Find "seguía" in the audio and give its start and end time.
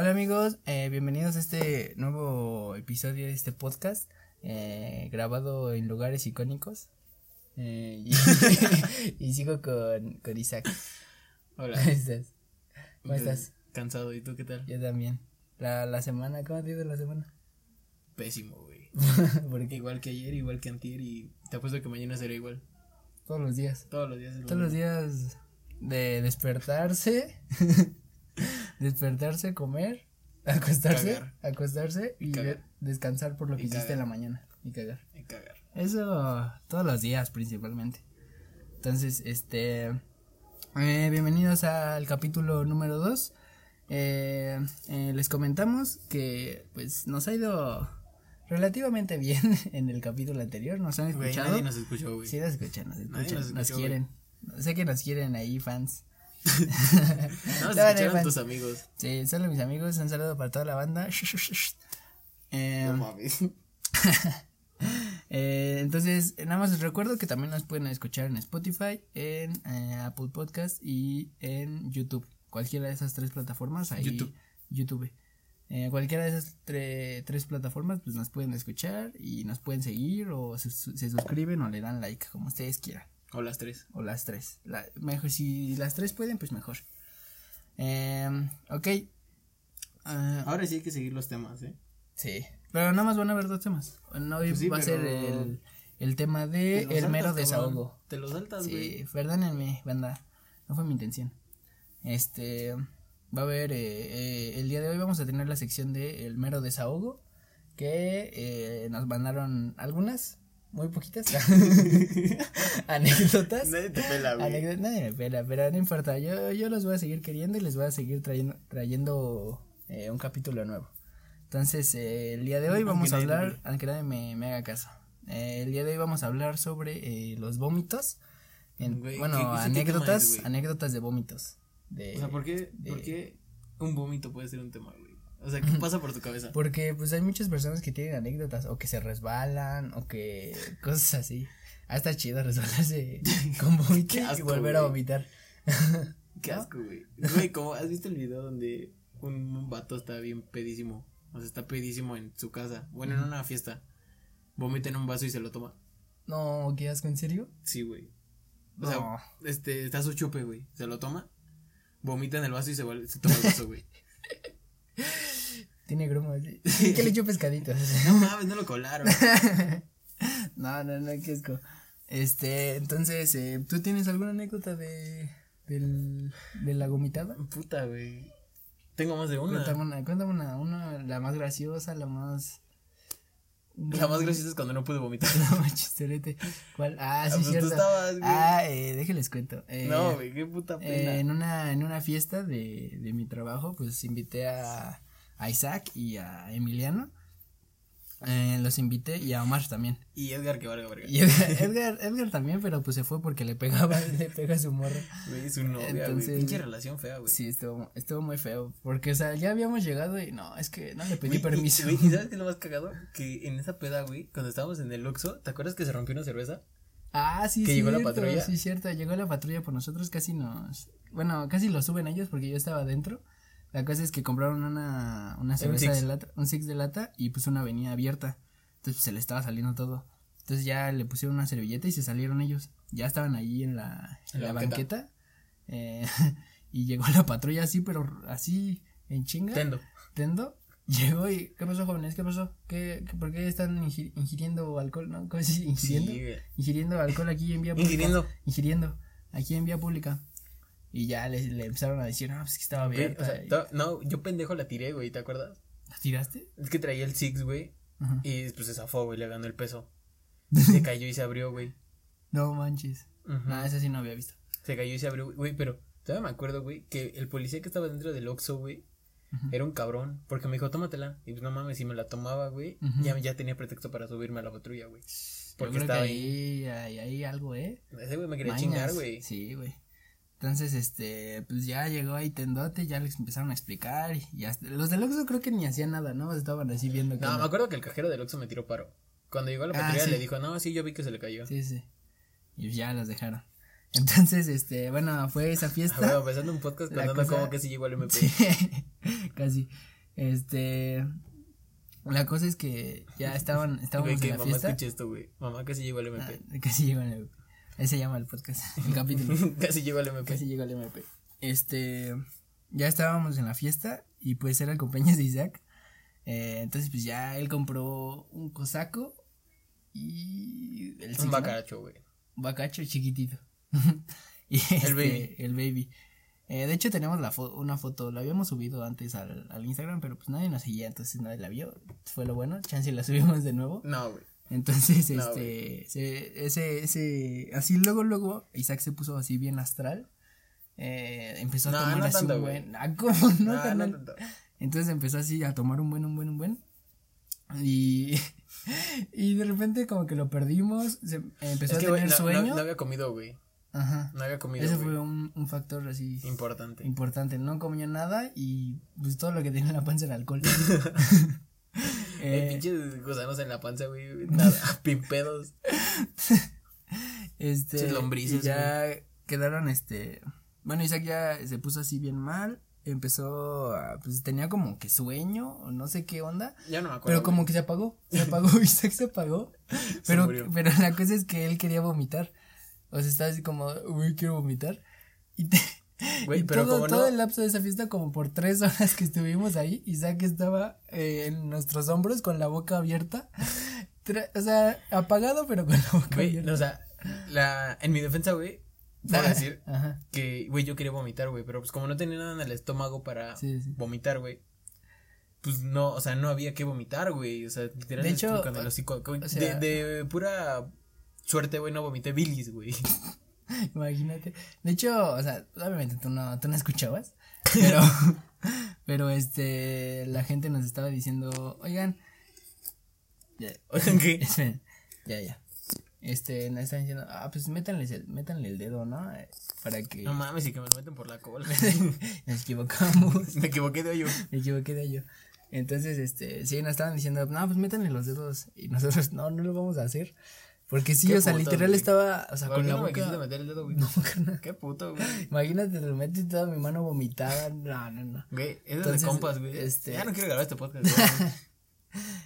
330.62-330.86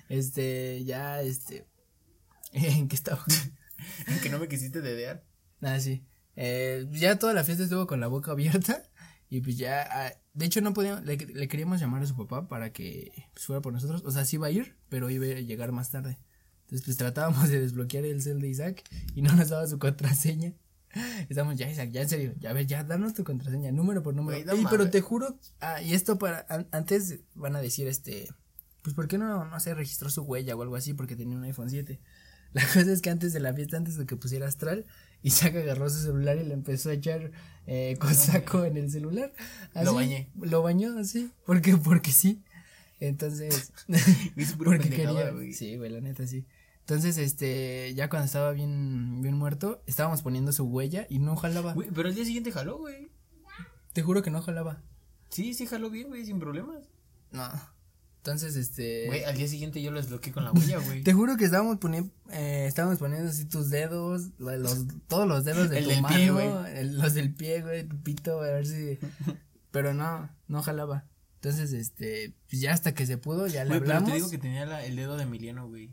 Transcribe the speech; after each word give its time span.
Este, 0.09 0.85
ya, 0.85 1.23
este. 1.23 1.67
¿En 2.53 2.89
qué 2.89 2.97
estaba? 2.97 3.25
que 4.23 4.29
no 4.29 4.39
me 4.39 4.47
quisiste 4.49 4.81
dedear. 4.81 5.25
Nada, 5.61 5.81
sí. 5.81 6.05
Eh, 6.37 6.87
ya 6.93 7.19
toda 7.19 7.33
la 7.33 7.45
fiesta 7.45 7.65
estuvo 7.65 7.87
con 7.87 8.01
la 8.01 8.07
boca 8.09 8.33
abierta. 8.33 8.83
Y 9.31 9.41
pues 9.41 9.57
ya. 9.57 9.87
ah, 9.91 10.13
de 10.35 10.45
hecho, 10.47 10.61
no 10.61 10.75
podíamos. 10.75 11.05
Le, 11.05 11.17
le 11.17 11.49
queríamos 11.49 11.81
llamar 11.81 12.03
a 12.03 12.07
su 12.07 12.15
papá 12.17 12.47
para 12.47 12.73
que 12.73 13.11
pues, 13.33 13.47
fuera 13.47 13.63
por 13.63 13.73
nosotros. 13.73 14.03
O 14.05 14.11
sea, 14.11 14.25
sí 14.25 14.37
iba 14.37 14.49
a 14.49 14.51
ir, 14.51 14.77
pero 14.91 15.09
iba 15.11 15.25
a 15.25 15.41
llegar 15.41 15.73
más 15.73 15.91
tarde. 15.91 16.19
Entonces, 16.65 16.85
pues 16.85 16.97
tratábamos 16.97 17.49
de 17.49 17.61
desbloquear 17.61 18.05
el 18.05 18.21
cel 18.23 18.41
de 18.41 18.49
Isaac 18.49 18.83
y 19.15 19.23
no 19.23 19.35
nos 19.35 19.49
daba 19.51 19.67
su 19.67 19.79
contraseña. 19.79 20.53
Estamos 21.29 21.57
ya, 21.57 21.69
Isaac, 21.69 21.91
ya 21.91 22.03
en 22.03 22.09
serio, 22.09 22.35
ya 22.39 22.51
a 22.51 22.53
ver, 22.53 22.67
ya 22.67 22.85
danos 22.85 23.15
tu 23.15 23.25
contraseña, 23.25 23.73
número 23.73 24.03
por 24.03 24.15
número. 24.15 24.37
Güey, 24.39 24.47
no 24.47 24.53
Ey, 24.53 24.67
pero 24.71 24.91
te 24.91 25.01
juro, 25.01 25.37
ah, 25.61 25.83
y 25.83 25.93
esto 25.93 26.19
para, 26.19 26.47
an- 26.49 26.69
antes 26.71 27.19
van 27.35 27.57
a 27.57 27.61
decir 27.61 27.89
este, 27.89 28.29
pues 28.83 28.95
¿por 28.95 29.09
qué 29.09 29.19
no, 29.19 29.45
no 29.45 29.61
se 29.61 29.75
registró 29.75 30.09
su 30.09 30.23
huella 30.23 30.55
o 30.55 30.63
algo 30.63 30.77
así? 30.77 30.95
Porque 30.95 31.17
tenía 31.17 31.37
un 31.37 31.43
iPhone 31.45 31.69
7. 31.69 31.99
La 32.53 32.63
cosa 32.73 32.93
es 32.93 33.01
que 33.03 33.11
antes 33.11 33.33
de 33.33 33.41
la 33.41 33.53
fiesta, 33.53 33.77
antes 33.77 33.97
de 33.97 34.07
que 34.07 34.15
pusiera 34.17 34.47
astral, 34.47 34.87
Isaac 35.23 35.57
agarró 35.57 35.91
su 35.91 36.01
celular 36.01 36.37
y 36.39 36.45
le 36.45 36.55
empezó 36.55 36.91
a 36.91 36.93
echar 36.93 37.33
eh, 37.67 37.97
cosaco 37.99 38.65
en 38.65 38.77
el 38.77 38.89
celular. 38.91 39.33
Así, 39.75 39.85
Lo 39.87 39.95
bañé. 39.95 40.29
Lo 40.41 40.63
bañó 40.63 40.97
así, 40.99 41.31
porque, 41.45 41.77
porque 41.77 42.13
sí. 42.13 42.41
Entonces, 43.01 43.73
porque 44.65 44.89
quería, 44.91 45.33
sí, 45.53 45.77
güey, 45.77 45.91
la 45.91 46.01
neta 46.01 46.27
sí. 46.27 46.47
Entonces, 46.81 47.17
este, 47.17 47.95
ya 47.95 48.09
cuando 48.11 48.27
estaba 48.27 48.53
bien, 48.53 49.23
bien 49.23 49.37
muerto, 49.37 49.83
estábamos 49.87 50.23
poniendo 50.23 50.53
su 50.53 50.65
huella 50.65 51.07
y 51.09 51.19
no 51.19 51.35
jalaba. 51.37 51.73
Güey, 51.73 51.89
pero 51.95 52.09
al 52.09 52.15
día 52.15 52.25
siguiente 52.25 52.53
jaló, 52.53 52.79
güey. 52.79 53.09
Te 53.93 54.03
juro 54.03 54.23
que 54.23 54.31
no 54.31 54.43
jalaba. 54.43 54.83
Sí, 55.31 55.55
sí 55.55 55.67
jaló 55.67 55.89
bien, 55.91 56.09
güey, 56.09 56.25
sin 56.27 56.39
problemas. 56.39 56.85
No. 57.33 57.49
Entonces, 58.19 58.57
este. 58.57 59.07
Güey, 59.07 59.25
al 59.25 59.37
día 59.37 59.49
siguiente 59.49 59.83
yo 59.83 59.91
lo 59.91 60.01
desbloqueé 60.01 60.33
con 60.33 60.45
la 60.45 60.53
huella, 60.53 60.79
güey. 60.79 61.03
Te 61.05 61.13
juro 61.13 61.37
que 61.37 61.45
estábamos 61.47 61.79
poniendo, 61.79 62.11
eh, 62.31 62.67
estábamos 62.69 62.99
poniendo 62.99 63.29
así 63.31 63.45
tus 63.47 63.71
dedos, 63.71 64.31
los, 64.39 64.87
todos 65.09 65.27
los 65.29 65.45
dedos 65.45 65.71
de 65.71 65.79
El 65.79 65.85
tu 65.85 65.91
del 65.91 66.03
mano, 66.03 66.17
pie, 66.17 66.31
güey. 66.31 66.49
el- 66.79 66.99
los 66.99 67.15
del 67.15 67.35
pie, 67.35 67.63
güey, 67.63 67.85
tu 67.89 67.97
pito, 68.03 68.41
a 68.41 68.45
ver 68.47 68.67
si, 68.67 68.99
pero 69.71 69.93
no, 69.95 70.31
no 70.49 70.63
jalaba. 70.63 71.05
Entonces, 71.45 71.75
este, 71.75 72.33
pues 72.49 72.63
ya 72.63 72.73
hasta 72.73 72.95
que 72.95 73.05
se 73.05 73.19
pudo, 73.19 73.47
ya 73.47 73.65
le 73.65 73.71
pero 73.73 73.83
hablamos. 73.83 74.09
te 74.09 74.15
digo 74.17 74.31
que 74.31 74.39
tenía 74.39 74.65
la- 74.65 74.83
el 74.87 74.97
dedo 74.97 75.19
de 75.19 75.25
Emiliano, 75.25 75.69
güey. 75.69 75.91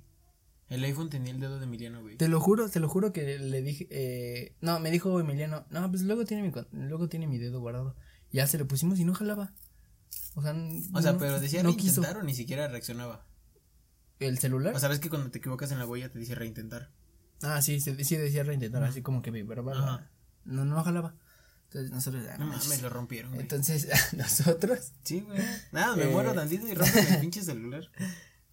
El 0.69 0.81
iPhone 0.85 1.09
tenía 1.09 1.33
el 1.33 1.41
dedo 1.41 1.59
de 1.59 1.65
Emiliano, 1.65 2.01
güey. 2.01 2.15
Te 2.15 2.29
lo 2.29 2.39
juro, 2.39 2.69
te 2.69 2.79
lo 2.79 2.87
juro 2.87 3.11
que 3.11 3.37
le 3.37 3.61
dije, 3.61 3.85
eh, 3.91 4.55
no, 4.61 4.79
me 4.79 4.89
dijo 4.91 5.19
Emiliano, 5.19 5.65
no, 5.69 5.89
pues 5.91 6.03
luego 6.03 6.23
tiene 6.23 6.43
mi, 6.43 6.53
luego 6.87 7.09
tiene 7.09 7.27
mi 7.27 7.37
dedo 7.37 7.59
guardado. 7.59 7.97
Ya 8.31 8.47
se 8.47 8.57
lo 8.57 8.65
pusimos 8.65 8.97
y 8.99 9.03
no 9.03 9.13
jalaba. 9.13 9.51
O 10.35 10.41
sea, 10.41 10.53
O 10.93 11.01
sea, 11.01 11.11
no- 11.11 11.17
pero 11.19 11.37
decía 11.41 11.63
no 11.63 11.75
quiso. 11.75 11.95
reintentar 12.01 12.17
o 12.21 12.23
ni 12.23 12.33
siquiera 12.33 12.69
reaccionaba. 12.69 13.25
¿El 14.21 14.37
celular? 14.39 14.73
O 14.73 14.79
sea, 14.79 14.87
ves 14.87 14.99
que 14.99 15.09
cuando 15.09 15.31
te 15.31 15.39
equivocas 15.39 15.69
en 15.73 15.79
la 15.79 15.85
huella 15.85 16.09
te 16.09 16.17
dice 16.17 16.33
reintentar. 16.35 16.91
ah, 17.41 17.61
sí, 17.61 17.81
sí 17.81 17.91
decía 18.15 18.43
reintentar, 18.43 18.83
así 18.85 19.01
como 19.01 19.21
que 19.21 19.31
mi 19.33 19.43
verbal. 19.43 19.77
Ajá. 19.77 20.09
No, 20.45 20.63
no 20.63 20.81
jalaba. 20.81 21.15
Entonces 21.73 21.91
nosotros, 21.91 22.25
ah, 22.29 22.37
No 22.37 22.47
mames, 22.47 22.81
lo 22.81 22.89
rompieron, 22.89 23.31
güey. 23.31 23.41
Entonces, 23.43 23.87
nosotros, 24.17 24.91
Sí, 25.03 25.21
güey. 25.21 25.39
Nada, 25.71 25.95
me 25.95 26.03
Eh. 26.03 26.07
muero 26.07 26.33
tantito 26.33 26.67
y 26.67 26.73
rompen 26.73 27.07
el 27.07 27.19
pinche 27.21 27.41
celular. 27.41 27.89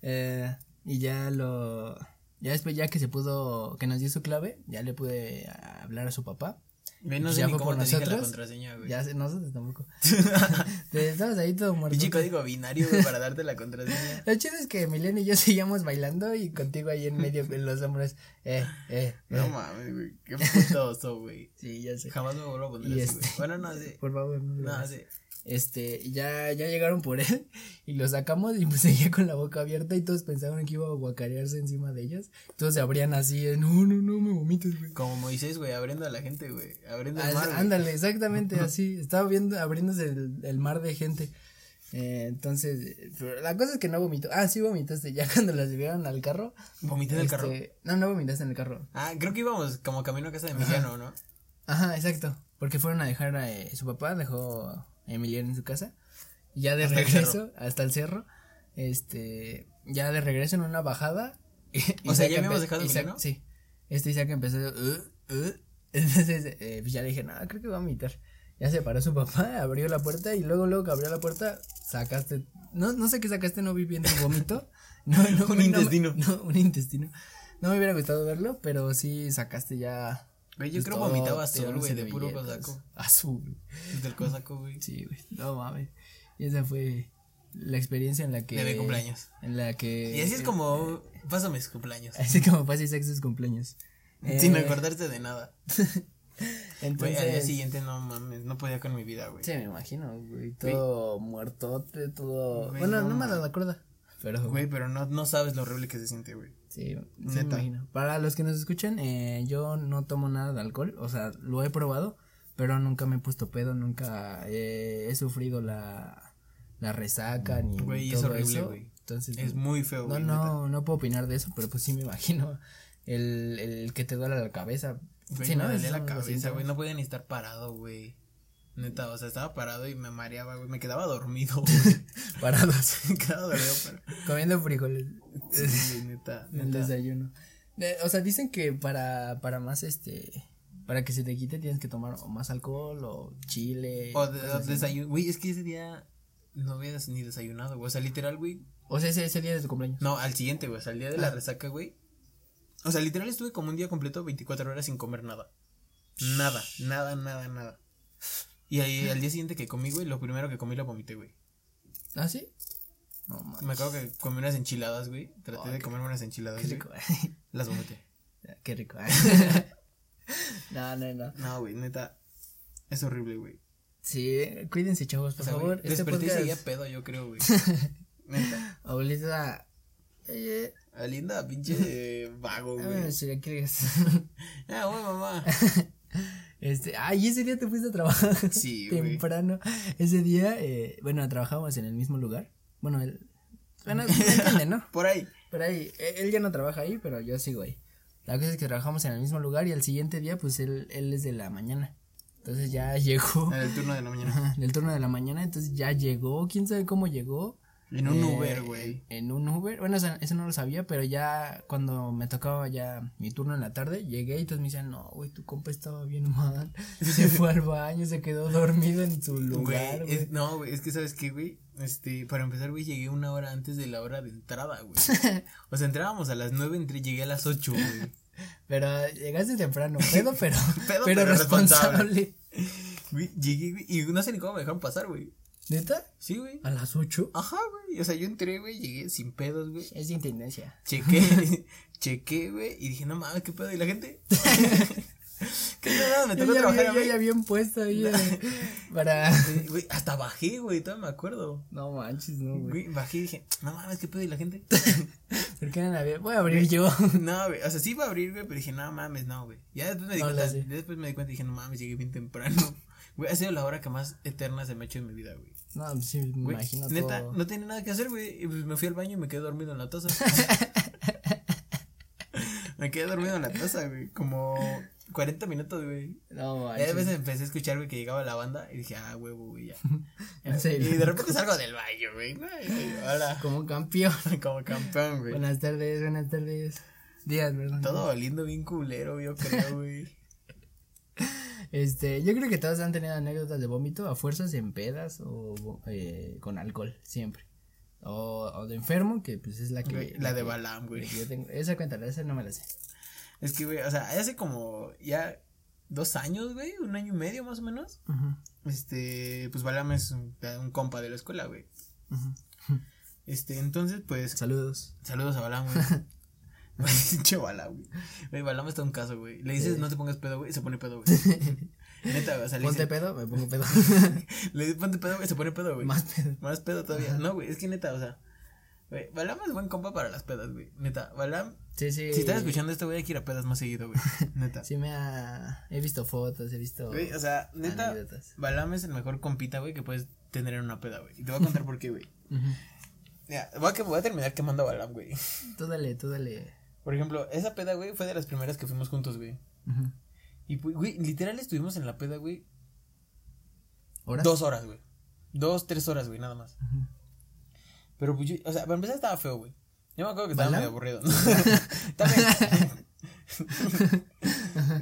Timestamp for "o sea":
62.07-62.29, 110.99-111.31, 129.11-129.29, 138.05-138.21, 147.89-148.01, 148.89-149.11, 150.79-150.93, 152.85-153.01, 175.43-175.53, 225.71-225.87, 238.01-238.15, 257.63-257.79, 303.79-304.09, 322.45-322.59, 327.93-328.19, 337.13-337.51, 358.43-358.63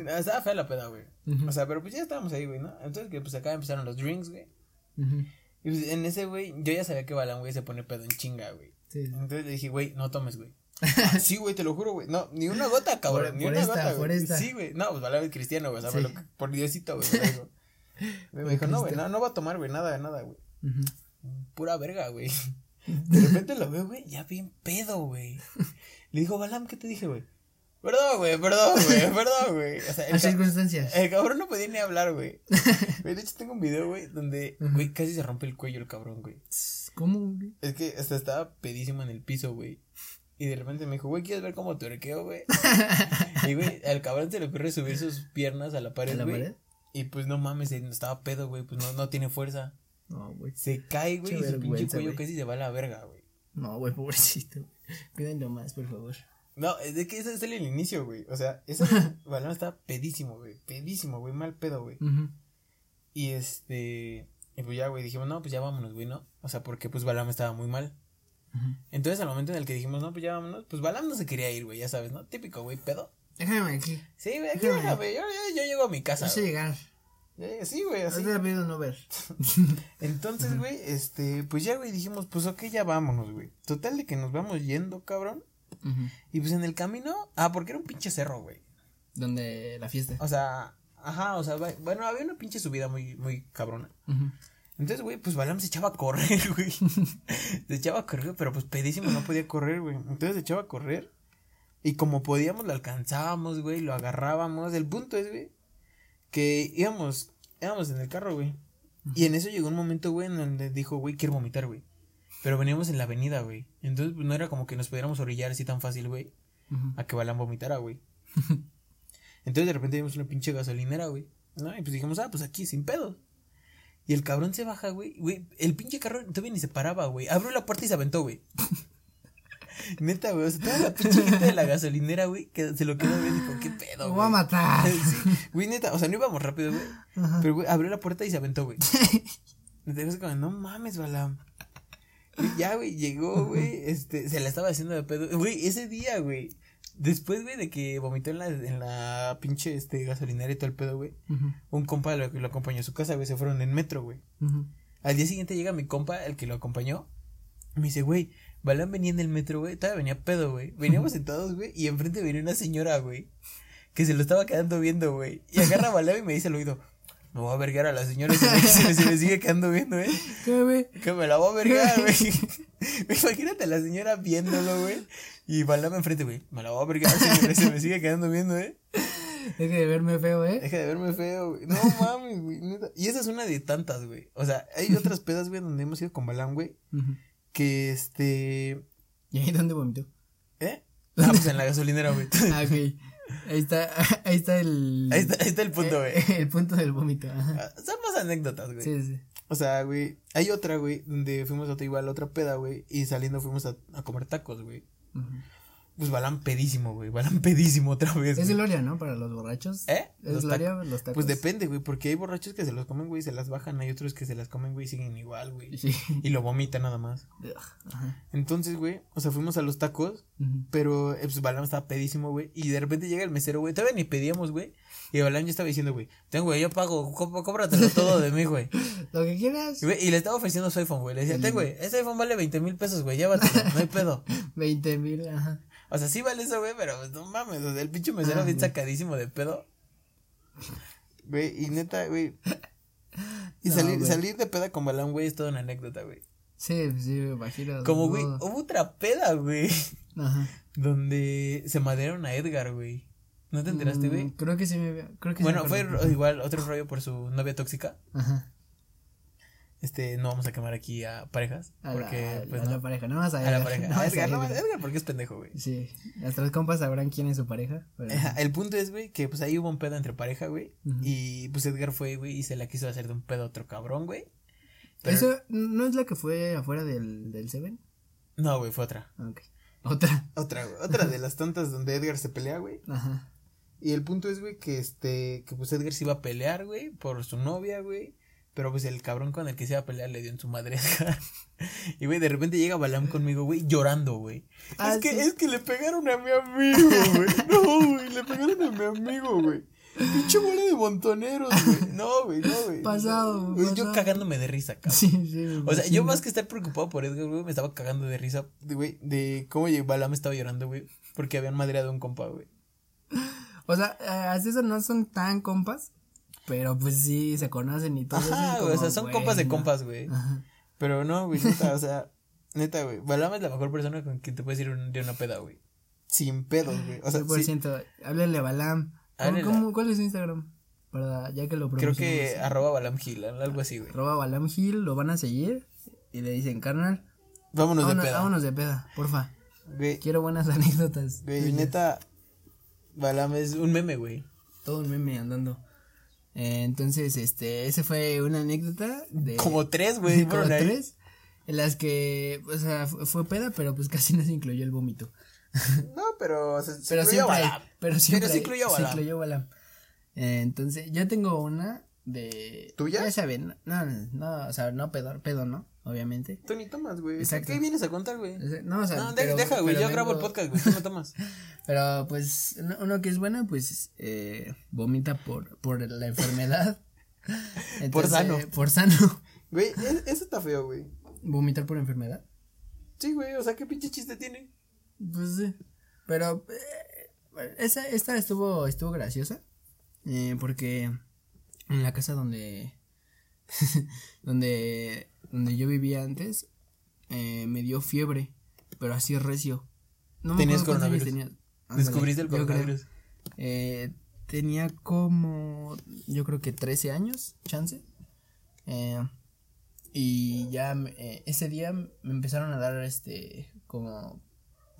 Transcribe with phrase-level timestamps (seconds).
[0.16, 1.02] estaba fea la peda, güey.
[1.48, 2.72] O sea, pero pues ya estábamos ahí, güey, ¿no?
[2.82, 4.46] Entonces, que pues acá empezaron los drinks, güey.
[4.96, 8.10] Y pues en ese, güey, yo ya sabía que Balam, güey, se pone pedo en
[8.10, 8.72] chinga, güey.
[8.90, 9.12] Sí, sí.
[9.12, 10.54] Entonces le dije, güey, no tomes, güey.
[10.82, 12.06] Ah, sí, güey, te lo juro, güey.
[12.08, 13.26] No, ni una gota, cabrón.
[13.30, 14.18] Por- ni por una esta, gota, por güey.
[14.22, 14.36] esta.
[14.38, 14.74] Sí, güey.
[14.74, 15.78] No, pues Balam es cristiano, güey.
[15.78, 16.02] O sea, Sí.
[16.02, 17.08] por, lo que- por Diosito, güey.
[17.12, 17.48] Me dijo,
[18.32, 20.36] me dijo no, güey, no, no va a tomar, güey, nada, nada, güey.
[21.54, 22.30] Pura verga, güey.
[22.86, 25.40] De repente lo veo, güey, ya bien pedo, güey.
[26.12, 27.24] Le digo, Balam, ¿qué te dije, güey?
[27.82, 29.78] Perdón, güey, perdón, güey, perdón, güey.
[29.78, 30.94] O sea, el, circunstancias.
[30.94, 32.40] el cabrón no podía ni hablar, güey.
[33.04, 36.20] De hecho, tengo un video, güey, donde, güey, casi se rompe el cuello el cabrón,
[36.20, 36.36] güey.
[36.96, 37.18] ¿Cómo?
[37.34, 37.54] güey?
[37.62, 39.80] Es que hasta estaba pedísimo en el piso, güey.
[40.38, 42.44] Y de repente me dijo, güey, ¿quieres ver cómo tuerqueo, güey?
[43.48, 46.24] y, güey, al cabrón se le ocurre subir sus piernas a la pared, ¿En la
[46.24, 46.40] güey.
[46.40, 46.54] pared?
[46.92, 49.74] Y pues no mames, estaba pedo, güey, pues no, no tiene fuerza.
[50.08, 50.52] No, güey.
[50.54, 52.16] Se cae, güey, Qué y su pinche cuello güey.
[52.16, 53.22] casi se va a la verga, güey.
[53.54, 54.60] No, güey, pobrecito.
[55.14, 56.14] Cuídenlo más, por favor.
[56.54, 58.24] No, es de que ese es el inicio, güey.
[58.30, 58.84] O sea, ese
[59.26, 60.60] balón estaba pedísimo, güey.
[60.66, 61.34] Pedísimo, güey.
[61.34, 61.98] Mal pedo, güey.
[63.12, 64.28] Y este.
[64.56, 66.26] Y pues ya, güey, dijimos, no, pues ya vámonos, güey, ¿no?
[66.40, 67.94] O sea, porque pues Balam estaba muy mal.
[68.90, 71.26] Entonces, al momento en el que dijimos, no, pues ya vámonos, pues Balam no se
[71.26, 72.24] quería ir, güey, ya sabes, ¿no?
[72.24, 73.10] Típico, güey, pedo.
[73.38, 74.00] Déjame aquí.
[74.16, 74.82] Sí, güey, aquí Déjame.
[74.82, 76.26] déjame, yo, yo, yo llego a mi casa.
[76.26, 76.74] No sé llegar.
[77.36, 78.22] Llegué, Sí, güey, así.
[78.22, 78.96] Pido no ver.
[80.00, 83.50] Entonces, güey, este, pues ya, güey, dijimos, pues ok, ya vámonos, güey.
[83.66, 85.44] Total de que nos vamos yendo, cabrón.
[86.32, 88.60] Y pues en el camino, ah, porque era un pinche cerro, güey.
[89.14, 90.16] Donde la fiesta.
[90.18, 93.88] O sea, ajá, o sea, bueno, había una pinche subida muy, muy cabrona.
[94.08, 94.30] Ujú.
[94.78, 96.70] Entonces, güey, pues Balam se echaba a correr, güey.
[96.70, 99.96] se echaba a correr, pero pues pedísimo no podía correr, güey.
[99.96, 101.12] Entonces se echaba a correr.
[101.82, 104.74] Y como podíamos, lo alcanzábamos, güey, lo agarrábamos.
[104.74, 105.52] El punto es, güey,
[106.30, 108.54] que íbamos, íbamos en el carro, güey.
[109.14, 111.84] Y en eso llegó un momento, güey, en donde dijo, güey, quiero vomitar, güey.
[112.42, 113.66] Pero veníamos en la avenida, güey.
[113.82, 116.32] Entonces, pues no era como que nos pudiéramos orillar así tan fácil, güey,
[116.96, 118.00] a que Balam vomitara, güey.
[119.44, 121.28] Entonces de repente vimos una pinche gasolinera, güey.
[121.54, 121.70] ¿No?
[121.76, 123.16] Y pues dijimos, ah, pues aquí, sin pedo.
[124.06, 125.14] Y el cabrón se baja, güey.
[125.18, 127.28] Güey, el pinche carro todavía ni se paraba, güey.
[127.28, 128.40] Abrió la puerta y se aventó, güey.
[130.00, 130.46] Neta, güey.
[130.46, 133.36] O sea, toda la pinche gente de la gasolinera, güey, que se lo quedó viendo
[133.36, 134.14] y dijo, ¿qué pedo, Me güey?
[134.14, 134.88] voy a matar.
[134.90, 136.82] Sí, güey, neta, o sea, no íbamos rápido, güey.
[137.16, 137.40] Ajá.
[137.42, 138.78] Pero, güey, abrió la puerta y se aventó, güey.
[139.86, 141.38] Entonces, como, no mames, Balam.
[142.38, 145.36] Y ya, güey, llegó, güey, este, se la estaba haciendo de pedo.
[145.38, 146.50] Güey, ese día, güey.
[146.98, 150.74] Después, güey, de que vomitó en la, en la pinche, este, gasolinera y todo el
[150.74, 151.14] pedo, güey.
[151.70, 154.20] Un compa lo, lo acompañó a su casa, güey, se fueron en metro, güey.
[155.02, 157.06] Al día siguiente llega mi compa, el que lo acompañó.
[157.74, 158.30] Me dice, güey,
[158.62, 159.76] Balam venía en el metro, güey.
[159.76, 160.72] Todavía venía pedo, güey.
[160.72, 161.72] Veníamos sentados, güey.
[161.74, 163.28] Y enfrente venía una señora, güey.
[163.94, 165.42] Que se lo estaba quedando viendo, güey.
[165.52, 166.80] Y agarra a y me dice al oído,
[167.36, 169.38] me voy a vergar a la señora y se me, se me- se me sigue
[169.38, 170.08] quedando viendo, ¿eh?
[170.44, 170.90] ¿Qué, güey?
[171.02, 172.16] Que me la voy a vergar, güey.
[173.22, 175.06] Imagínate a la señora viéndolo, güey.
[175.46, 176.42] Y Balam enfrente, güey.
[176.50, 178.78] Me la voy a vergar, se me, se me sigue quedando viendo, ¿eh?
[179.58, 180.58] Deje de verme feo, ¿eh?
[180.60, 181.66] Deja de verme feo, güey.
[181.66, 182.60] No mames, güey.
[182.96, 184.28] Y esa es una de tantas, güey.
[184.34, 186.76] O sea, hay otras pedas, güey, donde hemos ido con Balam, güey.
[187.52, 188.82] Que este.
[189.30, 190.06] ¿Y ahí dónde vomitó?
[190.58, 190.82] ¿Eh?
[191.18, 192.26] Ah, pues en la gasolinera, güey.
[192.52, 192.94] Ah, ok.
[193.48, 193.90] Ahí está,
[194.24, 195.08] ahí está el.
[195.12, 196.12] Ahí está, ahí está el punto, güey.
[196.38, 197.28] El punto del vómito.
[197.30, 198.82] Ah, Son más anécdotas, güey.
[198.82, 199.20] Sí, sí.
[199.48, 200.18] O sea, güey.
[200.34, 202.84] Hay otra, güey, donde fuimos a igual, otra peda, güey.
[202.88, 204.84] Y saliendo fuimos a, a comer tacos, güey.
[205.14, 205.24] Ujú.
[205.96, 207.08] Pues Balam pedísimo, güey.
[207.10, 208.36] Balam pedísimo otra vez.
[208.38, 208.54] Es güey.
[208.56, 208.98] gloria, ¿no?
[208.98, 209.88] Para los borrachos.
[209.88, 210.10] ¿Eh?
[210.22, 211.14] Es Los gloria los tacos.
[211.14, 213.80] Pues depende, güey, porque hay borrachos que se los comen, güey, y se las bajan,
[213.80, 215.76] hay otros que se las comen, güey, y siguen igual, güey.
[215.78, 215.94] Sí.
[216.22, 217.28] Y lo vomitan nada más.
[217.86, 218.24] Ajá.
[218.32, 220.24] Entonces, güey, o sea, fuimos a los tacos,
[220.70, 223.96] pero eh, pues Balam estaba pedísimo, güey, y de repente llega el mesero, güey, todavía
[223.96, 224.74] ni pedíamos, güey,
[225.12, 228.44] y Balam ya estaba diciendo, güey, tengo, güey, yo pago, có- cóbratelo todo de mí,
[228.44, 228.68] güey.
[229.12, 229.82] Lo que quieras.
[229.82, 232.18] Y, güey, y le estaba ofreciendo su iPhone, güey, le decía, ten, güey, ese iPhone
[232.18, 234.24] vale 20 mil pesos, güey, llévatelo, no hay pedo.
[234.56, 235.60] 20 mil, ajá.
[235.88, 238.40] O sea, sí vale eso, güey, pero pues, no mames, o sea, el pinche mesero
[238.40, 238.68] Ah, bien güey.
[238.68, 239.66] sacadísimo de pedo.
[241.24, 242.34] Güey, y neta, güey.
[243.62, 244.10] Y No, salir, güey.
[244.10, 246.22] salir de peda con Balam, güey, es toda una anécdota, güey.
[246.56, 247.82] Sí, sí, me imagino.
[247.84, 249.68] Como, güey, hubo otra peda, güey.
[250.16, 250.48] Ajá.
[250.74, 253.04] Donde se madrearon a Edgar, güey.
[253.50, 254.24] ¿No te enteraste, güey?
[254.24, 257.00] Mm, creo que sí me creo que sí Bueno, me fue igual otro rollo por
[257.00, 257.96] su novia tóxica.
[258.12, 258.52] Ajá.
[259.82, 261.72] Este, no vamos a quemar aquí a parejas.
[261.82, 262.82] A porque, la, a pues, la no.
[262.82, 263.88] pareja, no vas a A la Edgar, pareja.
[263.88, 264.80] no A a Edgar, no, Edgar.
[264.80, 265.50] Porque es pendejo, güey.
[265.56, 267.86] Sí, nuestros compas sabrán quién es su pareja.
[267.96, 270.72] pero- El punto es, güey, que pues ahí hubo un pedo entre pareja, güey.
[271.02, 273.66] Y pues Edgar fue, güey, y se la quiso hacer de un pedo a otro
[273.66, 274.24] cabrón, güey.
[275.02, 277.78] Pero- ¿Eso no es la que fue afuera del, del Seven?
[278.36, 279.12] No, güey, fue otra.
[279.18, 279.40] Ah, Ok.
[279.82, 280.24] Otra.
[280.34, 280.76] Otra, güey.
[280.82, 282.80] Otra de las tantas donde Edgar se pelea, güey.
[282.88, 283.30] Ajá.
[283.80, 286.90] Y el punto es, güey, que este, que pues Edgar se iba a pelear, güey,
[286.90, 288.16] por su novia, güey.
[288.56, 290.48] Pero pues el cabrón con el que se iba a pelear le dio en su
[290.48, 290.78] madre.
[292.00, 294.46] y güey, de repente llega Balam conmigo, güey, llorando, güey.
[294.78, 295.18] Ah, es que, sí.
[295.18, 297.28] es que le pegaron a mi amigo, güey.
[297.50, 299.62] No, güey, le pegaron a mi amigo, güey.
[299.98, 301.92] Pinche bola de montoneros, güey.
[301.92, 302.80] No, güey, no, güey.
[302.82, 304.92] Pasado, Güey, Yo cagándome de risa, cabrón.
[304.98, 305.62] Sí, sí.
[305.66, 308.46] O sea, yo más que estar preocupado por Edgar, güey, me estaba cagando de risa,
[308.62, 312.48] güey, de cómo Balam estaba llorando, güey, porque habían madreado a un compa, güey.
[313.66, 315.92] O sea, eh, hasta eso no son tan compas,
[316.46, 318.20] pero pues sí se conocen y todo.
[318.20, 320.06] Ajá, güey, o sea, son compas de compas, güey.
[320.08, 320.42] Ajá.
[320.78, 322.10] Pero no, güey, neta, o sea,
[322.54, 323.00] neta, güey.
[323.00, 325.60] Balam es la mejor persona con quien te puedes ir un- de una peda, güey.
[326.06, 327.00] Sin pedos, güey.
[327.02, 327.84] O sea, sí, 100%.
[328.04, 328.92] Háblale a Balam.
[329.18, 330.52] ¿Cómo, cómo- cuál es su Instagram?
[330.90, 332.46] Para, ya que lo creo que promocionamos.
[332.46, 333.90] arroba Balam Gil, algo así, güey.
[333.90, 335.66] Arroba Balam Gil, lo van a seguir
[336.12, 337.04] y le dicen, carnal,
[337.52, 338.18] Vámonos vámonos, de peda.
[338.18, 339.30] vámonos de peda, porfa.
[339.76, 341.22] Güey, Quiero buenas anécdotas.
[341.24, 341.98] güey, neta,
[342.94, 344.24] Balam es un meme, güey.
[344.64, 345.58] Todo un meme andando.
[346.38, 349.36] Eh, entonces, este, ese fue una anécdota de...
[349.36, 350.26] Como tres, güey.
[350.26, 350.96] como tres,
[351.46, 354.70] en las que, o sea, fu- fue peda, pero pues casi no se incluyó el
[354.70, 355.10] vómito.
[355.96, 357.62] No, pero, o sea, se Pero incluyó siempre, Balam.
[357.78, 359.48] pero siempre, incluyó se incluyó Balam.
[360.14, 362.72] Eh, entonces, yo tengo una de...
[362.78, 363.04] ¿Tuya?
[363.04, 365.66] Ya saben, no, no, no, o sea, no pedo, pedo, ¿no?
[365.84, 366.40] Obviamente.
[366.46, 367.18] Tú ni tomas, güey.
[367.18, 367.52] Exacto.
[367.52, 368.36] ¿Qué vienes a contar, güey?
[368.64, 369.78] No, o sea, No, pero- deja, güey.
[369.78, 370.62] Yo grabo el podcast, güey.
[370.62, 371.14] Tú no tomas.
[371.66, 376.80] Pero pues uno, que es bueno, pues eh, vomita por, por la enfermedad.
[377.80, 378.38] Entonces, sano.
[378.54, 378.94] Por sano.
[379.50, 380.86] Güey, e- eso está feo, güey.
[381.22, 382.24] ¿Vomitar por enfermedad?
[382.98, 383.34] Sí, güey.
[383.34, 384.50] O sea, ¿qué pinche chiste tiene?
[385.12, 385.54] Pues sí.
[386.06, 389.40] Pero eh, esa, esta estuvo, estuvo graciosa.
[390.04, 390.90] eh, porque
[391.68, 392.72] en la casa donde,
[394.22, 396.46] donde, donde yo vivía antes,
[397.10, 398.30] eh, me dio fiebre,
[398.78, 399.64] pero así recio.
[400.22, 401.04] No Tenías coronavirus.
[401.04, 401.30] tenía.
[401.76, 402.86] Descubriste el coronavirus.
[403.36, 403.92] Eh,
[404.26, 405.76] tenía como,
[406.06, 407.82] yo creo que 13 años, chance.
[408.66, 409.00] Eh,
[409.92, 414.20] y ya me- eh, ese día me empezaron a dar este, como...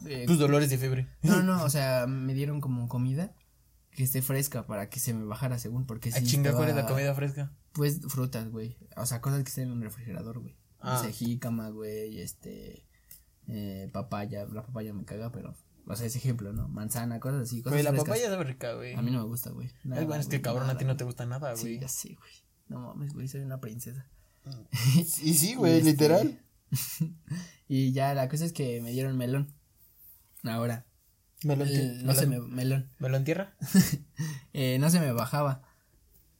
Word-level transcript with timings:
eh, 0.07 0.25
Tus 0.27 0.39
dolores 0.39 0.69
de 0.71 0.79
fiebre. 0.79 1.09
no, 1.23 1.43
no, 1.43 1.63
o 1.65 1.71
sea, 1.71 2.07
me 2.09 2.35
dieron 2.35 2.61
como 2.61 2.89
comida 2.89 3.35
que 3.97 4.05
esté 4.05 4.23
fresca 4.23 4.67
para 4.67 4.89
que 4.89 5.01
se 5.01 5.13
me 5.15 5.25
bajara 5.25 5.59
según, 5.59 5.87
porque 5.87 6.11
A 6.11 6.13
sí 6.13 6.25
chinga, 6.27 6.53
¿cuál 6.53 6.69
es 6.69 6.77
la 6.77 6.87
comida 6.87 7.15
fresca? 7.15 7.53
Pues 7.73 8.01
frutas, 8.09 8.49
güey. 8.51 8.77
O 8.97 9.07
sea, 9.07 9.21
cosas 9.21 9.43
que 9.43 9.49
estén 9.49 9.65
en 9.65 9.73
un 9.73 9.83
refrigerador, 9.83 10.39
güey. 10.39 10.57
Ah. 10.79 10.99
O 10.99 11.03
sea, 11.03 11.11
jícama, 11.11 11.71
güey, 11.71 12.21
este, 12.21 12.85
eh, 13.49 13.91
papaya, 13.93 14.45
la 14.47 14.65
papaya 14.65 14.93
me 14.95 15.05
caga, 15.05 15.33
pero, 15.33 15.57
o 15.87 15.97
sea, 15.97 16.07
ese 16.07 16.19
ejemplo, 16.19 16.53
¿no? 16.53 16.69
Manzana, 16.69 17.19
cosas 17.19 17.43
así, 17.43 17.63
cosas 17.63 17.73
Güey, 17.73 17.83
la 17.83 17.91
frescas. 17.91 18.09
papaya 18.09 18.31
sabe 18.31 18.45
rica, 18.45 18.75
güey. 18.75 18.95
A 18.95 19.03
mí 19.03 19.11
no 19.11 19.19
me 19.21 19.25
gusta, 19.27 19.51
güey. 19.51 19.71
Nada, 19.85 20.03
Es 20.03 20.07
bueno, 20.07 20.21
es 20.21 20.29
que 20.29 20.37
güey, 20.39 20.43
cabrón, 20.43 20.71
a 20.71 20.79
ti 20.79 20.85
no 20.85 20.97
te 20.97 21.05
gusta 21.05 21.27
nada, 21.27 21.57
Sí, 21.57 21.63
güey. 21.63 21.81
ya 21.81 21.89
sé, 21.89 22.15
güey. 22.15 22.33
No 22.69 22.81
mames, 22.81 23.13
güey, 23.15 23.27
soy 23.29 23.41
una 23.43 23.61
princesa. 23.61 24.07
Y 25.23 25.35
sí, 25.35 25.55
güey, 25.55 25.83
literal. 25.83 26.41
Y 27.69 27.93
ya, 27.93 28.15
la 28.15 28.29
cosa 28.29 28.45
es 28.45 28.53
que 28.53 28.81
me 28.81 28.93
dieron 28.93 29.17
melón. 29.17 29.53
Ahora, 30.45 30.87
¿Me 31.47 31.57
lo, 31.57 31.65
el- 31.65 32.05
no 32.05 32.15
se 32.15 32.27
me, 32.27 32.41
melón. 32.41 32.91
¿Me 32.99 33.09
lo 33.09 33.17
entierra? 33.17 33.55
Eh, 34.53 34.79
no 34.79 34.89
se 34.91 35.01
me 35.01 35.13
bajaba. 35.13 35.63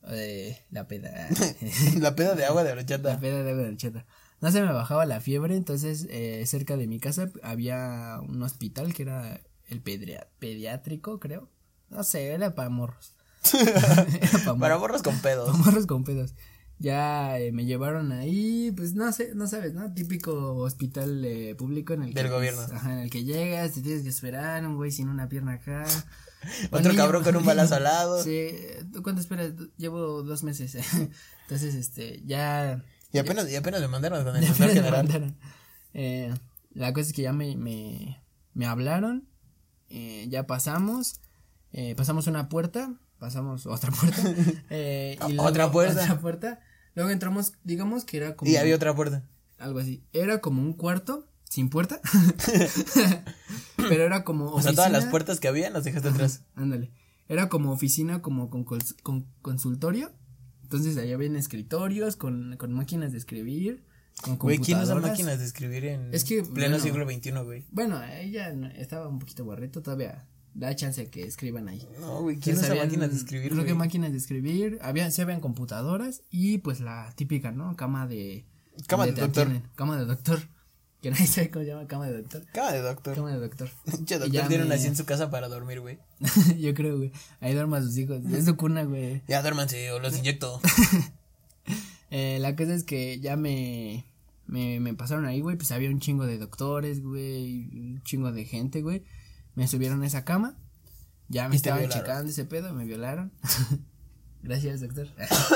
Eh, 0.09 0.59
la 0.71 0.87
peda. 0.89 1.29
la 1.99 2.15
peda 2.17 2.35
de 2.35 2.45
agua 2.47 2.63
de 2.65 2.75
la 2.75 2.81
horchata. 2.81 3.19
peda 3.21 3.43
de 3.43 3.53
horchata. 3.69 4.07
No 4.41 4.51
se 4.51 4.63
me 4.63 4.73
bajaba 4.73 5.05
la 5.07 5.21
fiebre, 5.21 5.57
entonces 5.57 6.07
eh, 6.11 6.45
cerca 6.47 6.77
de 6.77 6.87
mi 6.87 6.99
casa 7.01 7.31
había 7.43 8.19
un 8.23 8.43
hospital 8.43 8.95
que 8.95 9.03
era 9.03 9.41
el 9.69 9.81
pediátrico, 9.83 11.19
creo. 11.21 11.51
No 11.91 12.05
sé, 12.05 12.29
era 12.29 12.55
para 12.55 12.69
morros. 12.69 13.15
era 13.55 14.45
pa' 14.45 14.57
Para 14.59 14.79
morros. 14.79 15.03
con 15.03 15.19
pedos. 15.21 15.51
Pa' 15.51 15.57
morros 15.57 15.87
con 15.87 16.05
pedos. 16.05 16.35
Ya 16.79 17.39
eh, 17.39 17.53
me 17.53 17.65
llevaron 17.65 18.13
ahí, 18.13 18.71
pues 18.77 18.95
no 18.95 19.11
sé, 19.13 19.35
no 19.35 19.47
sabes, 19.47 19.73
¿no? 19.73 19.95
Típico 19.95 20.57
hospital 20.57 21.25
eh, 21.25 21.55
público 21.55 21.95
en 21.95 22.03
el 22.03 22.15
que 22.15 22.21
Del 22.23 22.27
pues, 22.31 22.35
gobierno. 22.35 22.63
ajá, 22.71 22.93
en 22.93 22.99
el 22.99 23.11
que 23.11 23.25
llegas, 23.25 23.73
te 23.73 23.81
tienes 23.81 24.03
que 24.03 24.11
esperar, 24.11 24.67
un 24.67 24.77
güey 24.77 24.91
sin 24.91 25.09
una 25.09 25.29
pierna 25.29 25.53
acá. 25.55 25.85
Otro 26.71 26.93
niño, 26.93 27.03
cabrón 27.03 27.25
con 27.25 27.35
un 27.37 27.45
balazo 27.47 27.77
al 27.77 27.85
lado. 27.85 28.23
Sí, 28.23 28.51
¿tú 28.93 29.03
cuánto 29.03 29.21
esperas? 29.23 29.53
Llevo 29.79 30.23
dos 30.23 30.43
meses. 30.45 30.77
Entonces, 31.43 31.75
este, 31.75 32.23
ya. 32.27 32.85
Y 33.13 33.19
apenas, 33.19 33.51
y 33.51 33.57
apenas 33.57 33.81
me 33.81 33.89
mandaron 33.89 34.23
con 34.25 34.37
el 34.37 34.83
me 34.83 34.91
mandaron. 34.91 35.37
Eh, 35.95 36.35
la 36.75 36.93
cosa 36.93 37.07
es 37.09 37.13
que 37.15 37.23
ya 37.23 37.33
me, 37.33 37.57
me, 37.57 38.23
me 38.53 38.67
hablaron. 38.67 39.27
eh, 39.89 40.27
ya 40.29 40.47
pasamos. 40.47 41.21
eh, 41.73 41.95
pasamos 41.97 42.27
una 42.27 42.49
puerta. 42.51 42.93
Pasamos 43.19 43.67
otra 43.67 43.91
puerta. 43.91 44.23
eh, 44.71 45.17
y 45.29 45.39
Otra 45.39 45.65
luego 45.65 45.73
puerta. 45.73 46.03
Otra 46.03 46.21
puerta. 46.21 46.61
Luego 46.95 47.11
entramos, 47.11 47.55
digamos 47.65 48.05
que 48.05 48.19
era 48.19 48.37
como. 48.37 48.51
Y 48.51 48.57
había 48.57 48.75
otra 48.75 48.95
puerta. 48.95 49.25
Algo 49.59 49.79
así. 49.79 50.05
Era 50.13 50.41
como 50.41 50.63
un 50.63 50.75
cuarto 50.75 51.27
sin 51.45 51.71
puerta. 51.71 52.01
Pero 53.77 54.05
era 54.05 54.25
como. 54.25 54.51
O 54.51 54.63
sea, 54.63 54.75
todas 54.75 54.93
las 54.93 55.07
puertas 55.07 55.41
que 55.41 55.49
había 55.49 55.71
las 55.71 55.85
dejaste 55.85 56.09
atrás. 56.09 56.43
Ándale. 56.55 56.93
Era 57.29 57.49
como 57.49 57.73
oficina, 57.73 58.23
como 58.23 58.51
con, 58.51 58.65
con 58.65 59.27
consultorio. 59.43 60.13
Entonces 60.63 60.97
ahí 60.97 61.13
habían 61.13 61.37
escritorios 61.37 62.17
con, 62.17 62.57
con 62.59 62.73
máquinas 62.73 63.13
de 63.13 63.19
escribir. 63.19 63.85
Con 64.23 64.39
Güey, 64.39 64.59
¿quién 64.59 64.81
usa 64.81 64.95
máquinas 64.95 65.39
de 65.39 65.45
escribir 65.45 65.85
en 65.85 66.15
Es 66.15 66.25
que, 66.25 66.43
pleno 66.43 66.79
bueno. 66.79 66.79
siglo 66.79 67.05
XXI, 67.09 67.31
güey? 67.45 67.67
Bueno, 67.71 68.03
ella 68.03 68.51
estaba 68.77 69.09
un 69.09 69.19
poquito 69.19 69.45
barreto, 69.45 69.83
todavía 69.83 70.27
da 70.59 70.75
chance 70.75 71.09
que 71.11 71.23
escriban 71.25 71.69
ahí. 71.69 71.87
No, 72.01 72.23
güey, 72.23 72.37
¿quién 72.39 72.57
usa 72.59 72.75
máquinas 72.75 73.11
de 73.11 73.17
escribir, 73.17 73.53
Creo 73.53 73.65
que 73.65 73.75
máquinas 73.75 74.11
de 74.13 74.19
escribir, 74.19 74.79
había, 74.83 75.11
sí 75.11 75.21
habían 75.23 75.41
computadoras 75.41 76.23
y 76.31 76.59
pues 76.59 76.81
la 76.81 77.13
típica, 77.15 77.53
¿no? 77.53 77.77
Cama 77.77 78.07
de... 78.07 78.45
Cama 78.87 79.07
de 79.07 79.13
doctor. 79.13 79.45
atienden, 79.47 79.71
Cama 79.75 79.99
de 79.99 80.07
doctor. 80.07 80.41
Que 81.03 81.11
nadie 81.11 81.27
sabe 81.27 81.51
cómo 81.51 81.65
se 81.65 81.71
llama 81.71 81.87
cama 81.87 82.07
de 82.07 82.17
doctor. 82.23 82.43
Cama 82.53 82.73
de 82.73 82.81
doctor. 82.81 83.15
Cama 83.15 83.31
de 83.31 83.39
doctor. 83.39 83.71
Che, 84.07 84.19
doctor 84.19 84.67
me- 84.67 84.75
así 84.75 84.87
en 84.87 84.97
su 84.97 85.05
casa 85.05 85.31
para 85.31 85.47
dormir, 85.47 85.81
güey. 85.81 85.99
Yo 86.59 86.73
creo, 86.75 86.97
güey. 86.97 87.13
Ahí 87.41 87.53
duerma 87.53 87.77
a 87.77 87.83
sus 87.83 87.97
hijos. 87.99 88.25
Es 88.33 88.47
su 88.47 88.57
cuna, 88.57 88.83
güey. 88.85 89.23
Ya 89.29 89.43
duérmanse 89.43 89.93
o 89.93 90.01
los 90.01 90.17
inyecto. 90.19 90.59
Eh, 92.11 92.39
la 92.41 92.57
cosa 92.57 92.75
es 92.75 92.83
que 92.85 93.21
ya 93.21 93.37
me, 93.37 94.07
me, 94.47 94.81
me 94.81 94.95
pasaron 94.95 95.27
ahí, 95.27 95.41
güey, 95.41 95.57
pues 95.57 95.71
había 95.71 95.91
un 95.91 96.01
chingo 96.01 96.25
de 96.27 96.39
doctores, 96.39 97.03
güey, 97.03 97.69
un 97.79 98.03
chingo 98.03 98.33
de 98.33 98.45
gente, 98.45 98.81
güey. 98.83 99.03
Me 99.57 99.67
subieron 99.67 100.03
a 100.03 100.07
esa 100.07 100.25
cama. 100.25 100.57
Ya 101.29 101.49
me 101.49 101.57
estaban 101.57 101.89
checando 101.89 102.31
ese 102.31 102.45
pedo, 102.45 102.73
me 102.73 102.85
violaron. 102.85 103.33
Gracias, 104.43 104.81
doctor. 104.81 105.09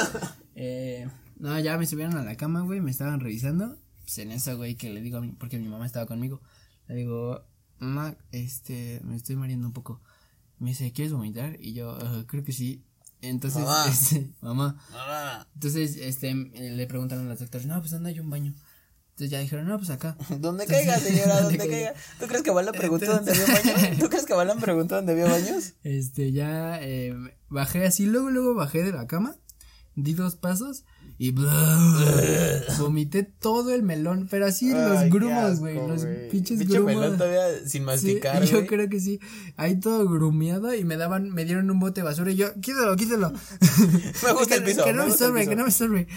eh, 0.57 1.09
no, 1.39 1.59
ya 1.61 1.79
me 1.79 1.87
subieron 1.87 2.17
a 2.17 2.25
la 2.25 2.37
cama, 2.37 2.63
güey, 2.63 2.81
me 2.81 2.91
estaban 2.91 3.21
revisando. 3.21 3.79
Pues 4.01 4.19
en 4.19 4.33
eso, 4.33 4.57
güey, 4.57 4.75
que 4.75 4.91
le 4.91 5.01
digo 5.01 5.19
a 5.19 5.21
mi, 5.21 5.29
porque 5.33 5.59
mi 5.59 5.69
mamá 5.69 5.87
estaba 5.87 6.07
conmigo. 6.07 6.41
Le 6.89 6.97
digo, 6.97 7.45
mamá, 7.79 8.17
este, 8.33 9.01
me 9.05 9.15
estoy 9.15 9.37
mareando 9.37 9.69
un 9.69 9.73
poco. 9.73 10.03
Me 10.59 10.71
dice, 10.71 10.93
¿quieres 10.93 11.13
vomitar? 11.13 11.57
Y 11.61 11.73
yo, 11.75 11.93
"Ah, 11.93 12.25
creo 12.27 12.43
que 12.43 12.53
sí. 12.53 12.85
Entonces, 13.23 13.63
Mamá. 13.63 13.87
este, 13.91 14.31
mamá. 14.41 14.83
Ah, 14.93 15.47
Entonces, 15.55 15.97
este, 15.97 16.35
le 16.35 16.87
preguntaron 16.87 17.27
a 17.27 17.29
los 17.29 17.39
doctores, 17.39 17.67
no, 17.67 17.79
pues 17.79 17.93
¿dónde 17.93 18.11
hay 18.11 18.19
un 18.21 18.31
baño? 18.31 18.55
Entonces 19.21 19.33
ya 19.33 19.41
dijeron, 19.41 19.69
no, 19.69 19.77
pues 19.77 19.91
acá. 19.91 20.17
Donde 20.41 20.65
caiga, 20.67 20.99
señora, 20.99 21.43
donde 21.43 21.59
caiga. 21.59 21.93
¿Tú 22.19 22.27
crees 22.27 22.43
que 22.43 22.51
Balan 22.51 22.73
preguntó 22.75 23.05
dónde 23.05 23.33
había 23.33 23.45
baños? 23.47 23.99
¿Tú 24.01 24.09
crees 24.09 24.25
que 24.25 24.33
Balan 24.33 24.59
preguntó 24.61 24.95
dónde 24.97 25.13
había 25.13 25.27
baños? 25.27 25.75
Este, 25.85 26.33
ya 26.33 26.79
eh, 26.81 27.15
bajé 27.51 27.85
así, 27.85 28.07
luego, 28.07 28.31
luego 28.31 28.55
bajé 28.55 28.83
de 28.83 28.93
la 28.93 29.07
cama, 29.07 29.37
di 29.95 30.15
dos 30.15 30.37
pasos 30.37 30.85
y 31.19 31.35
vomité 32.79 33.25
todo 33.25 33.75
el 33.75 33.83
melón, 33.83 34.27
pero 34.31 34.47
así 34.47 34.73
Ay, 34.73 34.89
los 34.89 35.11
grumos, 35.13 35.59
güey, 35.61 35.75
los 35.75 36.07
pinches 36.31 36.59
Pinche 36.59 36.75
grumos. 36.77 36.95
melón 36.95 37.19
todavía 37.19 37.59
sin 37.61 37.69
Sí, 37.71 37.81
masticar, 37.81 38.43
yo 38.45 38.57
güey. 38.59 38.67
creo 38.67 38.89
que 38.89 39.01
sí. 39.01 39.21
Ahí 39.59 39.79
todo 39.79 40.09
grumeado 40.09 40.75
y 40.75 40.83
me 40.85 40.97
daban, 40.97 41.29
me 41.31 41.45
dieron 41.45 41.71
un 41.71 41.79
bote 41.79 42.01
de 42.01 42.05
basura 42.07 42.31
y 42.31 42.37
yo, 42.37 42.55
quítalo, 42.63 42.97
quítalo. 42.97 43.33
Me 44.25 44.33
gusta 44.33 44.55
el 44.55 44.65
que, 44.65 44.71
piso, 44.71 44.85
que 44.85 44.93
no 44.95 45.01
me 45.01 45.05
el 45.09 45.13
estorbe, 45.13 45.47
que 45.47 45.57
no 45.57 45.65
me 45.65 45.69
estorbe. 45.69 46.09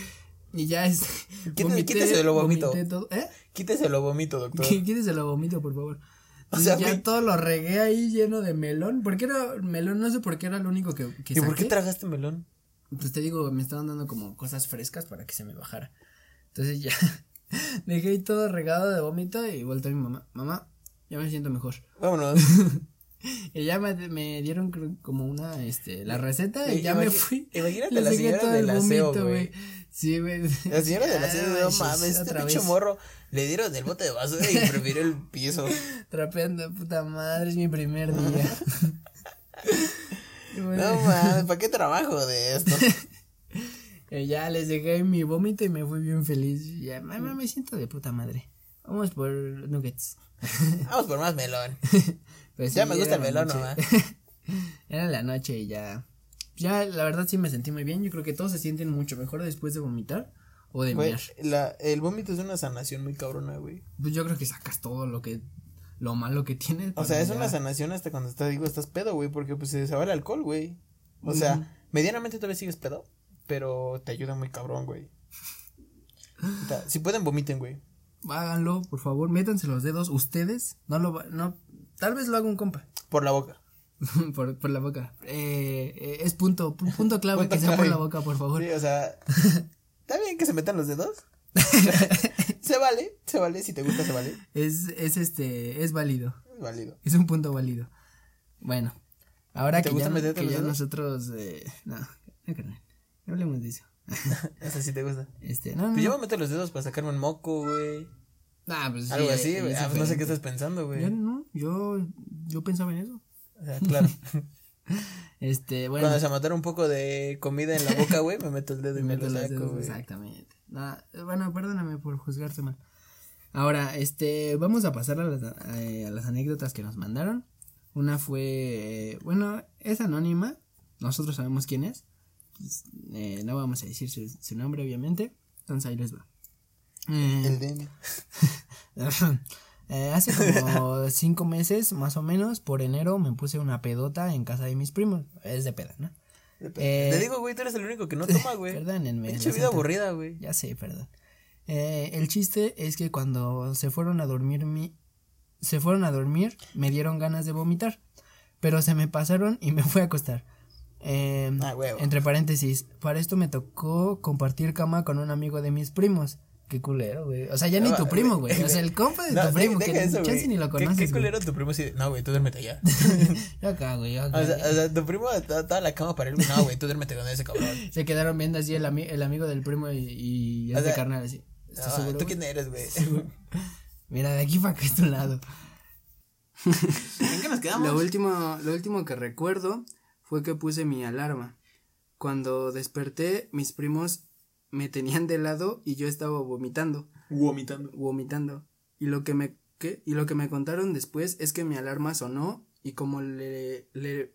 Y 0.53 0.67
ya 0.67 0.85
es. 0.85 1.01
Quítese- 1.55 1.85
quítese 1.85 2.23
lo 2.23 2.33
vomito. 2.33 2.71
todo. 2.87 3.07
¿Eh? 3.11 3.27
Quíteselo 3.53 4.01
vomito, 4.01 4.39
doctor. 4.39 4.65
Quí- 4.65 4.81
Quítese 4.85 5.13
lo 5.13 5.25
vomito, 5.25 5.61
por 5.61 5.73
favor. 5.73 5.99
O 6.51 6.59
sea, 6.59 6.77
ya 6.77 7.01
todo 7.01 7.21
lo 7.21 7.35
regué 7.35 7.79
ahí 7.79 8.11
lleno 8.11 8.41
de 8.41 8.53
melón. 8.53 9.01
Porque 9.01 9.25
era 9.25 9.55
melón, 9.61 9.99
no 9.99 10.11
sé 10.11 10.19
por 10.19 10.37
qué 10.37 10.45
era 10.45 10.59
lo 10.59 10.69
único 10.69 10.93
que, 10.93 11.07
que 11.23 11.33
¿Y 11.33 11.41
por 11.41 11.55
qué 11.55 11.65
tragaste 11.65 12.05
melón? 12.05 12.45
Pues 12.95 13.11
te 13.11 13.21
digo, 13.21 13.51
me 13.51 13.63
estaban 13.63 13.87
dando 13.87 14.05
como 14.05 14.37
cosas 14.37 14.67
frescas 14.67 15.05
para 15.05 15.25
que 15.25 15.33
se 15.33 15.43
me 15.43 15.55
bajara. 15.55 15.91
Entonces 16.49 16.79
ya 16.81 16.91
dejé 17.87 18.09
ahí 18.09 18.19
todo 18.19 18.49
regado 18.51 18.91
de 18.91 19.01
vómito 19.01 19.43
y 19.47 19.63
volteé 19.63 19.91
a 19.91 19.95
mi 19.95 20.01
mamá. 20.01 20.27
Mamá, 20.33 20.67
ya 21.09 21.17
me 21.17 21.27
siento 21.31 21.49
mejor. 21.49 21.73
Vámonos. 21.99 22.39
Y 23.53 23.63
ya 23.63 23.79
me, 23.79 23.95
me 24.09 24.41
dieron 24.41 24.69
como 25.01 25.25
una, 25.25 25.63
este, 25.63 26.03
la 26.05 26.17
receta 26.17 26.71
y 26.73 26.81
ya 26.81 26.93
me 26.93 27.09
fui. 27.09 27.49
imagínate 27.53 28.01
la 28.01 28.11
señora 28.11 28.51
del 28.51 28.69
el 28.69 28.77
aseo, 28.77 29.13
güey. 29.13 29.49
Sí, 29.93 30.19
güey. 30.19 30.41
La 30.65 30.81
señora 30.81 31.05
de 31.05 31.19
la 31.19 31.27
Ah, 31.27 31.29
sede, 31.29 31.61
no 31.61 31.69
mames, 31.69 32.01
este 32.17 32.33
pinche 32.33 32.59
morro 32.61 32.97
le 33.29 33.45
dieron 33.47 33.75
el 33.75 33.83
bote 33.83 34.05
de 34.05 34.09
basura 34.09 34.49
y 34.49 34.55
prefirió 34.69 35.03
el 35.03 35.13
piso. 35.29 35.67
Trapeando, 36.09 36.73
puta 36.73 37.03
madre, 37.03 37.51
es 37.51 37.55
mi 37.55 37.67
primer 37.67 38.11
día. 38.13 38.49
Bueno, 40.55 40.83
No 40.95 41.01
mames, 41.01 41.45
¿para 41.45 41.57
qué 41.59 41.67
trabajo 41.69 42.25
de 42.27 42.55
esto? 42.55 42.75
eh, 44.11 44.27
ya 44.27 44.49
les 44.51 44.67
dejé 44.67 45.03
mi 45.03 45.23
vómito 45.23 45.63
y 45.63 45.69
me 45.69 45.83
fui 45.85 45.99
bien 46.01 46.25
feliz. 46.25 46.79
Ya, 46.79 47.01
mamá, 47.01 47.33
me 47.33 47.47
siento 47.47 47.75
de 47.75 47.87
puta 47.87 48.11
madre. 48.11 48.49
Vamos 48.83 49.11
por 49.11 49.29
nuggets. 49.31 50.17
Vamos 50.89 51.05
por 51.07 51.17
más 51.19 51.33
melón. 51.35 51.77
Pues 52.55 52.73
Ya 52.73 52.83
sí, 52.83 52.89
me 52.89 52.97
gusta 52.97 53.15
el 53.15 53.21
melón, 53.21 53.47
noche. 53.47 53.87
Era 54.89 55.05
la 55.07 55.23
noche 55.23 55.57
y 55.57 55.67
ya. 55.67 56.05
Ya, 56.55 56.85
la 56.85 57.03
verdad 57.03 57.27
sí 57.27 57.37
me 57.37 57.49
sentí 57.49 57.71
muy 57.71 57.83
bien. 57.83 58.03
Yo 58.03 58.11
creo 58.11 58.23
que 58.23 58.33
todos 58.33 58.51
se 58.51 58.59
sienten 58.59 58.89
mucho 58.89 59.17
mejor 59.17 59.41
después 59.43 59.73
de 59.73 59.79
vomitar 59.79 60.33
o 60.71 60.83
de 60.83 60.93
Güey, 60.93 61.15
la, 61.41 61.69
el 61.79 62.01
vómito 62.01 62.33
es 62.33 62.39
una 62.39 62.57
sanación 62.57 63.03
muy 63.03 63.13
cabrona, 63.15 63.57
güey. 63.57 63.83
Pues 64.01 64.13
yo 64.13 64.23
creo 64.25 64.37
que 64.37 64.45
sacas 64.45 64.81
todo 64.81 65.05
lo 65.07 65.21
que. 65.21 65.41
Lo 65.99 66.15
malo 66.15 66.43
que 66.43 66.55
tienes. 66.55 66.93
O 66.95 67.05
sea, 67.05 67.21
es 67.21 67.29
ya- 67.29 67.35
una 67.35 67.47
sanación 67.49 67.91
hasta 67.91 68.11
cuando 68.11 68.29
estás, 68.29 68.49
digo, 68.49 68.65
estás 68.65 68.87
pedo, 68.87 69.13
güey, 69.13 69.29
porque 69.29 69.55
pues 69.55 69.69
se 69.71 69.85
va 69.95 70.03
el 70.03 70.11
alcohol, 70.11 70.43
güey. 70.43 70.77
O 71.21 71.33
sea, 71.33 71.71
medianamente 71.91 72.37
todavía 72.37 72.55
sigues 72.57 72.75
pedo, 72.75 73.05
pero 73.47 74.01
te 74.03 74.11
ayuda 74.11 74.35
muy 74.35 74.49
cabrón, 74.49 74.85
güey. 74.85 75.09
Si 76.87 76.99
pueden, 76.99 77.23
vomiten, 77.23 77.59
güey. 77.59 77.81
Háganlo, 78.29 78.81
por 78.89 78.99
favor. 78.99 79.29
Métanse 79.29 79.67
los 79.67 79.83
dedos. 79.83 80.09
Ustedes. 80.09 80.77
No 80.87 80.99
lo 80.99 81.23
No. 81.29 81.57
Tal 81.97 82.15
vez 82.15 82.27
lo 82.27 82.37
haga 82.37 82.47
un 82.47 82.57
compa. 82.57 82.85
Por 83.09 83.23
la 83.23 83.31
boca. 83.31 83.61
por, 84.35 84.57
por 84.57 84.69
la 84.69 84.79
boca. 84.79 85.13
Eh, 85.23 85.93
eh, 85.95 86.17
es 86.21 86.33
punto. 86.33 86.75
pu- 86.75 86.95
Punto 86.95 87.19
clave 87.19 87.39
Punto 87.43 87.55
que 87.55 87.59
sea 87.59 87.69
por 87.69 87.77
clave. 87.77 87.89
la 87.89 87.97
boca, 87.97 88.21
por 88.21 88.37
favor. 88.37 88.61
Sí, 88.61 88.69
o 88.69 88.79
sea, 88.79 89.05
¿está 90.01 90.19
bien 90.23 90.37
que 90.37 90.45
se 90.45 90.53
metan 90.53 90.77
los 90.77 90.87
dedos? 90.87 91.25
se 92.61 92.77
vale, 92.79 93.17
se 93.25 93.39
vale, 93.39 93.61
si 93.63 93.73
te 93.73 93.83
gusta, 93.83 94.03
se 94.03 94.11
vale. 94.11 94.35
Es, 94.53 94.87
es 94.97 95.17
este. 95.17 95.83
Es 95.83 95.91
válido. 95.91 96.33
Es 96.55 96.59
válido. 96.61 96.97
Es 97.03 97.13
un 97.13 97.27
punto 97.27 97.51
válido. 97.53 97.89
Bueno. 98.59 98.93
Ahora 99.53 99.81
¿Te 99.83 99.89
que 99.89 99.93
gusta 99.93 100.09
ya, 100.19 100.33
que 100.33 100.47
ya 100.47 100.61
nosotros. 100.61 101.29
Eh, 101.37 101.63
no, 101.85 101.99
no, 101.99 102.55
carnal, 102.55 102.81
no 103.27 103.33
hablemos 103.33 103.61
de 103.61 103.69
eso. 103.69 103.83
Esa 104.59 104.81
sí 104.81 104.91
te 104.93 105.03
gusta. 105.03 105.27
Este, 105.41 105.75
no, 105.75 105.87
no. 105.87 105.93
Pues 105.93 106.03
yo 106.03 106.11
me 106.15 106.21
meto 106.21 106.37
los 106.37 106.49
dedos 106.49 106.71
para 106.71 106.83
sacarme 106.83 107.11
un 107.11 107.19
moco, 107.19 107.61
güey. 107.63 108.07
Ah, 108.67 108.89
pues 108.91 109.05
sí, 109.07 109.13
Algo 109.13 109.29
eh, 109.29 109.33
así, 109.33 109.59
güey. 109.59 109.75
Ah, 109.75 109.85
pues 109.89 109.99
no 109.99 110.05
sé 110.07 110.17
qué 110.17 110.23
estás 110.23 110.39
pensando, 110.39 110.87
güey. 110.87 111.01
Yo 111.03 111.09
no, 111.11 111.45
yo, 111.53 111.99
yo 112.47 112.63
pensaba 112.63 112.91
en 112.93 112.97
eso. 112.99 113.21
O 113.63 113.65
sea, 113.65 113.79
claro. 113.79 114.09
Este, 115.39 115.89
bueno. 115.89 116.07
Cuando 116.07 116.19
se 116.19 116.29
mataron 116.29 116.57
un 116.57 116.61
poco 116.61 116.87
de 116.87 117.37
comida 117.41 117.75
en 117.75 117.83
la 117.83 117.95
boca, 117.95 118.19
güey, 118.19 118.37
me 118.37 118.49
meto 118.49 118.73
el 118.73 118.81
dedo 118.81 118.99
y 118.99 119.03
me 119.03 119.15
meto 119.15 119.29
lo 119.29 119.39
saco, 119.41 119.53
dedos. 119.53 119.77
Exactamente. 119.79 120.55
No, 120.67 120.97
bueno, 121.25 121.53
perdóname 121.53 121.97
por 121.97 122.17
juzgarte 122.17 122.61
mal. 122.61 122.77
Ahora, 123.51 123.95
este, 123.97 124.55
vamos 124.55 124.85
a 124.85 124.91
pasar 124.91 125.19
a 125.19 125.25
las, 125.25 125.43
a, 125.43 126.11
las 126.11 126.25
anécdotas 126.25 126.73
que 126.73 126.81
nos 126.81 126.95
mandaron. 126.95 127.45
Una 127.93 128.17
fue, 128.19 128.41
eh, 129.11 129.19
bueno, 129.23 129.63
es 129.79 130.01
anónima. 130.01 130.57
Nosotros 130.99 131.35
sabemos 131.35 131.67
quién 131.67 131.83
es. 131.83 132.05
Pues, 132.57 132.83
eh, 133.13 133.41
no 133.43 133.55
vamos 133.55 133.83
a 133.83 133.85
decir 133.85 134.09
su, 134.09 134.27
su 134.29 134.57
nombre, 134.57 134.83
obviamente. 134.83 135.35
Entonces 135.59 135.89
ahí 135.89 135.97
les 135.97 136.15
va. 136.15 136.25
Eh, 137.09 137.43
El 137.45 137.59
DM. 137.59 137.89
eh, 139.93 140.11
hace 140.13 140.33
como 140.59 141.07
cinco 141.09 141.45
meses, 141.45 141.93
más 141.93 142.17
o 142.17 142.21
menos, 142.23 142.59
por 142.59 142.81
enero, 142.81 143.19
me 143.19 143.31
puse 143.33 143.59
una 143.59 143.81
pedota 143.81 144.33
en 144.33 144.43
casa 144.43 144.65
de 144.65 144.75
mis 144.75 144.91
primos. 144.91 145.23
Es 145.43 145.63
de 145.63 145.73
peda, 145.73 145.93
¿no? 145.99 146.09
Eh, 146.59 147.09
Te 147.11 147.19
digo, 147.19 147.39
güey, 147.39 147.55
tú 147.55 147.61
eres 147.61 147.75
el 147.75 147.85
único 147.85 148.07
que 148.07 148.15
no 148.15 148.25
toma, 148.25 148.53
güey. 148.57 148.73
Perdónenme. 148.73 149.37
Lo 149.37 149.53
vida 149.53 149.67
aburrida, 149.67 150.11
güey. 150.11 150.37
Ya 150.39 150.53
sé, 150.53 150.75
perdón. 150.75 151.07
Eh, 151.67 152.11
el 152.13 152.27
chiste 152.27 152.73
es 152.87 152.97
que 152.97 153.11
cuando 153.11 153.75
se 153.75 153.89
fueron 153.91 154.19
a 154.19 154.25
dormir 154.25 154.65
mi, 154.65 154.93
se 155.61 155.79
fueron 155.79 156.03
a 156.03 156.11
dormir, 156.11 156.57
me 156.73 156.89
dieron 156.91 157.19
ganas 157.19 157.45
de 157.45 157.51
vomitar, 157.51 158.01
pero 158.59 158.81
se 158.81 158.95
me 158.95 159.07
pasaron 159.07 159.57
y 159.61 159.71
me 159.71 159.83
fui 159.83 160.01
a 160.01 160.05
acostar. 160.05 160.43
Eh, 160.99 161.57
Ah, 161.61 161.75
entre 161.99 162.21
paréntesis, 162.21 162.85
para 162.99 163.19
esto 163.19 163.35
me 163.37 163.47
tocó 163.49 164.21
compartir 164.21 164.73
cama 164.73 165.03
con 165.03 165.19
un 165.19 165.31
amigo 165.31 165.61
de 165.61 165.71
mis 165.71 165.91
primos. 165.91 166.39
Qué 166.67 166.81
culero, 166.81 167.25
güey. 167.25 167.47
O 167.49 167.57
sea, 167.57 167.67
ya 167.67 167.79
ni 167.79 167.93
tu 167.93 168.07
primo, 168.07 168.37
güey. 168.37 168.63
O 168.63 168.69
sea, 168.69 168.81
el 168.81 168.93
compa 168.93 169.25
de 169.25 169.33
No, 169.33 169.47
tu 169.47 169.53
primo, 169.53 169.77
deja 169.79 169.91
que 169.91 170.03
eso, 170.05 170.17
chance 170.17 170.31
güey. 170.33 170.47
ni 170.47 170.57
lo 170.57 170.65
¿Qué- 170.67 170.85
conoces. 170.85 170.97
¿Qué, 170.97 171.11
culero 171.11 171.39
tu 171.39 171.53
primo 171.53 171.71
de, 171.71 171.91
No, 171.93 172.09
güey, 172.09 172.23
tú 172.23 172.31
duérmete 172.31 172.57
allá. 172.59 172.81
Yo 173.61 173.69
acá, 173.69 173.95
güey. 173.97 174.13
yo 174.15 174.23
acá. 174.23 174.39
o, 174.39 174.45
sea, 174.45 174.55
o 174.57 174.73
sea, 174.73 174.93
tu 174.93 175.05
primo 175.05 175.25
toda, 175.47 175.81
la 175.81 175.93
cama 175.93 176.15
para 176.15 176.31
él. 176.31 176.37
No, 176.37 176.63
güey, 176.63 176.77
tú 176.77 176.87
duérmete 176.87 177.15
con 177.15 177.27
ese 177.27 177.43
cabrón. 177.43 177.69
Se 177.91 178.05
quedaron 178.05 178.37
viendo 178.37 178.57
así 178.57 178.73
el, 178.73 178.85
ami- 178.85 179.07
el 179.07 179.21
amigo 179.21 179.45
del 179.45 179.61
primo 179.61 179.91
y, 179.91 179.97
y 180.69 180.73
O 180.73 180.77
este 180.77 180.89
sea, 180.89 180.95
carnal 180.95 181.23
así. 181.23 181.43
¿Estás 181.69 181.93
Ah, 181.93 181.95
seguro, 181.97 182.17
¿Tú 182.17 182.25
quién 182.25 182.41
eres, 182.41 182.69
güey? 182.69 182.83
Mira, 184.09 184.31
de 184.33 184.41
aquí 184.41 184.57
para 184.59 184.73
acá 184.73 184.85
es 184.85 184.95
tu 184.95 185.05
lado. 185.05 185.39
¿En 186.65 187.41
qué 187.41 187.49
nos 187.49 187.59
quedamos? 187.61 187.87
Lo 187.87 187.95
último, 187.97 188.57
lo 188.63 188.73
último 188.73 189.05
que 189.05 189.15
recuerdo 189.15 189.83
fue 190.21 190.43
que 190.43 190.55
puse 190.55 190.85
mi 190.85 191.03
alarma. 191.03 191.57
Cuando 192.17 192.71
desperté, 192.71 193.49
mis 193.51 193.73
primos 193.73 194.25
me 194.73 194.89
tenían 194.89 195.27
de 195.27 195.37
lado 195.37 195.81
y 195.85 195.95
yo 195.95 196.07
estaba 196.07 196.39
vomitando, 196.41 197.07
Vomitando. 197.29 197.91
vomitando. 197.91 198.65
Y 198.99 199.05
lo 199.05 199.23
que 199.23 199.33
me 199.35 199.55
¿qué? 199.77 200.01
y 200.05 200.13
lo 200.15 200.25
que 200.25 200.33
me 200.35 200.49
contaron 200.49 200.93
después 200.93 201.37
es 201.39 201.53
que 201.53 201.63
mi 201.63 201.75
alarma 201.75 202.13
sonó 202.15 202.65
y 202.81 202.93
como 202.93 203.21
le 203.21 203.87
le 203.93 204.33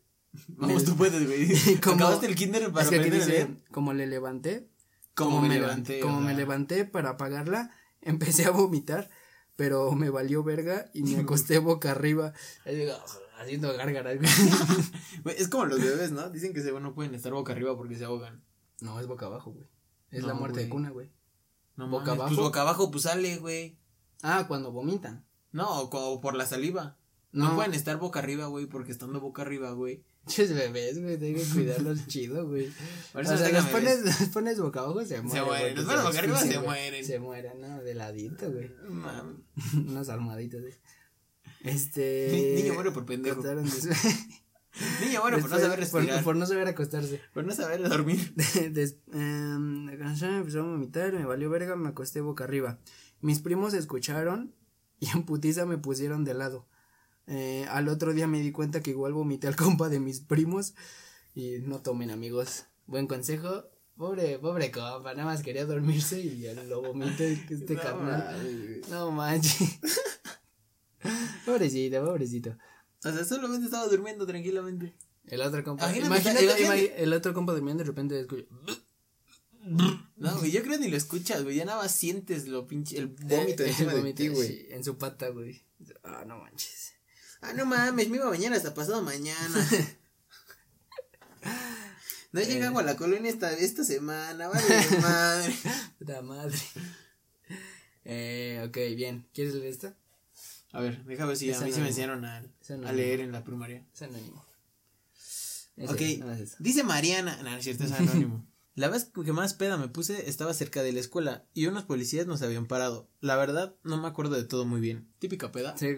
Vamos, 0.49 0.83
me- 0.83 0.89
tú 0.89 0.97
puedes, 0.97 1.27
güey. 1.27 1.81
Como- 1.83 1.97
Acabaste 1.97 2.27
el 2.27 2.37
kinder 2.37 2.71
para 2.73 2.85
es 2.85 2.91
que 2.91 3.11
dice, 3.11 3.27
leer. 3.31 3.57
como 3.73 3.93
le 3.95 4.07
levanté, 4.07 4.69
Como 5.15 5.41
me 5.41 5.49
levan- 5.49 5.61
levanté, 5.61 6.01
como 6.01 6.21
me 6.21 6.35
levanté 6.35 6.85
para 6.85 7.11
apagarla, 7.11 7.71
empecé 8.03 8.45
a 8.45 8.51
vomitar, 8.51 9.11
pero 9.57 9.91
me 9.93 10.11
valió 10.11 10.45
verga 10.45 10.89
y 10.95 11.03
me 11.03 11.17
acosté 11.23 11.59
boca 11.59 11.91
arriba, 11.91 12.33
digo, 12.65 12.93
haciendo 13.41 13.73
gárgaras. 13.77 14.19
Güey, 15.25 15.37
es 15.37 15.49
como 15.49 15.65
los 15.65 15.81
bebés, 15.81 16.13
¿no? 16.13 16.31
Dicen 16.31 16.53
que 16.53 16.63
se, 16.63 16.71
no 16.73 16.95
pueden 16.95 17.15
estar 17.15 17.33
boca 17.33 17.53
arriba 17.53 17.77
porque 17.77 17.97
se 17.97 18.05
ahogan. 18.05 18.45
No, 18.81 19.01
es 19.01 19.07
boca 19.09 19.27
abajo, 19.27 19.51
güey. 19.53 19.67
Es 20.11 20.25
la 20.25 20.35
muerte 20.35 20.61
de 20.61 20.69
cuna, 20.69 20.91
güey. 20.91 21.11
No 21.77 21.89
¿Boca 21.89 22.07
mames, 22.07 22.21
abajo? 22.21 22.35
Pues 22.35 22.47
boca 22.47 22.61
abajo, 22.63 22.91
pues 22.91 23.05
sale, 23.05 23.37
güey. 23.39 23.79
Ah, 24.23 24.47
cuando 24.49 24.73
vomitan. 24.73 25.25
No, 25.53 25.81
o 25.81 26.21
por 26.21 26.35
la 26.35 26.47
saliva. 26.47 26.97
No, 27.31 27.51
No. 27.51 27.55
pueden 27.57 27.75
estar 27.75 27.99
boca 27.99 28.19
arriba, 28.21 28.47
güey, 28.47 28.67
porque 28.67 28.91
estando 28.91 29.21
boca 29.21 29.43
arriba, 29.43 29.71
güey. 29.73 30.03
Chis 30.27 30.53
bebés, 30.55 31.01
güey, 31.01 31.19
que 31.19 31.43
cuidarlos 31.53 32.07
chido, 32.09 32.47
güey. 32.49 32.71
Por 33.13 33.21
O 33.21 33.25
eso 33.25 33.37
sea, 33.37 33.47
déjame 33.49 33.63
los 33.63 33.71
pones, 33.71 34.21
los 34.21 34.29
pones 34.31 34.61
boca 34.61 34.81
abajo, 34.81 35.05
se 35.05 35.21
mueren. 35.23 35.45
mueren, 35.47 35.75
güey, 35.75 35.75
los 35.75 35.85
se 35.85 35.91
pones 35.91 36.05
boca 36.05 36.19
arriba, 36.19 36.39
se 36.41 36.47
güey. 36.57 36.67
mueren. 36.67 37.05
Se 37.05 37.19
mueren, 37.19 37.61
¿no? 37.61 37.83
De 37.83 37.95
ladito, 37.95 38.51
güey. 38.51 38.71
Unas 39.89 40.09
almohaditas, 40.09 40.61
güey. 40.63 40.75
Este. 41.61 42.29
Ni- 42.33 42.63
niño 42.63 42.75
muere 42.75 42.91
por 42.93 43.05
pendejo. 43.07 43.43
Niño 45.05 45.23
bueno 45.23 45.39
por 45.39 45.51
no 45.51 45.59
saber 45.59 45.79
respirar. 45.81 46.17
Por, 46.17 46.25
por 46.25 46.37
no 46.37 46.47
saber 46.47 46.69
acostarse. 46.69 47.21
Por 47.35 47.45
no 47.45 47.53
saber 47.53 47.87
dormir. 47.89 48.35
Des- 48.73 48.99
em, 49.13 49.89
empezó 49.89 50.27
a 50.61 50.63
vomitar, 50.63 51.13
me 51.13 51.25
valió 51.25 51.51
verga, 51.51 51.75
me 51.77 51.89
acosté 51.89 52.21
boca 52.21 52.45
arriba. 52.45 52.79
Mis 53.21 53.41
primos 53.41 53.75
escucharon 53.75 54.55
y 55.01 55.09
en 55.11 55.25
putiza 55.25 55.67
me 55.67 55.79
pusieron 55.79 56.25
de 56.25 56.35
lado. 56.35 56.69
Eh, 57.27 57.67
al 57.71 57.89
otro 57.89 58.15
día 58.15 58.27
me 58.27 58.41
di 58.41 58.53
cuenta 58.53 58.81
que 58.83 58.91
igual 58.91 59.13
vomité 59.13 59.49
al 59.49 59.57
compa 59.57 59.89
de 59.89 60.01
mis 60.01 60.21
primos 60.21 60.75
y 61.35 61.59
no 61.61 61.81
tomen 61.81 62.11
amigos. 62.11 62.67
Buen 62.87 63.07
consejo. 63.07 63.65
Pobre, 63.97 64.39
pobre 64.39 64.71
compa, 64.71 65.13
nada 65.15 65.25
más 65.25 65.43
quería 65.43 65.67
dormirse 65.67 66.21
y 66.21 66.39
ya 66.41 66.55
lo 66.55 66.81
vomité 66.83 67.33
este 67.51 67.75
No 67.75 67.81
carnal. 67.81 68.81
No 68.91 69.11
manches. 69.11 69.81
pobrecito, 71.45 72.05
pobrecito. 72.05 72.57
O 73.05 73.13
sea, 73.13 73.25
solamente 73.25 73.67
estaba 73.67 73.87
durmiendo 73.87 74.27
tranquilamente. 74.27 74.95
El 75.27 75.41
otro 75.43 75.63
compa. 75.63 75.85
Imagínate, 75.95 76.45
imagínate. 76.45 76.63
ima- 76.65 76.93
el 76.97 77.13
otro 77.13 77.35
compa 77.35 77.53
durmiendo 77.53 77.83
de 77.83 77.87
repente 77.89 78.19
escucha. 78.21 78.45
No, 80.17 80.37
güey, 80.39 80.51
yo 80.51 80.63
creo 80.63 80.79
que 80.79 80.85
ni 80.85 80.91
lo 80.91 80.97
escuchas, 80.97 81.43
güey. 81.45 81.57
Ya 81.57 81.65
nada 81.65 81.83
más 81.83 81.93
sientes 81.93 82.49
lo 82.49 82.67
pinche, 82.67 82.97
el 82.99 83.09
vómito 83.09 83.63
Eh, 83.63 83.69
encima 83.69 83.93
de 83.93 83.99
vómito, 83.99 84.17
ti, 84.17 84.29
güey. 84.29 84.49
sí, 84.49 84.67
en 84.71 84.83
su 84.83 84.97
pata, 84.97 85.29
güey. 85.29 85.63
Ah, 86.03 86.25
no 86.27 86.39
manches. 86.39 86.93
Ah, 87.41 87.53
no 87.53 87.67
mames, 87.67 88.09
me 88.09 88.17
iba 88.17 88.29
mañana 88.31 88.57
hasta 88.57 88.75
pasado 88.75 89.03
mañana. 89.03 89.69
No 92.33 92.41
he 92.41 92.45
llegado 92.47 92.79
a 92.79 92.83
la 92.83 92.97
colonia 92.97 93.31
esta, 93.31 93.51
esta 93.53 93.85
semana, 93.85 94.49
vale 94.49 94.67
madre. 95.01 95.57
Puta 95.99 96.21
madre. 96.21 96.59
Eh, 98.05 98.63
ok, 98.69 98.77
bien. 98.97 99.27
¿Quieres 99.33 99.55
leer 99.55 99.67
esta? 99.73 99.97
A 100.73 100.81
ver, 100.81 101.05
déjame 101.05 101.29
ver 101.29 101.37
si 101.37 101.51
Es 101.51 101.61
a 101.61 101.65
mí 101.65 101.73
se 101.73 101.81
me 101.81 101.89
enseñaron 101.89 102.25
a, 102.25 102.43
leer 102.93 103.21
en 103.21 103.33
la 103.33 103.45
primaria. 103.45 103.85
Es 103.95 104.03
anónimo. 104.03 104.45
Ese, 105.77 105.93
Ok, 105.93 106.57
dice 106.59 106.83
Mariana, 106.83 107.37
no, 107.43 107.51
no 107.51 107.57
es 107.57 107.65
cierto, 107.65 107.85
es 107.85 107.93
anónimo. 107.93 108.45
La 108.75 108.89
vez 108.89 109.11
que 109.25 109.33
más 109.33 109.55
peda 109.55 109.77
me 109.77 109.89
puse 109.89 110.31
estaba 110.31 110.55
cerca 110.55 110.85
de 110.85 110.93
la 110.93 111.01
escuela 111.01 111.45
y 111.53 111.67
unos 111.67 111.83
policías 111.83 112.29
nos 112.29 112.43
habían 112.43 112.67
parado. 112.67 113.11
La 113.21 113.35
verdad, 113.35 113.75
no 113.83 114.01
me 114.01 114.07
acuerdo 114.07 114.37
de 114.37 114.45
todo 114.45 114.67
muy 114.67 114.81
bien. 114.81 115.09
Típica 115.19 115.51
peda. 115.51 115.77
Sí. 115.77 115.97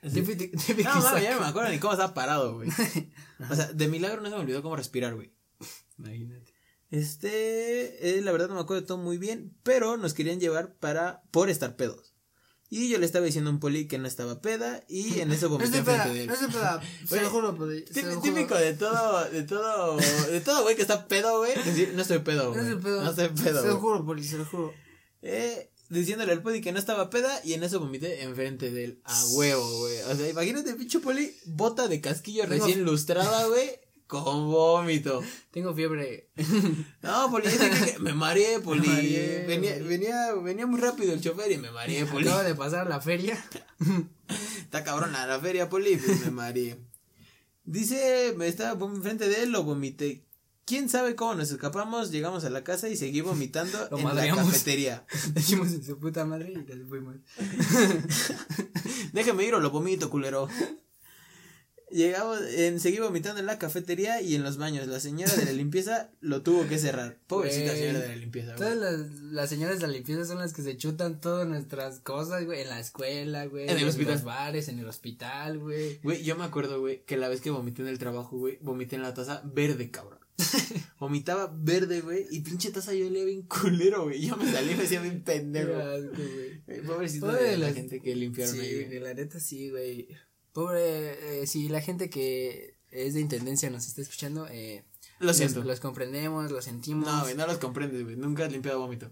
Típico, 0.00 0.56
típico 0.64 0.90
No, 0.90 0.98
Isaac. 1.00 1.22
ya 1.22 1.34
no 1.34 1.40
me 1.40 1.46
acuerdo 1.46 1.70
ni 1.70 1.80
cómo 1.80 1.92
estaba 1.92 2.14
parado, 2.14 2.54
güey. 2.54 2.70
O 3.50 3.54
sea, 3.56 3.72
de 3.72 3.88
milagro 3.88 4.20
no 4.20 4.28
se 4.28 4.36
me 4.36 4.42
olvidó 4.42 4.62
cómo 4.62 4.76
respirar, 4.76 5.16
güey. 5.16 5.32
Imagínate. 5.98 6.52
Este, 6.92 8.16
eh, 8.16 8.22
la 8.22 8.30
verdad 8.30 8.48
no 8.48 8.54
me 8.54 8.60
acuerdo 8.60 8.82
de 8.82 8.86
todo 8.86 8.98
muy 8.98 9.18
bien, 9.18 9.52
pero 9.64 9.96
nos 9.96 10.14
querían 10.14 10.38
llevar 10.38 10.74
para, 10.74 11.22
por 11.32 11.50
estar 11.50 11.74
pedos. 11.74 12.11
Y 12.74 12.88
yo 12.88 12.96
le 12.96 13.04
estaba 13.04 13.26
diciendo 13.26 13.50
a 13.50 13.52
un 13.52 13.60
poli 13.60 13.86
que 13.86 13.98
no 13.98 14.08
estaba 14.08 14.40
peda 14.40 14.82
y 14.88 15.20
en 15.20 15.30
eso 15.30 15.48
No 15.50 15.58
vomité 15.58 15.76
enfrente 15.76 16.04
peda, 16.04 16.14
de 16.14 16.22
él. 16.22 16.26
no 16.28 16.48
peda. 16.48 16.80
Se 17.06 17.20
lo 17.20 17.28
juro, 17.28 17.52
lo 17.52 18.22
Típico, 18.22 18.54
de 18.54 18.72
todo, 18.72 19.24
de 19.28 19.42
todo, 19.42 19.98
de 19.98 20.40
todo 20.40 20.62
güey 20.62 20.74
que 20.74 20.80
está 20.80 21.06
pedo, 21.06 21.36
güey. 21.40 21.52
Decir, 21.54 21.92
no 21.94 22.00
estoy 22.00 22.20
pedo, 22.20 22.44
No 22.44 22.50
güey. 22.54 22.64
se 22.64 22.76
pedo. 22.76 23.04
No 23.04 23.10
estoy 23.10 23.28
pedo, 23.28 23.60
Se 23.60 23.68
lo 23.68 23.78
juro, 23.78 24.06
poli, 24.06 24.24
se 24.24 24.38
lo 24.38 24.46
juro. 24.46 24.72
Eh, 25.20 25.70
diciéndole 25.90 26.32
al 26.32 26.40
poli 26.40 26.62
que 26.62 26.72
no 26.72 26.78
estaba 26.78 27.10
peda 27.10 27.42
y 27.44 27.52
en 27.52 27.62
eso 27.62 27.78
vomité 27.78 28.22
enfrente 28.22 28.70
de 28.70 28.84
él. 28.84 29.00
A 29.04 29.22
huevo, 29.32 29.78
güey. 29.80 29.98
O 30.10 30.16
sea, 30.16 30.30
imagínate, 30.30 30.72
pinche 30.74 30.98
poli, 31.00 31.36
bota 31.44 31.88
de 31.88 32.00
casquillo 32.00 32.46
recién 32.46 32.84
lustrada, 32.84 33.48
güey, 33.48 33.70
con 34.12 34.50
vómito. 34.50 35.22
Tengo 35.50 35.74
fiebre. 35.74 36.28
No, 37.02 37.30
poli, 37.30 37.48
que- 37.48 37.98
me 37.98 38.12
mareé, 38.12 38.60
poli. 38.64 38.86
Me 38.86 38.94
mareé, 38.94 39.46
venía, 39.46 39.78
venía, 39.82 40.34
venía 40.34 40.66
muy 40.66 40.78
rápido 40.78 41.14
el 41.14 41.20
chofer 41.22 41.50
y 41.50 41.56
me 41.56 41.70
mareé, 41.70 42.04
poli. 42.12 42.26
Acaba 42.28 42.42
de 42.42 42.54
pasar 42.54 42.86
la 42.88 43.00
feria. 43.00 43.42
Está 44.60 44.84
cabrón 44.84 45.16
a 45.16 45.26
la 45.26 45.40
feria, 45.40 45.68
poli, 45.70 45.96
pues 45.96 46.20
me 46.26 46.30
mareé. 46.30 46.78
Dice, 47.64 48.34
me 48.36 48.48
estaba 48.48 48.84
enfrente 48.86 49.28
de 49.28 49.44
él, 49.44 49.50
lo 49.50 49.62
vomité. 49.64 50.26
¿Quién 50.66 50.88
sabe 50.90 51.16
cómo 51.16 51.34
nos 51.34 51.50
escapamos? 51.50 52.10
Llegamos 52.10 52.44
a 52.44 52.50
la 52.50 52.62
casa 52.62 52.88
y 52.88 52.96
seguí 52.96 53.20
vomitando 53.22 53.88
Lo 53.90 53.98
en 53.98 54.14
la 54.14 54.34
cafetería. 54.36 55.04
Dijimos 55.34 55.68
en 55.72 55.82
su 55.82 55.98
puta 55.98 56.24
madre 56.24 56.52
y 56.52 56.56
nos 56.56 56.88
fuimos. 56.88 57.16
Déjeme 59.12 59.44
ir 59.44 59.54
o 59.54 59.60
lo 59.60 59.70
vomito, 59.70 60.08
culero. 60.10 60.48
Llegamos, 61.92 62.40
en, 62.54 62.80
seguí 62.80 62.98
vomitando 62.98 63.40
en 63.40 63.46
la 63.46 63.58
cafetería 63.58 64.20
y 64.22 64.34
en 64.34 64.42
los 64.42 64.56
baños. 64.56 64.86
La 64.86 64.98
señora 65.00 65.34
de 65.34 65.44
la 65.44 65.52
limpieza 65.52 66.10
lo 66.20 66.42
tuvo 66.42 66.66
que 66.66 66.78
cerrar. 66.78 67.18
Pobrecita 67.26 67.72
señora 67.74 68.00
de 68.00 68.08
la 68.08 68.16
limpieza, 68.16 68.54
Todas 68.54 68.78
güey. 68.78 68.90
las, 68.98 69.10
las 69.20 69.50
señoras 69.50 69.78
de 69.80 69.86
la 69.86 69.92
limpieza 69.92 70.24
son 70.24 70.38
las 70.38 70.52
que 70.52 70.62
se 70.62 70.76
chutan 70.76 71.20
todas 71.20 71.46
nuestras 71.46 72.00
cosas, 72.00 72.44
güey, 72.44 72.62
en 72.62 72.68
la 72.68 72.80
escuela, 72.80 73.46
güey. 73.46 73.68
En 73.68 73.76
el 73.78 73.88
hospital. 73.88 74.14
los 74.14 74.24
bares, 74.24 74.68
en 74.68 74.78
el 74.78 74.86
hospital, 74.88 75.58
güey. 75.58 76.00
Güey, 76.02 76.22
yo 76.24 76.36
me 76.36 76.44
acuerdo, 76.44 76.80
güey, 76.80 77.04
que 77.04 77.16
la 77.16 77.28
vez 77.28 77.40
que 77.40 77.50
vomité 77.50 77.82
en 77.82 77.88
el 77.88 77.98
trabajo, 77.98 78.36
güey, 78.38 78.58
vomité 78.62 78.96
en 78.96 79.02
la 79.02 79.14
taza 79.14 79.42
verde, 79.44 79.90
cabrón. 79.90 80.18
Vomitaba 80.98 81.52
verde, 81.54 82.00
güey, 82.00 82.26
y 82.30 82.40
pinche 82.40 82.70
taza 82.70 82.94
yo 82.94 83.06
olía 83.06 83.24
bien 83.24 83.42
culero, 83.42 84.04
güey. 84.04 84.26
Yo 84.26 84.36
me 84.36 84.50
salí 84.50 84.72
y 84.72 84.74
me 84.76 84.84
hacía 84.84 85.00
bien 85.02 85.22
pendejo. 85.22 85.72
Qué 85.72 85.82
asco, 85.82 86.22
güey. 86.66 86.80
Pobrecito 86.86 87.26
Pobre 87.26 87.42
de 87.42 87.50
de 87.50 87.58
la 87.58 87.66
las- 87.66 87.74
gente 87.74 88.00
que 88.00 88.14
limpiaron 88.16 88.54
Sí, 88.54 88.60
ahí, 88.60 88.84
güey. 88.86 89.00
la 89.00 89.14
neta 89.14 89.38
sí, 89.40 89.70
güey. 89.70 90.08
Pobre, 90.52 91.42
eh, 91.42 91.46
si 91.46 91.68
la 91.68 91.80
gente 91.80 92.10
que 92.10 92.76
es 92.90 93.14
de 93.14 93.20
intendencia 93.20 93.70
nos 93.70 93.86
está 93.86 94.02
escuchando, 94.02 94.46
eh, 94.48 94.84
Lo 95.18 95.32
siento. 95.32 95.60
Los, 95.60 95.66
los 95.66 95.80
comprendemos, 95.80 96.50
los 96.50 96.64
sentimos. 96.64 97.06
No, 97.06 97.22
güey, 97.22 97.34
no 97.34 97.46
los 97.46 97.58
comprendes, 97.58 98.02
güey. 98.04 98.16
Nunca 98.16 98.44
has 98.44 98.52
limpiado 98.52 98.80
vómito. 98.80 99.10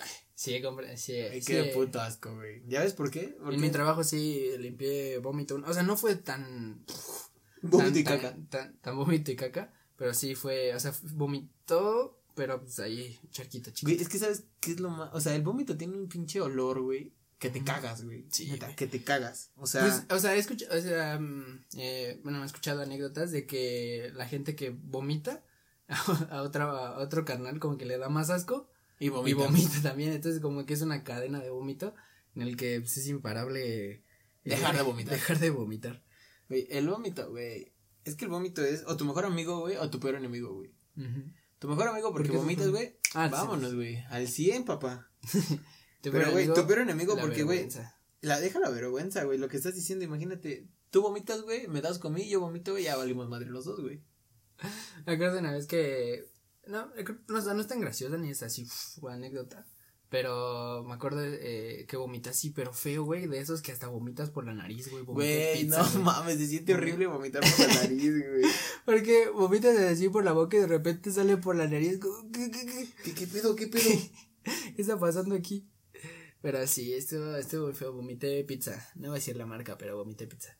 Ay, 0.00 0.08
Sí, 0.38 0.62
sí, 0.96 1.14
Ay, 1.14 1.42
sí. 1.42 1.52
qué 1.52 1.72
puto 1.74 2.00
asco, 2.00 2.32
güey. 2.32 2.62
¿Ya 2.68 2.82
ves 2.84 2.92
por 2.92 3.10
qué? 3.10 3.36
En 3.50 3.60
mi 3.60 3.70
trabajo 3.70 4.04
sí 4.04 4.52
limpié 4.60 5.18
vómito. 5.18 5.60
O 5.66 5.74
sea, 5.74 5.82
no 5.82 5.96
fue 5.96 6.14
tan. 6.14 6.84
Vómito 7.60 7.98
y 7.98 8.04
caca. 8.04 8.30
Tan, 8.30 8.46
tan, 8.46 8.78
tan 8.78 8.96
vómito 8.96 9.32
y 9.32 9.36
caca. 9.36 9.74
Pero 9.96 10.14
sí 10.14 10.36
fue. 10.36 10.76
O 10.76 10.78
sea, 10.78 10.94
vomitó. 11.14 12.20
Pero 12.36 12.60
pues 12.60 12.78
ahí, 12.78 13.18
charquito, 13.32 13.72
chiquito. 13.72 13.88
Güey, 13.88 14.00
es 14.00 14.08
que 14.08 14.18
sabes 14.20 14.44
qué 14.60 14.70
es 14.70 14.78
lo 14.78 14.90
más. 14.90 15.10
O 15.12 15.20
sea, 15.20 15.34
el 15.34 15.42
vómito 15.42 15.76
tiene 15.76 15.96
un 15.96 16.08
pinche 16.08 16.40
olor, 16.40 16.82
güey. 16.82 17.12
Que 17.38 17.50
te 17.50 17.62
cagas, 17.62 18.04
güey. 18.04 18.26
Sí, 18.30 18.50
Neta, 18.50 18.66
güey. 18.66 18.76
que 18.76 18.86
te 18.86 19.02
cagas. 19.04 19.52
O 19.56 19.66
sea. 19.66 19.82
Pues, 19.82 20.04
o 20.10 20.18
sea, 20.18 20.34
he 20.34 20.38
escuchado, 20.38 20.76
o 20.76 20.82
sea, 20.82 21.18
mm, 21.20 21.60
eh, 21.76 22.20
bueno, 22.24 22.42
he 22.42 22.46
escuchado 22.46 22.82
anécdotas 22.82 23.30
de 23.30 23.46
que 23.46 24.10
la 24.14 24.26
gente 24.26 24.56
que 24.56 24.70
vomita 24.70 25.44
a, 25.88 26.42
otra, 26.42 26.64
a 26.64 26.98
otro 26.98 27.24
carnal 27.24 27.60
como 27.60 27.78
que 27.78 27.86
le 27.86 27.96
da 27.98 28.08
más 28.08 28.30
asco 28.30 28.68
y 28.98 29.06
y 29.06 29.08
vomita. 29.10 29.36
vomita 29.44 29.80
también, 29.82 30.12
entonces 30.12 30.40
como 30.40 30.66
que 30.66 30.74
es 30.74 30.82
una 30.82 31.04
cadena 31.04 31.38
de 31.40 31.50
vómito 31.50 31.94
en 32.34 32.42
el 32.42 32.56
que 32.56 32.80
pues, 32.80 32.96
es 32.96 33.06
imparable 33.06 33.90
eh, 33.92 34.04
Dejar 34.44 34.76
de 34.76 34.82
vomitar. 34.82 35.12
Dejar 35.14 35.38
de 35.38 35.50
vomitar. 35.50 36.02
Güey, 36.48 36.66
el 36.70 36.88
vómito, 36.88 37.30
güey. 37.30 37.72
Es 38.04 38.16
que 38.16 38.24
el 38.24 38.30
vómito 38.30 38.64
es 38.64 38.84
o 38.86 38.96
tu 38.96 39.04
mejor 39.04 39.26
amigo, 39.26 39.60
güey, 39.60 39.76
o 39.76 39.90
tu 39.90 40.00
peor 40.00 40.14
enemigo, 40.14 40.54
güey. 40.54 40.72
Tu 41.58 41.68
mejor 41.68 41.88
amigo 41.88 42.10
porque 42.12 42.28
¿Por 42.28 42.36
qué? 42.36 42.42
vomitas, 42.42 42.68
güey. 42.70 42.96
Ah, 43.14 43.28
vámonos, 43.28 43.74
güey. 43.74 43.98
Al 44.10 44.26
100, 44.26 44.64
papá. 44.64 45.10
Pero, 46.02 46.30
güey, 46.32 46.46
tu 46.52 46.66
peor 46.66 46.80
enemigo 46.80 47.16
porque, 47.20 47.42
güey, 47.42 47.68
la 48.20 48.40
deja 48.40 48.58
la 48.60 48.70
vergüenza, 48.70 49.24
güey. 49.24 49.38
Lo 49.38 49.48
que 49.48 49.56
estás 49.56 49.74
diciendo, 49.74 50.04
imagínate. 50.04 50.66
Tú 50.90 51.02
vomitas, 51.02 51.42
güey, 51.42 51.68
me 51.68 51.82
das 51.82 51.98
conmigo, 51.98 52.26
yo 52.28 52.40
vomito, 52.40 52.72
güey, 52.72 52.84
ya 52.84 52.96
valimos 52.96 53.28
madre 53.28 53.50
los 53.50 53.66
dos, 53.66 53.80
güey. 53.80 54.02
Me 55.06 55.12
acuerdo 55.14 55.38
una 55.38 55.52
vez 55.52 55.66
que. 55.66 56.30
No, 56.66 56.90
eh, 56.96 57.04
no, 57.28 57.40
no 57.54 57.60
es 57.60 57.66
tan 57.66 57.80
graciosa 57.80 58.16
ni 58.16 58.30
es 58.30 58.42
así, 58.42 58.64
uf, 58.64 59.04
anécdota. 59.04 59.66
Pero 60.10 60.84
me 60.84 60.94
acuerdo 60.94 61.20
eh, 61.22 61.84
que 61.86 61.98
vomité 61.98 62.30
así, 62.30 62.50
pero 62.50 62.72
feo, 62.72 63.04
güey. 63.04 63.26
De 63.26 63.38
esos 63.38 63.60
que 63.60 63.72
hasta 63.72 63.88
vomitas 63.88 64.30
por 64.30 64.46
la 64.46 64.54
nariz, 64.54 64.90
güey. 64.90 65.04
Güey, 65.04 65.64
no 65.64 65.76
güey. 65.76 66.02
mames, 66.02 66.38
se 66.38 66.46
siente 66.46 66.72
horrible 66.72 67.06
vomitar 67.06 67.42
por 67.42 67.68
la 67.68 67.74
nariz, 67.74 68.10
güey. 68.10 68.42
Porque 68.86 69.28
vomitas 69.28 69.76
así 69.78 70.08
por 70.08 70.24
la 70.24 70.32
boca 70.32 70.56
y 70.56 70.60
de 70.60 70.66
repente 70.66 71.10
sale 71.10 71.36
por 71.36 71.56
la 71.56 71.68
nariz. 71.68 72.00
¿Qué, 72.32 72.50
qué, 72.50 72.66
qué, 72.66 72.88
¿Qué, 73.04 73.14
qué 73.14 73.26
pedo, 73.26 73.54
qué 73.54 73.66
pedo? 73.66 73.82
qué 74.44 74.80
está 74.80 74.98
pasando 74.98 75.34
aquí? 75.34 75.68
Pero 76.40 76.66
sí, 76.66 76.92
estuvo, 76.92 77.36
estuvo 77.36 77.66
muy 77.66 77.74
feo. 77.74 77.92
Vomité 77.92 78.44
pizza. 78.44 78.88
No 78.94 79.08
voy 79.08 79.16
a 79.16 79.20
decir 79.20 79.36
la 79.36 79.46
marca, 79.46 79.76
pero 79.76 79.96
vomité 79.96 80.26
pizza. 80.26 80.56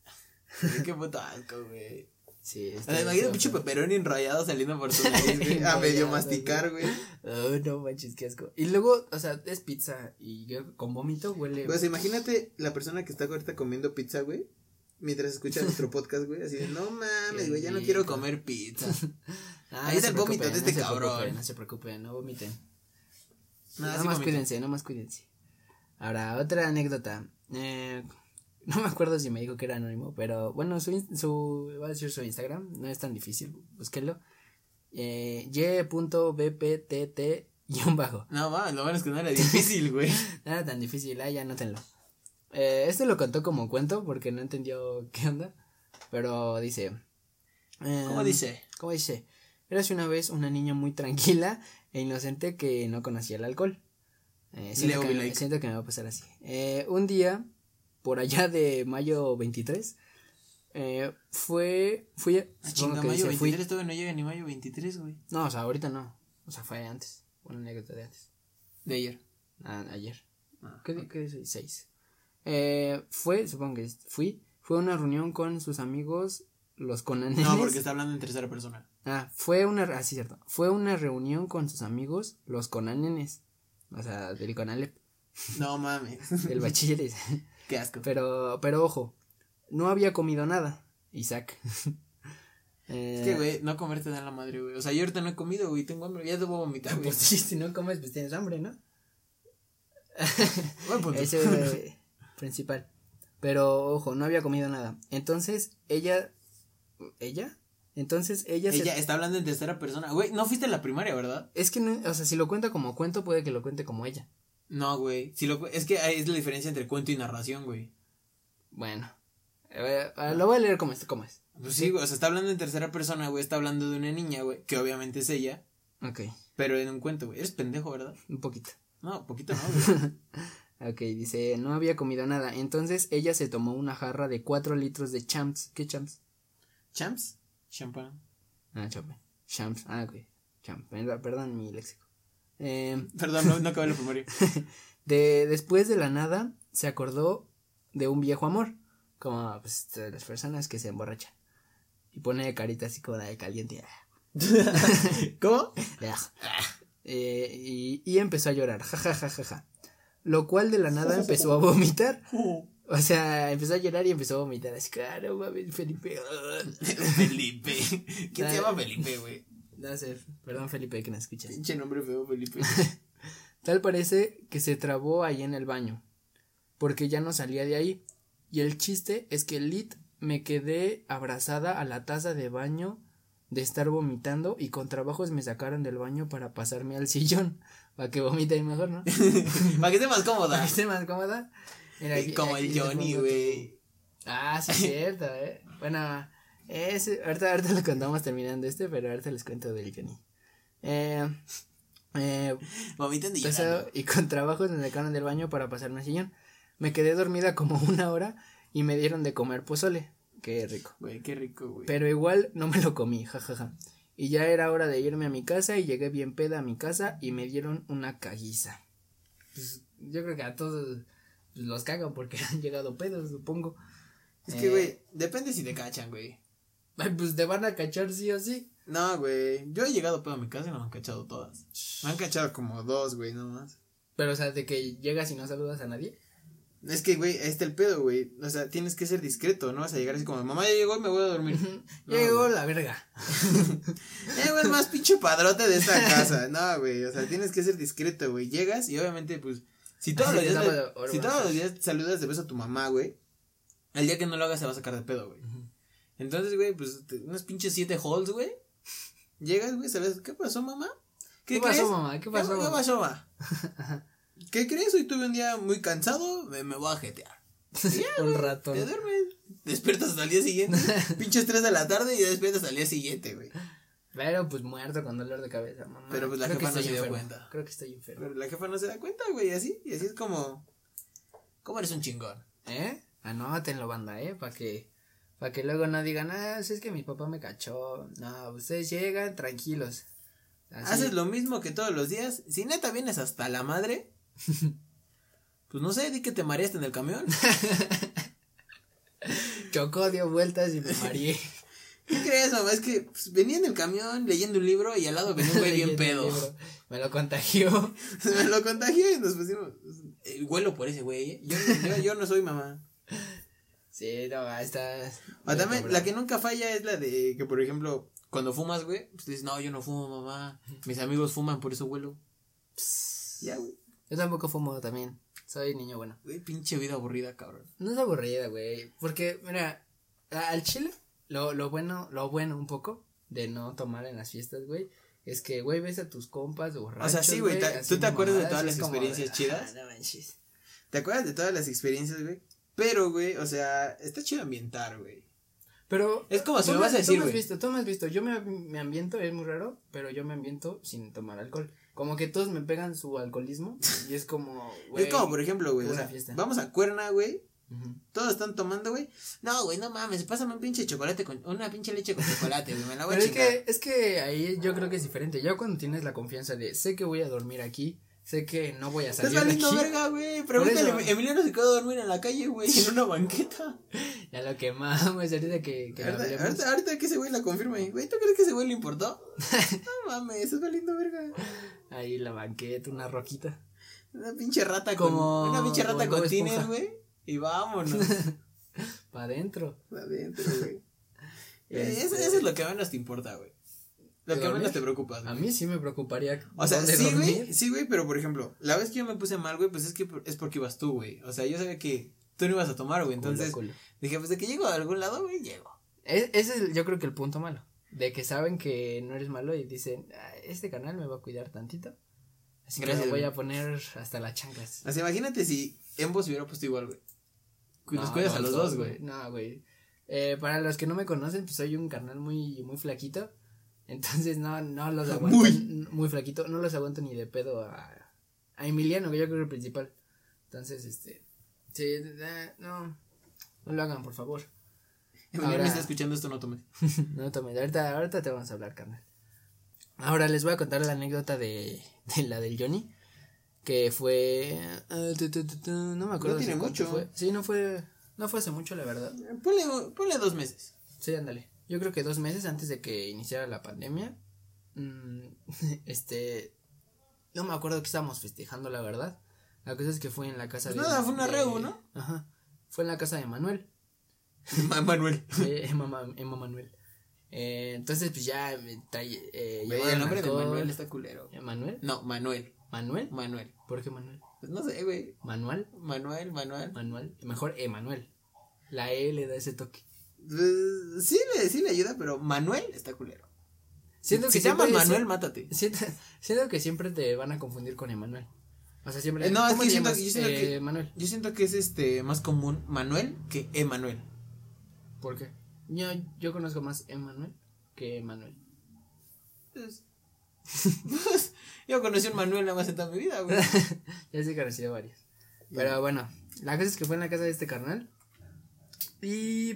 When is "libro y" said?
304.67-305.07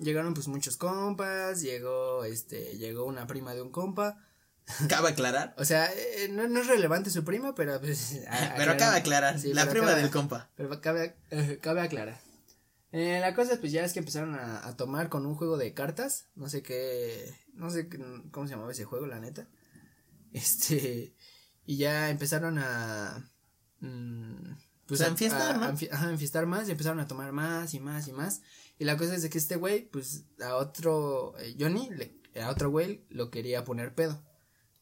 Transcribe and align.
llegaron 0.00 0.34
pues 0.34 0.48
muchos 0.48 0.76
compas, 0.76 1.62
llegó 1.62 2.24
este, 2.24 2.76
llegó 2.76 3.04
una 3.04 3.26
prima 3.26 3.54
de 3.54 3.62
un 3.62 3.70
compa. 3.70 4.18
Cabe 4.88 5.10
aclarar. 5.10 5.54
O 5.58 5.64
sea, 5.64 5.90
eh, 5.92 6.28
no, 6.30 6.48
no 6.48 6.60
es 6.60 6.66
relevante 6.66 7.10
su 7.10 7.22
prima, 7.24 7.54
pero 7.54 7.78
pues. 7.80 8.20
a- 8.28 8.54
Pero 8.56 8.76
cabe 8.76 8.96
aclarar. 8.98 9.38
Sí, 9.38 9.52
la 9.52 9.68
prima 9.68 9.88
cabe- 9.88 10.00
del 10.02 10.10
compa. 10.10 10.50
Pero 10.56 10.80
cabe, 10.80 11.16
eh, 11.30 11.58
cabe 11.60 11.82
aclarar. 11.82 12.18
Eh, 12.90 13.18
la 13.20 13.34
cosa 13.34 13.58
pues 13.60 13.72
ya 13.72 13.84
es 13.84 13.92
que 13.92 13.98
empezaron 13.98 14.34
a, 14.36 14.66
a 14.66 14.76
tomar 14.76 15.08
con 15.10 15.26
un 15.26 15.34
juego 15.34 15.56
de 15.58 15.74
cartas. 15.74 16.28
No 16.34 16.48
sé 16.48 16.62
qué. 16.62 17.32
No 17.52 17.68
sé 17.70 17.88
qué- 17.88 17.98
cómo 18.30 18.46
se 18.46 18.52
llamaba 18.54 18.72
ese 18.72 18.84
juego, 18.84 19.06
la 19.06 19.20
neta. 19.20 19.46
Este. 20.32 21.14
Y 21.66 21.76
ya 21.78 22.10
empezaron 22.10 22.58
a. 22.58 23.30
mm, 23.80 24.56
pues 24.86 25.00
enfiestar, 25.00 25.62
a- 25.62 26.10
enfiestar 26.10 26.46
más 26.46 26.68
y 26.68 26.72
empezaron 26.72 27.00
a 27.00 27.06
tomar 27.06 27.32
más 27.32 27.72
y 27.74 27.80
más 27.80 28.06
y 28.08 28.12
más. 28.12 28.42
Y 28.78 28.84
la 28.84 28.96
cosa 28.96 29.14
es 29.14 29.22
de 29.22 29.30
que 29.30 29.38
este 29.38 29.56
güey, 29.56 29.88
pues 29.88 30.24
a 30.40 30.56
otro. 30.56 31.34
eh, 31.38 31.56
Johnny, 31.58 31.88
le- 31.90 32.20
a 32.40 32.50
otro 32.50 32.70
güey 32.70 33.04
lo 33.08 33.30
quería 33.30 33.64
poner 33.64 33.94
pedo. 33.94 34.22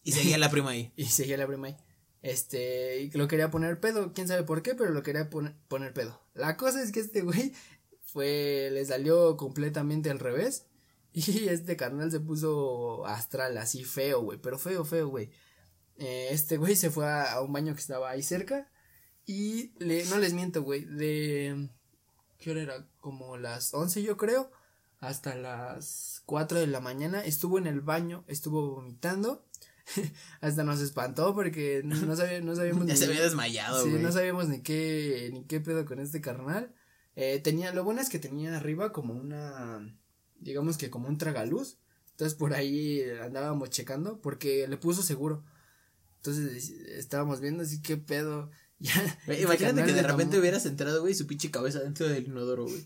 Y 0.03 0.13
seguía 0.13 0.39
la 0.39 0.51
prima 0.51 0.71
ahí. 0.71 0.93
Y 0.97 1.05
seguía 1.07 1.37
la 1.37 1.47
prima 1.47 1.69
ahí. 1.69 1.77
Este, 2.23 3.01
y 3.03 3.11
lo 3.13 3.27
quería 3.29 3.51
poner 3.51 3.81
pedo, 3.81 4.13
quién 4.13 4.29
sabe 4.29 4.45
por 4.45 4.63
qué, 4.63 4.75
pero 4.77 4.91
lo 4.91 5.03
quería 5.03 5.29
poner, 5.29 5.57
poner 5.69 5.93
pedo. 5.93 6.21
La 6.35 6.57
cosa 6.57 6.81
es 6.83 6.93
que 6.93 7.01
este 7.01 7.23
güey 7.23 7.53
fue, 8.05 8.71
le 8.73 8.85
salió 8.85 9.37
completamente 9.37 10.11
al 10.11 10.19
revés. 10.19 10.67
Y 11.15 11.49
este 11.49 11.77
carnal 11.77 12.11
se 12.11 12.21
puso 12.21 13.05
astral, 13.07 13.59
así 13.59 13.85
feo, 13.85 14.23
güey, 14.23 14.39
pero 14.41 14.59
feo, 14.59 14.83
feo, 14.85 15.09
güey. 15.09 15.31
Eh, 15.99 16.29
este 16.31 16.57
güey 16.57 16.75
se 16.77 16.91
fue 16.91 17.07
a, 17.07 17.33
a 17.33 17.41
un 17.43 17.53
baño 17.53 17.75
que 17.75 17.81
estaba 17.81 18.11
ahí 18.11 18.23
cerca. 18.23 18.69
Y 19.27 19.73
le, 19.79 20.05
no 20.07 20.19
les 20.19 20.33
miento, 20.35 20.63
güey, 20.63 20.85
de, 20.85 21.69
¿qué 22.39 22.51
hora 22.51 22.63
era? 22.63 22.87
Como 23.01 23.37
las 23.37 23.73
11 23.73 24.03
yo 24.03 24.17
creo, 24.17 24.51
hasta 25.01 25.35
las 25.37 26.23
4 26.27 26.59
de 26.59 26.67
la 26.67 26.81
mañana. 26.81 27.25
Estuvo 27.25 27.59
en 27.59 27.67
el 27.67 27.81
baño, 27.81 28.25
estuvo 28.27 28.75
vomitando. 28.75 29.47
Hasta 30.41 30.63
nos 30.65 30.81
espantó 30.81 31.35
porque 31.35 31.83
no, 31.85 31.97
no, 32.03 32.15
sabía- 32.17 32.41
no 32.41 32.55
sabíamos 32.57 32.87
Ya 32.87 32.95
ni- 32.95 32.99
se 32.99 33.07
había 33.07 33.23
desmayado, 33.23 33.83
Sí, 33.85 33.91
güey. 33.91 34.03
no 34.03 34.13
sabíamos 34.13 34.49
ni 34.49 34.61
qué, 34.63 35.31
ni 35.33 35.45
qué 35.45 35.61
pedo 35.61 35.85
con 35.87 35.99
este 36.01 36.21
carnal. 36.21 36.73
Eh, 37.17 37.41
tenía, 37.41 37.73
lo 37.75 37.85
bueno 37.85 38.01
es 38.01 38.09
que 38.09 38.19
tenía 38.19 38.57
arriba 38.57 38.93
como 38.93 39.13
una, 39.15 39.97
digamos 40.39 40.79
que 40.79 40.89
como 40.91 41.09
un 41.09 41.19
tragaluz. 41.19 41.79
Entonces 42.13 42.37
por 42.39 42.55
ahí 42.55 43.03
andábamos 43.23 43.71
checando 43.71 44.21
porque 44.21 44.67
le 44.69 44.77
puso 44.77 45.03
seguro. 45.03 45.45
Entonces 46.25 46.71
estábamos 46.71 47.41
viendo 47.41 47.65
así 47.65 47.83
qué 47.83 47.97
pedo. 47.97 48.51
Ya, 48.83 48.95
Imagínate 49.41 49.85
que 49.85 49.93
de 49.93 50.03
repente 50.03 50.33
tomó- 50.33 50.41
hubieras 50.41 50.67
entrado, 50.67 51.03
güey, 51.03 51.15
su 51.15 51.29
pinche 51.29 51.53
cabeza 51.53 51.79
dentro 51.79 52.09
del 52.09 52.27
inodoro, 52.27 52.65
güey. 52.65 52.85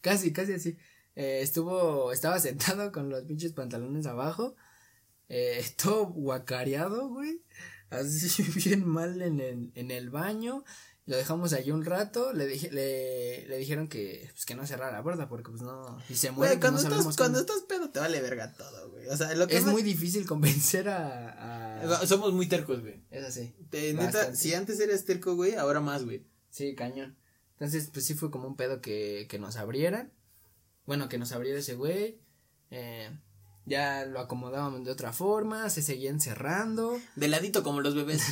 Casi, 0.00 0.32
casi 0.32 0.52
así. 0.52 0.76
Eh, 1.16 1.40
estuvo, 1.42 2.12
estaba 2.12 2.38
sentado 2.38 2.92
con 2.92 3.08
los 3.10 3.24
pinches 3.24 3.52
pantalones 3.52 4.06
abajo. 4.06 4.54
Eh, 5.28 5.64
todo 5.82 6.06
guacareado, 6.06 7.08
güey. 7.08 7.42
Así 7.90 8.44
bien 8.64 8.86
mal 8.86 9.22
en 9.22 9.40
el, 9.40 9.72
en 9.74 9.90
el 9.90 10.10
baño. 10.10 10.62
Lo 11.06 11.16
dejamos 11.16 11.52
allí 11.52 11.70
un 11.70 11.84
rato. 11.84 12.32
Le 12.32 12.46
dije, 12.46 12.70
le, 12.70 13.46
le 13.46 13.58
dijeron 13.58 13.88
que, 13.88 14.30
pues 14.32 14.46
que 14.46 14.54
no 14.54 14.66
cerrara 14.66 14.90
la 14.96 15.02
puerta 15.02 15.28
porque 15.28 15.50
pues 15.50 15.60
no. 15.62 16.00
Si 16.08 16.16
se 16.16 16.30
muere, 16.30 16.54
Güey, 16.56 16.60
cuando, 16.60 16.82
no 16.88 16.98
estás, 17.00 17.16
cuando 17.16 17.40
estás 17.40 17.60
pedo 17.68 17.90
te 17.90 18.00
vale 18.00 18.22
verga 18.22 18.54
todo, 18.54 18.90
güey. 18.90 19.06
O 19.08 19.16
sea, 19.16 19.34
lo 19.34 19.46
que 19.46 19.56
Es 19.58 19.64
más- 19.64 19.72
muy 19.72 19.82
difícil 19.82 20.26
convencer 20.26 20.88
a, 20.88 21.82
a- 22.00 22.06
Somos 22.06 22.32
muy 22.32 22.46
tercos, 22.48 22.80
güey. 22.80 23.04
Es 23.10 23.22
así. 23.24 23.54
Te- 23.70 23.92
Neta, 23.92 24.34
si 24.34 24.54
antes 24.54 24.80
eres 24.80 25.04
terco, 25.04 25.34
güey, 25.34 25.56
ahora 25.56 25.80
más, 25.80 26.04
güey. 26.04 26.24
Sí, 26.50 26.74
cañón. 26.74 27.16
Entonces, 27.52 27.90
pues 27.92 28.04
sí 28.06 28.14
fue 28.14 28.30
como 28.30 28.48
un 28.48 28.56
pedo 28.56 28.80
que, 28.80 29.26
que 29.28 29.38
nos 29.38 29.56
abrieran. 29.56 30.12
Bueno, 30.86 31.08
que 31.08 31.18
nos 31.18 31.32
abriera 31.32 31.58
ese 31.58 31.74
güey. 31.74 32.18
Eh, 32.70 33.10
ya 33.66 34.04
lo 34.04 34.20
acomodábamos 34.20 34.84
de 34.84 34.90
otra 34.90 35.12
forma, 35.12 35.70
se 35.70 35.82
seguía 35.82 36.10
encerrando. 36.10 37.00
De 37.16 37.28
ladito 37.28 37.62
como 37.62 37.80
los 37.80 37.94
bebés. 37.94 38.22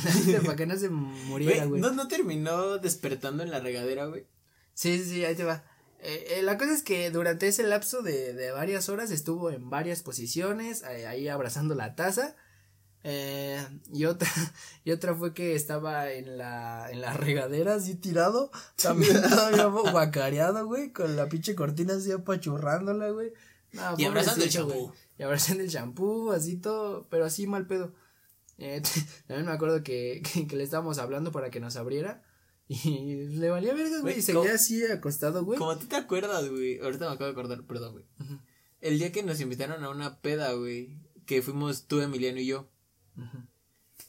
para 0.45 0.55
que 0.55 0.65
no 0.65 0.77
se 0.77 0.89
muriera, 0.89 1.65
Güey. 1.65 1.81
¿no, 1.81 1.91
no 1.91 2.07
terminó 2.07 2.77
despertando 2.77 3.43
en 3.43 3.51
la 3.51 3.59
regadera, 3.59 4.05
güey. 4.05 4.25
Sí, 4.73 4.97
sí, 4.99 5.05
sí, 5.09 5.25
ahí 5.25 5.35
te 5.35 5.43
va. 5.43 5.63
Eh, 5.99 6.37
eh, 6.37 6.41
la 6.43 6.57
cosa 6.57 6.73
es 6.73 6.83
que 6.83 7.09
durante 7.11 7.47
ese 7.47 7.63
lapso 7.63 8.01
de, 8.01 8.33
de 8.33 8.51
varias 8.51 8.89
horas 8.89 9.09
estuvo 9.11 9.49
en 9.51 9.69
varias 9.69 10.03
posiciones, 10.03 10.83
eh, 10.83 11.07
ahí 11.07 11.27
abrazando 11.27 11.75
la 11.75 11.95
taza. 11.95 12.35
Eh, 13.05 13.61
y 13.91 14.05
otra, 14.05 14.29
y 14.85 14.91
otra 14.91 15.13
fue 15.15 15.33
que 15.33 15.55
estaba 15.55 16.11
en 16.11 16.37
la, 16.37 16.89
en 16.91 17.01
la 17.01 17.13
regadera 17.13 17.75
así 17.75 17.95
tirado, 17.95 18.49
también 18.81 19.21
todavía 19.21 19.65
guacareado, 19.91 20.65
güey, 20.65 20.91
con 20.91 21.15
la 21.15 21.27
pinche 21.27 21.53
cortina 21.55 21.95
así 21.95 22.11
apachurrándola, 22.11 23.09
güey. 23.09 23.33
No, 23.73 23.95
Y 23.97 24.05
abrazando 24.05 24.45
el 24.45 24.51
champú. 24.51 24.93
Y 25.17 25.23
abrazando 25.23 25.63
el 25.63 25.69
champú, 25.69 26.31
así 26.31 26.57
todo, 26.57 27.07
pero 27.09 27.25
así 27.25 27.45
mal 27.47 27.67
pedo. 27.67 27.93
Eh, 28.57 28.81
también 29.27 29.45
me 29.45 29.51
acuerdo 29.51 29.83
que, 29.83 30.21
que, 30.33 30.47
que 30.47 30.55
le 30.55 30.63
estábamos 30.63 30.97
hablando 30.97 31.31
para 31.31 31.49
que 31.49 31.59
nos 31.59 31.75
abriera. 31.75 32.23
Y 32.67 33.15
le 33.27 33.49
valía 33.49 33.73
verga, 33.73 33.99
güey. 34.01 34.19
Y 34.19 34.21
seguía 34.21 34.41
¿cómo- 34.41 34.53
así 34.53 34.85
acostado, 34.85 35.43
güey. 35.45 35.59
Como 35.59 35.77
tú 35.77 35.85
te 35.87 35.95
acuerdas, 35.95 36.49
güey. 36.49 36.79
Ahorita 36.79 37.07
me 37.07 37.13
acabo 37.15 37.25
de 37.25 37.31
acordar, 37.31 37.63
perdón, 37.65 37.93
güey. 37.93 38.05
El 38.81 38.97
día 38.99 39.11
que 39.11 39.23
nos 39.23 39.39
invitaron 39.39 39.83
a 39.83 39.89
una 39.89 40.19
peda, 40.21 40.53
güey. 40.53 40.97
Que 41.25 41.41
fuimos 41.41 41.87
tú, 41.87 42.01
Emiliano 42.01 42.39
y 42.39 42.47
yo. 42.47 42.69
Ujú. 43.17 43.37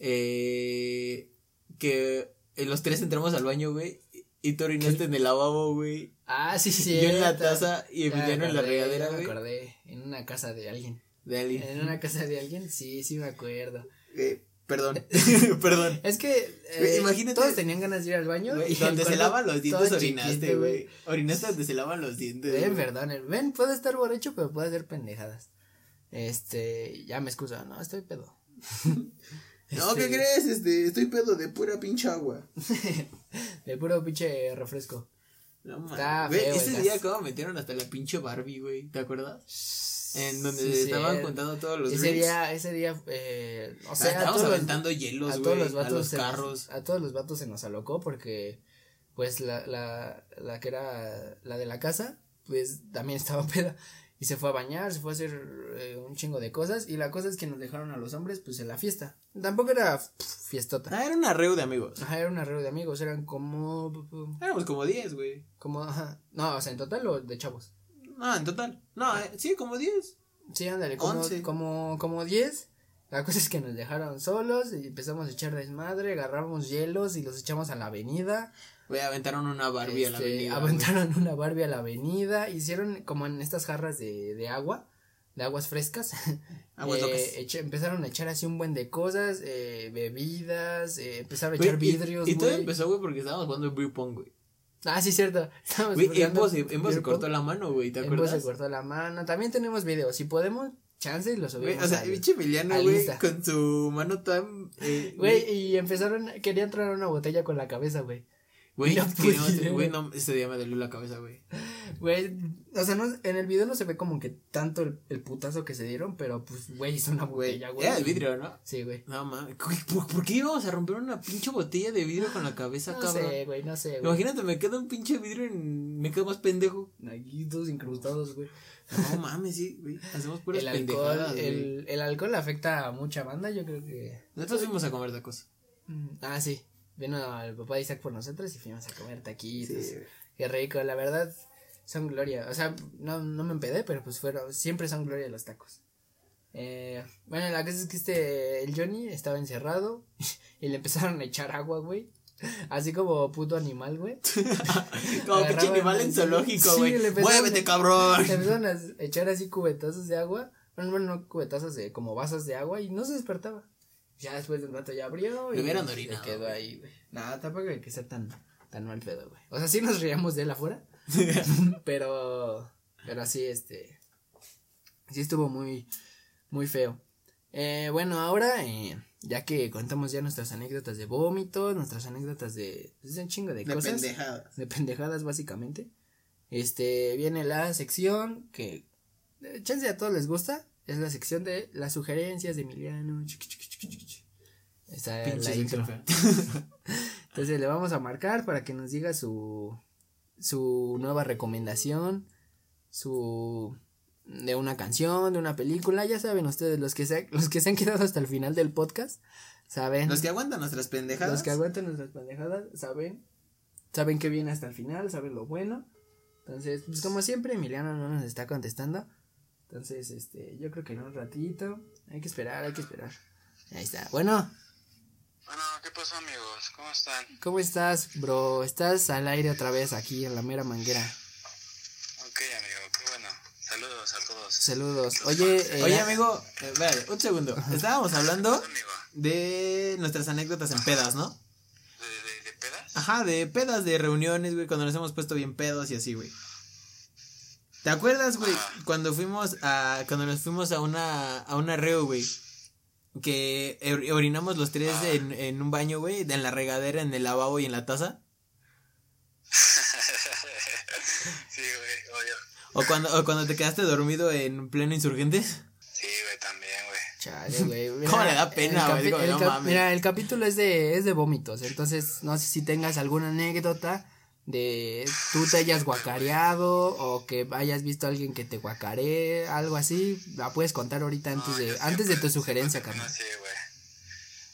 Eh, 0.01 1.31
que 1.79 2.35
eh, 2.57 2.65
los 2.67 2.83
tres 2.83 3.03
entramos 3.03 3.35
al 3.35 3.45
baño, 3.45 3.73
güey. 3.73 4.01
Y 4.47 4.53
tú 4.53 4.64
orinaste 4.64 5.05
en 5.05 5.14
el 5.14 5.24
lavabo, 5.24 5.72
güey. 5.72 6.12
Ah, 6.26 6.59
sí, 6.59 6.70
sí. 6.70 7.01
Yo 7.01 7.09
en 7.09 7.20
la 7.22 7.38
taza 7.38 7.86
y 7.90 8.09
Emiliano 8.09 8.45
en 8.45 8.55
la 8.55 8.61
regadera, 8.61 9.07
ya 9.07 9.11
me 9.12 9.16
güey. 9.16 9.30
acordé. 9.30 9.74
En 9.86 10.03
una 10.03 10.26
casa 10.26 10.53
de 10.53 10.68
alguien. 10.68 11.01
De 11.24 11.40
Ali. 11.40 11.57
En 11.66 11.80
una 11.80 11.99
casa 11.99 12.26
de 12.26 12.38
alguien, 12.40 12.68
sí, 12.68 13.03
sí 13.05 13.16
me 13.16 13.24
acuerdo. 13.24 13.86
Eh, 14.14 14.45
perdón. 14.66 15.03
perdón. 15.62 15.99
Es 16.03 16.18
que 16.18 16.28
Güey, 16.78 16.90
eh, 16.97 17.01
imagínate- 17.01 17.36
todos 17.40 17.55
tenían 17.55 17.80
ganas 17.80 18.05
de 18.05 18.11
ir 18.11 18.16
al 18.16 18.26
baño. 18.26 18.55
Güey, 18.55 18.72
y 18.72 18.74
donde 18.74 19.07
se 19.07 19.16
lavan 19.16 19.47
los 19.47 19.62
dientes 19.62 19.92
orinaste, 19.92 20.57
güey. 20.57 20.88
Orinaste 21.07 21.47
donde 21.47 21.64
se 21.64 21.72
lavan 21.72 22.03
los 22.03 22.18
dientes. 22.18 22.53
Ven, 22.53 22.74
güey. 22.74 22.84
perdón, 22.84 23.12
ven, 23.26 23.53
puedo 23.53 23.72
estar 23.72 23.97
borracho, 23.97 24.34
pero 24.34 24.53
puedo 24.53 24.68
hacer 24.68 24.86
pendejadas. 24.86 25.49
Este, 26.11 27.03
ya 27.07 27.18
me 27.20 27.30
excuso, 27.30 27.64
no, 27.64 27.80
estoy 27.80 28.03
pedo. 28.03 28.30
No, 29.71 29.95
¿qué 29.95 30.05
Este, 30.05 30.15
crees? 30.17 30.45
Este, 30.47 30.85
estoy 30.87 31.07
pedo 31.07 31.35
de 31.35 31.49
pura 31.49 31.81
pinche 31.81 32.09
agua. 32.09 32.41
De 33.67 33.77
puro 33.77 34.05
pinche 34.05 34.55
refresco. 34.55 35.09
No 35.65 35.79
mames. 35.81 36.43
Ese 36.57 36.81
día 36.83 36.99
como 37.01 37.23
metieron 37.23 37.57
hasta 37.57 37.73
la 37.75 37.85
pinche 37.85 38.19
Barbie, 38.19 38.61
güey. 38.61 38.83
¿Te 38.89 38.99
acuerdas? 39.01 40.12
En 40.15 40.43
donde 40.43 40.62
Sí, 40.62 40.83
estaban 40.83 41.17
sí, 41.17 41.23
juntando 41.25 41.57
todos 41.57 41.81
los 41.81 41.93
Ese 41.93 42.12
día, 42.12 42.53
ese 42.53 42.73
día, 42.73 42.95
eh, 43.09 43.77
o 43.89 43.93
O 43.93 43.97
sea, 43.97 44.07
sea, 44.07 44.07
a 44.11 44.12
estábamos 44.21 44.43
los- 44.43 44.53
aventando 44.53 44.91
hielos, 44.93 45.31
a 45.33 45.39
güey. 45.39 45.43
todos 45.43 45.59
los 45.59 45.73
A 45.73 45.77
vatos 45.77 45.93
los 45.93 46.12
nos- 46.12 46.21
carros. 46.23 46.71
a 46.71 46.85
todos 46.85 47.01
los 47.03 47.12
vatos 47.12 47.39
se 47.41 47.47
nos 47.49 47.65
alocó 47.65 47.99
porque 48.01 48.61
pues 49.17 49.41
la, 49.41 49.67
la, 49.67 50.25
la 50.39 50.61
que 50.61 50.69
era 50.69 51.37
la 51.43 51.57
de 51.59 51.67
la 51.67 51.81
casa 51.81 52.19
pues 52.47 52.81
también 52.93 53.17
estaba 53.17 53.45
peda 53.49 53.75
y 54.25 54.27
se 54.27 54.39
fue 54.39 54.49
a 54.49 54.53
bañar 54.53 54.91
se 54.91 55.01
fue 55.01 55.12
a 55.12 55.14
hacer 55.14 55.33
eh, 55.77 56.03
un 56.09 56.14
chingo 56.16 56.41
de 56.41 56.51
cosas 56.51 56.89
y 56.89 56.97
la 56.97 57.11
cosa 57.11 57.29
es 57.29 57.37
que 57.37 57.47
nos 57.47 57.59
dejaron 57.59 57.91
a 57.91 57.99
los 57.99 58.14
hombres 58.14 58.41
pues 58.41 58.59
en 58.59 58.68
la 58.68 58.79
fiesta 58.79 59.16
tampoco 59.39 59.70
era 59.72 59.99
pf, 59.99 60.49
fiestota 60.49 60.89
Ah, 60.97 61.05
era 61.05 61.14
una 61.14 61.35
reu 61.35 61.55
de 61.55 61.61
amigos. 61.62 62.01
Ajá, 62.01 62.18
era 62.18 62.31
una 62.31 62.43
red 62.47 62.62
de 62.62 62.68
amigos 62.68 63.03
eran 63.03 63.27
como 63.27 64.39
Éramos 64.41 64.64
como 64.64 64.87
10, 64.87 65.12
güey. 65.14 65.45
como 65.59 65.83
ajá 65.85 66.18
no 66.33 66.57
o 66.57 66.61
sea 66.62 66.72
en 66.72 66.79
total 66.79 67.07
o 67.07 67.20
de 67.20 67.37
chavos 67.37 67.72
No, 68.16 68.35
en 68.35 68.45
total. 68.45 68.81
No, 68.95 69.14
eh, 69.18 69.33
sí, 69.37 69.57
como 69.57 69.77
10. 69.77 70.16
sí 70.55 70.68
ándale 70.68 70.97
como 70.97 71.20
Once. 71.20 71.43
como 71.43 71.99
como 71.99 72.25
10 72.25 72.68
la 73.11 73.25
cosa 73.25 73.39
es 73.39 73.49
que 73.51 73.61
nos 73.61 73.75
dejaron 73.75 74.20
solos 74.20 74.72
y 74.72 74.87
empezamos 74.89 75.29
a 75.29 75.31
echar 75.31 75.55
desmadre, 75.55 76.12
agarramos 76.14 76.68
hielos 76.70 77.16
y 77.16 77.22
los 77.22 77.39
echamos 77.39 77.68
a 77.70 77.77
la 77.77 77.87
avenida. 77.87 78.53
Aventaron 78.89 79.47
una 79.47 79.68
Barbie 79.70 80.05
a 80.07 80.11
la 80.11 80.18
Este, 80.18 80.28
avenida. 80.30 80.57
aventaron 80.57 81.14
una 81.16 81.35
Barbie 81.35 81.64
a 81.64 81.68
la 81.68 81.78
avenida, 81.78 82.49
hicieron 82.51 83.03
como 83.03 83.26
en 83.26 83.41
estas 83.41 83.66
jarras 83.66 83.99
de, 83.99 84.35
de 84.35 84.49
agua, 84.49 84.89
de 85.35 85.45
aguas 85.45 85.68
frescas. 85.68 86.12
Aguas 86.76 87.01
Eh, 87.03 87.35
echa- 87.41 87.61
empezaron 87.61 88.03
a 88.03 88.07
echar 88.09 88.26
así 88.28 88.47
un 88.47 88.59
buen 88.59 88.74
de 88.74 88.91
cosas, 88.91 89.41
eh, 89.45 89.91
bebidas, 89.95 90.99
eh, 90.99 91.18
empezaron 91.20 91.55
a 91.55 91.57
Güey, 91.59 91.68
echar 91.68 91.82
y- 91.82 91.93
vidrios, 91.93 92.28
Y, 92.28 92.35
todo 92.37 92.49
güey. 92.49 92.61
empezó, 92.61 92.87
güey, 92.89 93.01
porque 93.01 93.20
estábamos 93.20 93.47
jugando 93.47 93.72
beer 93.74 93.93
pong, 93.93 94.14
güey. 94.14 94.32
Ah, 94.85 95.01
sí, 95.01 95.12
cierto. 95.12 95.49
Güey, 95.95 96.20
Embo 96.22 96.49
se, 96.49 96.61
Embo 96.70 96.93
se 96.93 97.01
cortó 97.01 97.28
la 97.28 97.41
mano, 97.41 97.72
güey, 97.72 97.91
¿te 97.91 98.01
Embo 98.01 98.14
acuerdas? 98.14 98.37
se 98.43 98.43
cortó 98.43 98.68
la 98.68 98.82
mano. 98.82 99.24
También 99.24 99.51
tenemos 99.51 99.85
videos, 99.85 100.14
si 100.14 100.24
podemos, 100.24 100.70
chance 100.99 101.35
los 101.39 101.55
Güey, 101.55 101.74
subimos. 101.74 101.85
o 101.85 101.89
sea, 101.89 102.03
pinche 102.03 102.32
Emiliano, 102.32 102.82
güey, 102.82 103.07
con 103.18 103.43
su 103.45 103.91
mano 103.95 104.22
tan. 104.22 104.70
Eh, 104.82 105.14
Güey, 105.16 105.51
y 105.51 105.76
empezaron, 105.78 106.28
querían 106.43 106.70
traer 106.70 106.91
una 106.91 107.07
botella 107.07 107.45
con 107.45 107.57
la 107.57 107.66
cabeza, 107.66 108.01
güey. 108.03 108.26
Güey, 108.77 108.97
no 108.97 109.05
que 109.14 109.33
no, 109.66 109.72
güey, 109.72 109.89
no, 109.89 110.11
ese 110.12 110.35
día 110.35 110.49
me 110.49 110.59
dolió 110.59 110.75
la 110.77 110.91
cabeza, 110.91 111.18
güey. 111.18 111.43
Güey, 112.01 112.37
o 112.75 112.85
sea, 112.85 112.97
no, 112.97 113.05
en 113.22 113.37
el 113.37 113.47
video 113.47 113.66
no 113.66 113.77
se 113.77 113.85
ve 113.85 113.97
como 113.97 114.18
que 114.18 114.31
tanto 114.51 114.83
el, 114.83 114.99
el 115.11 115.20
putazo 115.22 115.64
que 115.64 115.75
se 115.75 115.85
dieron, 115.85 116.16
pero 116.16 116.45
pues, 116.45 116.77
güey, 116.77 116.95
hizo 116.97 117.12
una 117.12 117.25
botella, 117.25 117.70
güey. 117.70 117.87
era 117.87 117.97
el 117.99 118.03
vidrio, 118.05 118.37
¿no? 118.37 118.59
Sí, 118.64 118.83
güey. 118.83 119.05
No 119.07 119.25
mames, 119.25 119.55
¿por, 119.55 120.07
por 120.09 120.25
qué 120.25 120.35
íbamos 120.35 120.64
a 120.64 120.72
romper 120.72 120.97
una 120.97 121.20
pinche 121.20 121.51
botella 121.53 121.93
de 121.93 122.05
vidrio 122.05 122.33
con 122.33 122.43
la 122.43 122.57
cabeza, 122.57 122.93
No 122.95 122.99
cabrón? 122.99 123.22
sé, 123.31 123.45
güey, 123.45 123.62
no 123.62 123.77
sé, 123.77 123.91
güey. 124.01 124.03
Imagínate, 124.03 124.43
me 124.43 124.59
queda 124.59 124.77
un 124.79 124.89
pinche 124.89 125.18
vidrio 125.18 125.47
y 125.47 125.51
me 125.51 126.11
quedo 126.11 126.25
más 126.25 126.39
pendejo. 126.39 126.91
Aquí 127.07 127.45
todos 127.47 127.68
incrustados, 127.68 128.35
güey. 128.35 128.49
No 129.12 129.18
mames, 129.20 129.55
sí, 129.55 129.79
güey. 129.81 130.01
Hacemos 130.14 130.41
puras 130.41 130.61
El 130.62 130.68
alcohol, 130.68 130.87
pendejadas, 131.07 131.33
güey. 131.33 131.47
el, 131.47 131.85
el 131.89 132.01
alcohol 132.01 132.35
afecta 132.35 132.87
a 132.89 132.91
mucha 132.93 133.22
banda, 133.22 133.51
yo 133.51 133.64
creo 133.64 133.85
que. 133.85 134.20
Nosotros 134.35 134.62
fuimos 134.64 134.83
a 134.83 134.91
comer 134.91 135.12
tacos. 135.12 135.47
Mm, 135.87 136.09
Ah, 136.22 136.41
sí. 136.41 136.61
Vino 136.97 137.42
el 137.42 137.55
papá 137.57 137.74
de 137.76 137.80
Isaac 137.80 138.01
por 138.01 138.12
nosotros 138.12 138.55
y 138.55 138.59
fuimos 138.59 138.86
a 138.86 138.95
comer 138.95 139.20
taquitos. 139.22 139.84
Sí. 139.84 139.97
Qué 140.38 140.49
rico, 140.49 140.82
la 140.82 140.95
verdad. 140.95 141.34
Son 141.84 142.07
gloria. 142.07 142.47
O 142.51 142.55
sea, 142.55 142.74
no, 142.99 143.20
no 143.20 143.45
me 143.45 143.53
empedé, 143.53 143.84
pero 143.84 144.03
pues 144.03 144.20
fueron. 144.20 144.53
Siempre 144.55 144.88
son 144.88 145.05
gloria 145.05 145.28
los 145.28 145.45
tacos. 145.45 145.80
Eh, 146.53 147.05
bueno, 147.26 147.49
la 147.51 147.64
cosa 147.64 147.76
es 147.78 147.86
que 147.88 147.97
este. 147.97 148.62
El 148.64 148.74
Johnny 148.76 149.09
estaba 149.09 149.38
encerrado 149.38 150.05
y 150.61 150.68
le 150.68 150.76
empezaron 150.76 151.20
a 151.20 151.24
echar 151.24 151.51
agua, 151.55 151.80
güey. 151.80 152.11
Así 152.68 152.92
como 152.92 153.30
puto 153.32 153.57
animal, 153.57 153.97
güey. 153.99 154.18
Como 155.26 155.47
pinche 155.47 155.68
animal 155.68 156.01
en 156.01 156.12
zoológico, 156.12 156.70
sí, 156.70 156.78
güey. 156.80 156.95
empezaron 156.95 157.22
Muévete, 157.22 157.61
a- 157.61 157.64
cabrón. 157.64 158.26
Le 158.26 158.34
empezaron 158.34 158.66
a 158.66 158.76
echar 158.99 159.28
así 159.28 159.49
cubetazos 159.49 160.09
de 160.09 160.16
agua. 160.16 160.51
Bueno, 160.76 160.90
bueno, 160.90 161.07
no 161.14 161.28
cubetazos 161.28 161.74
de 161.76 161.92
como 161.92 162.14
vasos 162.14 162.45
de 162.45 162.57
agua 162.57 162.80
y 162.80 162.90
no 162.90 163.05
se 163.05 163.14
despertaba. 163.14 163.62
Ya 164.19 164.35
después 164.35 164.62
del 164.62 164.73
rato 164.73 164.93
ya 164.93 165.07
abrió 165.07 165.55
y 165.55 165.61
hubieran 165.61 165.87
se 165.87 165.93
orinado, 165.93 166.23
quedó 166.23 166.39
güey. 166.39 166.53
ahí, 166.53 166.79
güey. 166.79 166.93
Nada, 167.11 167.41
tampoco 167.41 167.69
hay 167.69 167.81
que 167.81 167.91
ser 167.91 168.07
tan, 168.07 168.29
tan 168.71 168.87
mal 168.87 169.01
pedo, 169.01 169.29
güey. 169.29 169.43
O 169.51 169.59
sea, 169.59 169.69
sí 169.69 169.81
nos 169.81 170.01
reíamos 170.01 170.35
de 170.35 170.43
él 170.43 170.51
afuera. 170.51 170.85
pero, 171.85 172.71
pero 173.07 173.23
así, 173.23 173.45
este, 173.45 173.99
sí 175.11 175.21
estuvo 175.21 175.49
muy, 175.49 175.87
muy 176.51 176.67
feo. 176.67 177.01
Eh, 177.53 177.89
bueno, 177.93 178.19
ahora, 178.19 178.65
eh, 178.65 178.99
ya 179.21 179.45
que 179.45 179.71
contamos 179.71 180.12
ya 180.12 180.23
nuestras 180.23 180.53
anécdotas 180.53 180.97
de 180.97 181.07
vómitos, 181.07 181.77
nuestras 181.77 182.07
anécdotas 182.07 182.55
de, 182.55 182.95
pues, 183.01 183.15
de 183.15 183.23
un 183.23 183.29
chingo 183.29 183.55
de, 183.55 183.65
De 183.65 183.75
cosas 183.75 183.93
pendejadas. 183.93 184.57
de 184.57 184.67
pendejadas 184.67 185.23
básicamente. 185.25 185.89
Este, 186.51 187.17
viene 187.17 187.45
la 187.45 187.73
sección 187.75 188.49
que 188.53 188.87
eh, 189.43 189.61
chance 189.62 189.89
a 189.89 189.97
todos 189.97 190.12
les 190.12 190.27
gusta, 190.27 190.67
es 190.87 190.99
la 190.99 191.11
sección 191.11 191.45
de 191.45 191.70
las 191.72 191.93
sugerencias 191.93 192.57
de 192.57 192.62
Emiliano. 192.62 193.24
Está 194.89 195.26
la 195.26 195.55
intro. 195.55 195.87
Entonces 197.30 197.59
le 197.59 197.66
vamos 197.66 197.93
a 197.93 198.01
marcar 198.01 198.45
para 198.45 198.64
que 198.64 198.74
nos 198.74 198.91
diga 198.91 199.12
su 199.12 199.76
su 200.39 200.99
nueva 201.01 201.24
recomendación, 201.24 202.26
su 202.91 203.76
de 204.26 204.55
una 204.55 204.76
canción, 204.76 205.32
de 205.32 205.39
una 205.39 205.57
película, 205.57 206.05
ya 206.05 206.18
saben 206.18 206.47
ustedes 206.47 206.78
los 206.78 206.95
que 206.95 207.07
se 207.07 207.28
los 207.30 207.49
que 207.49 207.61
se 207.61 207.70
han 207.70 207.76
quedado 207.76 208.05
hasta 208.05 208.20
el 208.20 208.26
final 208.26 208.55
del 208.55 208.72
podcast, 208.72 209.20
saben. 209.68 210.09
Los 210.09 210.20
que 210.20 210.28
aguantan 210.28 210.61
nuestras 210.61 210.89
pendejadas. 210.89 211.32
Los 211.32 211.43
que 211.43 211.51
aguantan 211.51 211.85
nuestras 211.85 212.11
pendejadas 212.11 212.64
saben, 212.74 213.24
saben 213.93 214.18
que 214.18 214.28
viene 214.28 214.51
hasta 214.51 214.66
el 214.66 214.74
final, 214.74 215.11
saben 215.11 215.35
lo 215.35 215.47
bueno. 215.47 215.89
Entonces, 216.47 216.82
pues 216.87 217.01
como 217.01 217.22
siempre, 217.22 217.55
Emiliano 217.55 217.97
no 217.97 218.09
nos 218.09 218.22
está 218.22 218.47
contestando. 218.47 219.07
Entonces, 219.75 220.11
este, 220.11 220.57
yo 220.61 220.70
creo 220.70 220.85
que 220.85 220.93
en 220.93 221.03
un 221.03 221.12
ratito, 221.12 221.81
hay 222.12 222.20
que 222.20 222.29
esperar, 222.29 222.62
hay 222.62 222.72
que 222.72 222.81
esperar. 222.81 223.11
Ahí 223.72 223.83
está. 223.83 224.07
Bueno, 224.12 224.49
Bueno, 225.47 225.62
¿qué 225.83 225.91
pasó 225.91 226.14
amigos? 226.14 226.70
¿Cómo 226.77 226.91
están? 226.93 227.39
¿cómo 227.43 227.59
estás, 227.59 228.11
bro? 228.20 228.62
Estás 228.62 229.11
al 229.11 229.27
aire 229.27 229.51
otra 229.51 229.72
vez 229.72 229.93
aquí 229.93 230.25
en 230.27 230.37
la 230.37 230.43
mera 230.43 230.62
manguera. 230.62 231.01
Ok, 231.01 232.41
amigo, 232.57 232.93
qué 232.97 233.11
bueno. 233.11 233.29
Saludos 233.59 234.14
a 234.14 234.27
todos. 234.29 234.55
Saludos. 234.55 235.14
Oye, 235.25 235.57
eh, 235.79 235.83
Oye, 235.83 235.99
amigo, 235.99 236.41
eh, 236.61 237.07
un 237.09 237.20
segundo. 237.20 237.57
Estábamos 237.75 238.14
hablando 238.14 238.62
de 239.14 239.97
nuestras 239.99 240.29
anécdotas 240.29 240.70
en 240.70 240.85
pedas, 240.85 241.16
¿no? 241.16 241.31
¿de, 241.31 242.07
de, 242.07 242.43
de 242.45 242.53
pedas? 242.61 242.97
Ajá, 242.97 243.25
de 243.25 243.49
pedas, 243.49 243.85
de 243.85 243.99
reuniones, 243.99 244.55
güey, 244.55 244.68
cuando 244.68 244.87
nos 244.87 244.95
hemos 244.95 245.12
puesto 245.12 245.35
bien 245.35 245.57
pedos 245.57 245.91
y 245.91 245.97
así, 245.97 246.14
güey. 246.14 246.31
¿Te 247.85 247.91
acuerdas, 247.91 248.39
güey, 248.39 248.53
cuando 248.85 249.14
fuimos 249.14 249.59
a, 249.62 250.03
cuando 250.09 250.26
nos 250.26 250.41
fuimos 250.41 250.72
a 250.72 250.80
una, 250.80 251.39
a 251.41 251.55
una 251.57 251.76
reo, 251.76 252.05
güey? 252.07 252.24
Que 253.22 253.78
or- 253.85 254.11
orinamos 254.16 254.57
los 254.57 254.72
tres 254.72 254.93
en, 255.05 255.30
en 255.32 255.62
un 255.62 255.70
baño, 255.70 256.01
güey, 256.01 256.22
en 256.22 256.43
la 256.43 256.51
regadera, 256.51 257.03
en 257.03 257.14
el 257.14 257.22
lavabo 257.22 257.61
y 257.61 257.66
en 257.66 257.72
la 257.72 257.87
taza. 257.87 258.20
Sí, 261.49 261.62
güey, 261.62 262.22
obvio. 262.22 262.35
¿O 262.72 262.85
cuando, 262.87 263.18
o 263.18 263.24
cuando 263.24 263.47
te 263.47 263.55
quedaste 263.57 263.82
dormido 263.82 264.30
en 264.32 264.68
pleno 264.68 264.93
insurgentes? 264.95 265.61
Sí, 265.78 266.07
güey, 266.07 266.39
también, 266.41 266.72
güey. 266.89 267.01
Chale, 267.20 267.64
güey. 267.64 267.91
Mira, 268.01 268.11
¿Cómo 268.11 268.24
le 268.24 268.35
da 268.35 268.51
pena, 268.51 268.89
güey? 268.89 269.05
Digo, 269.05 269.18
no 269.18 269.39
mames. 269.39 269.62
Mira, 269.64 269.93
el 269.93 270.01
capítulo 270.01 270.45
es 270.47 270.57
de, 270.57 270.97
es 270.99 271.05
de 271.05 271.12
vómitos. 271.12 271.62
Entonces, 271.62 272.22
no 272.22 272.37
sé 272.39 272.47
si 272.47 272.62
tengas 272.62 272.99
alguna 272.99 273.28
anécdota 273.28 274.11
de 274.47 275.11
tú 275.32 275.47
te 275.49 275.57
hayas 275.57 275.84
guacareado 275.84 276.70
o 276.88 277.26
que 277.26 277.47
hayas 277.53 277.82
visto 277.82 278.07
a 278.07 278.11
alguien 278.11 278.34
que 278.34 278.45
te 278.45 278.59
guacaree, 278.59 279.49
algo 279.49 279.76
así. 279.76 280.22
La 280.36 280.53
puedes 280.53 280.72
contar 280.72 281.03
ahorita 281.03 281.30
antes 281.30 281.49
No, 281.49 281.57
de, 281.57 281.78
antes 281.80 282.09
de 282.09 282.16
tu 282.16 282.28
sugerencia, 282.30 282.82
carnal. 282.82 283.07
termino 283.12 283.32
así, 283.32 283.38
güey. 283.40 283.53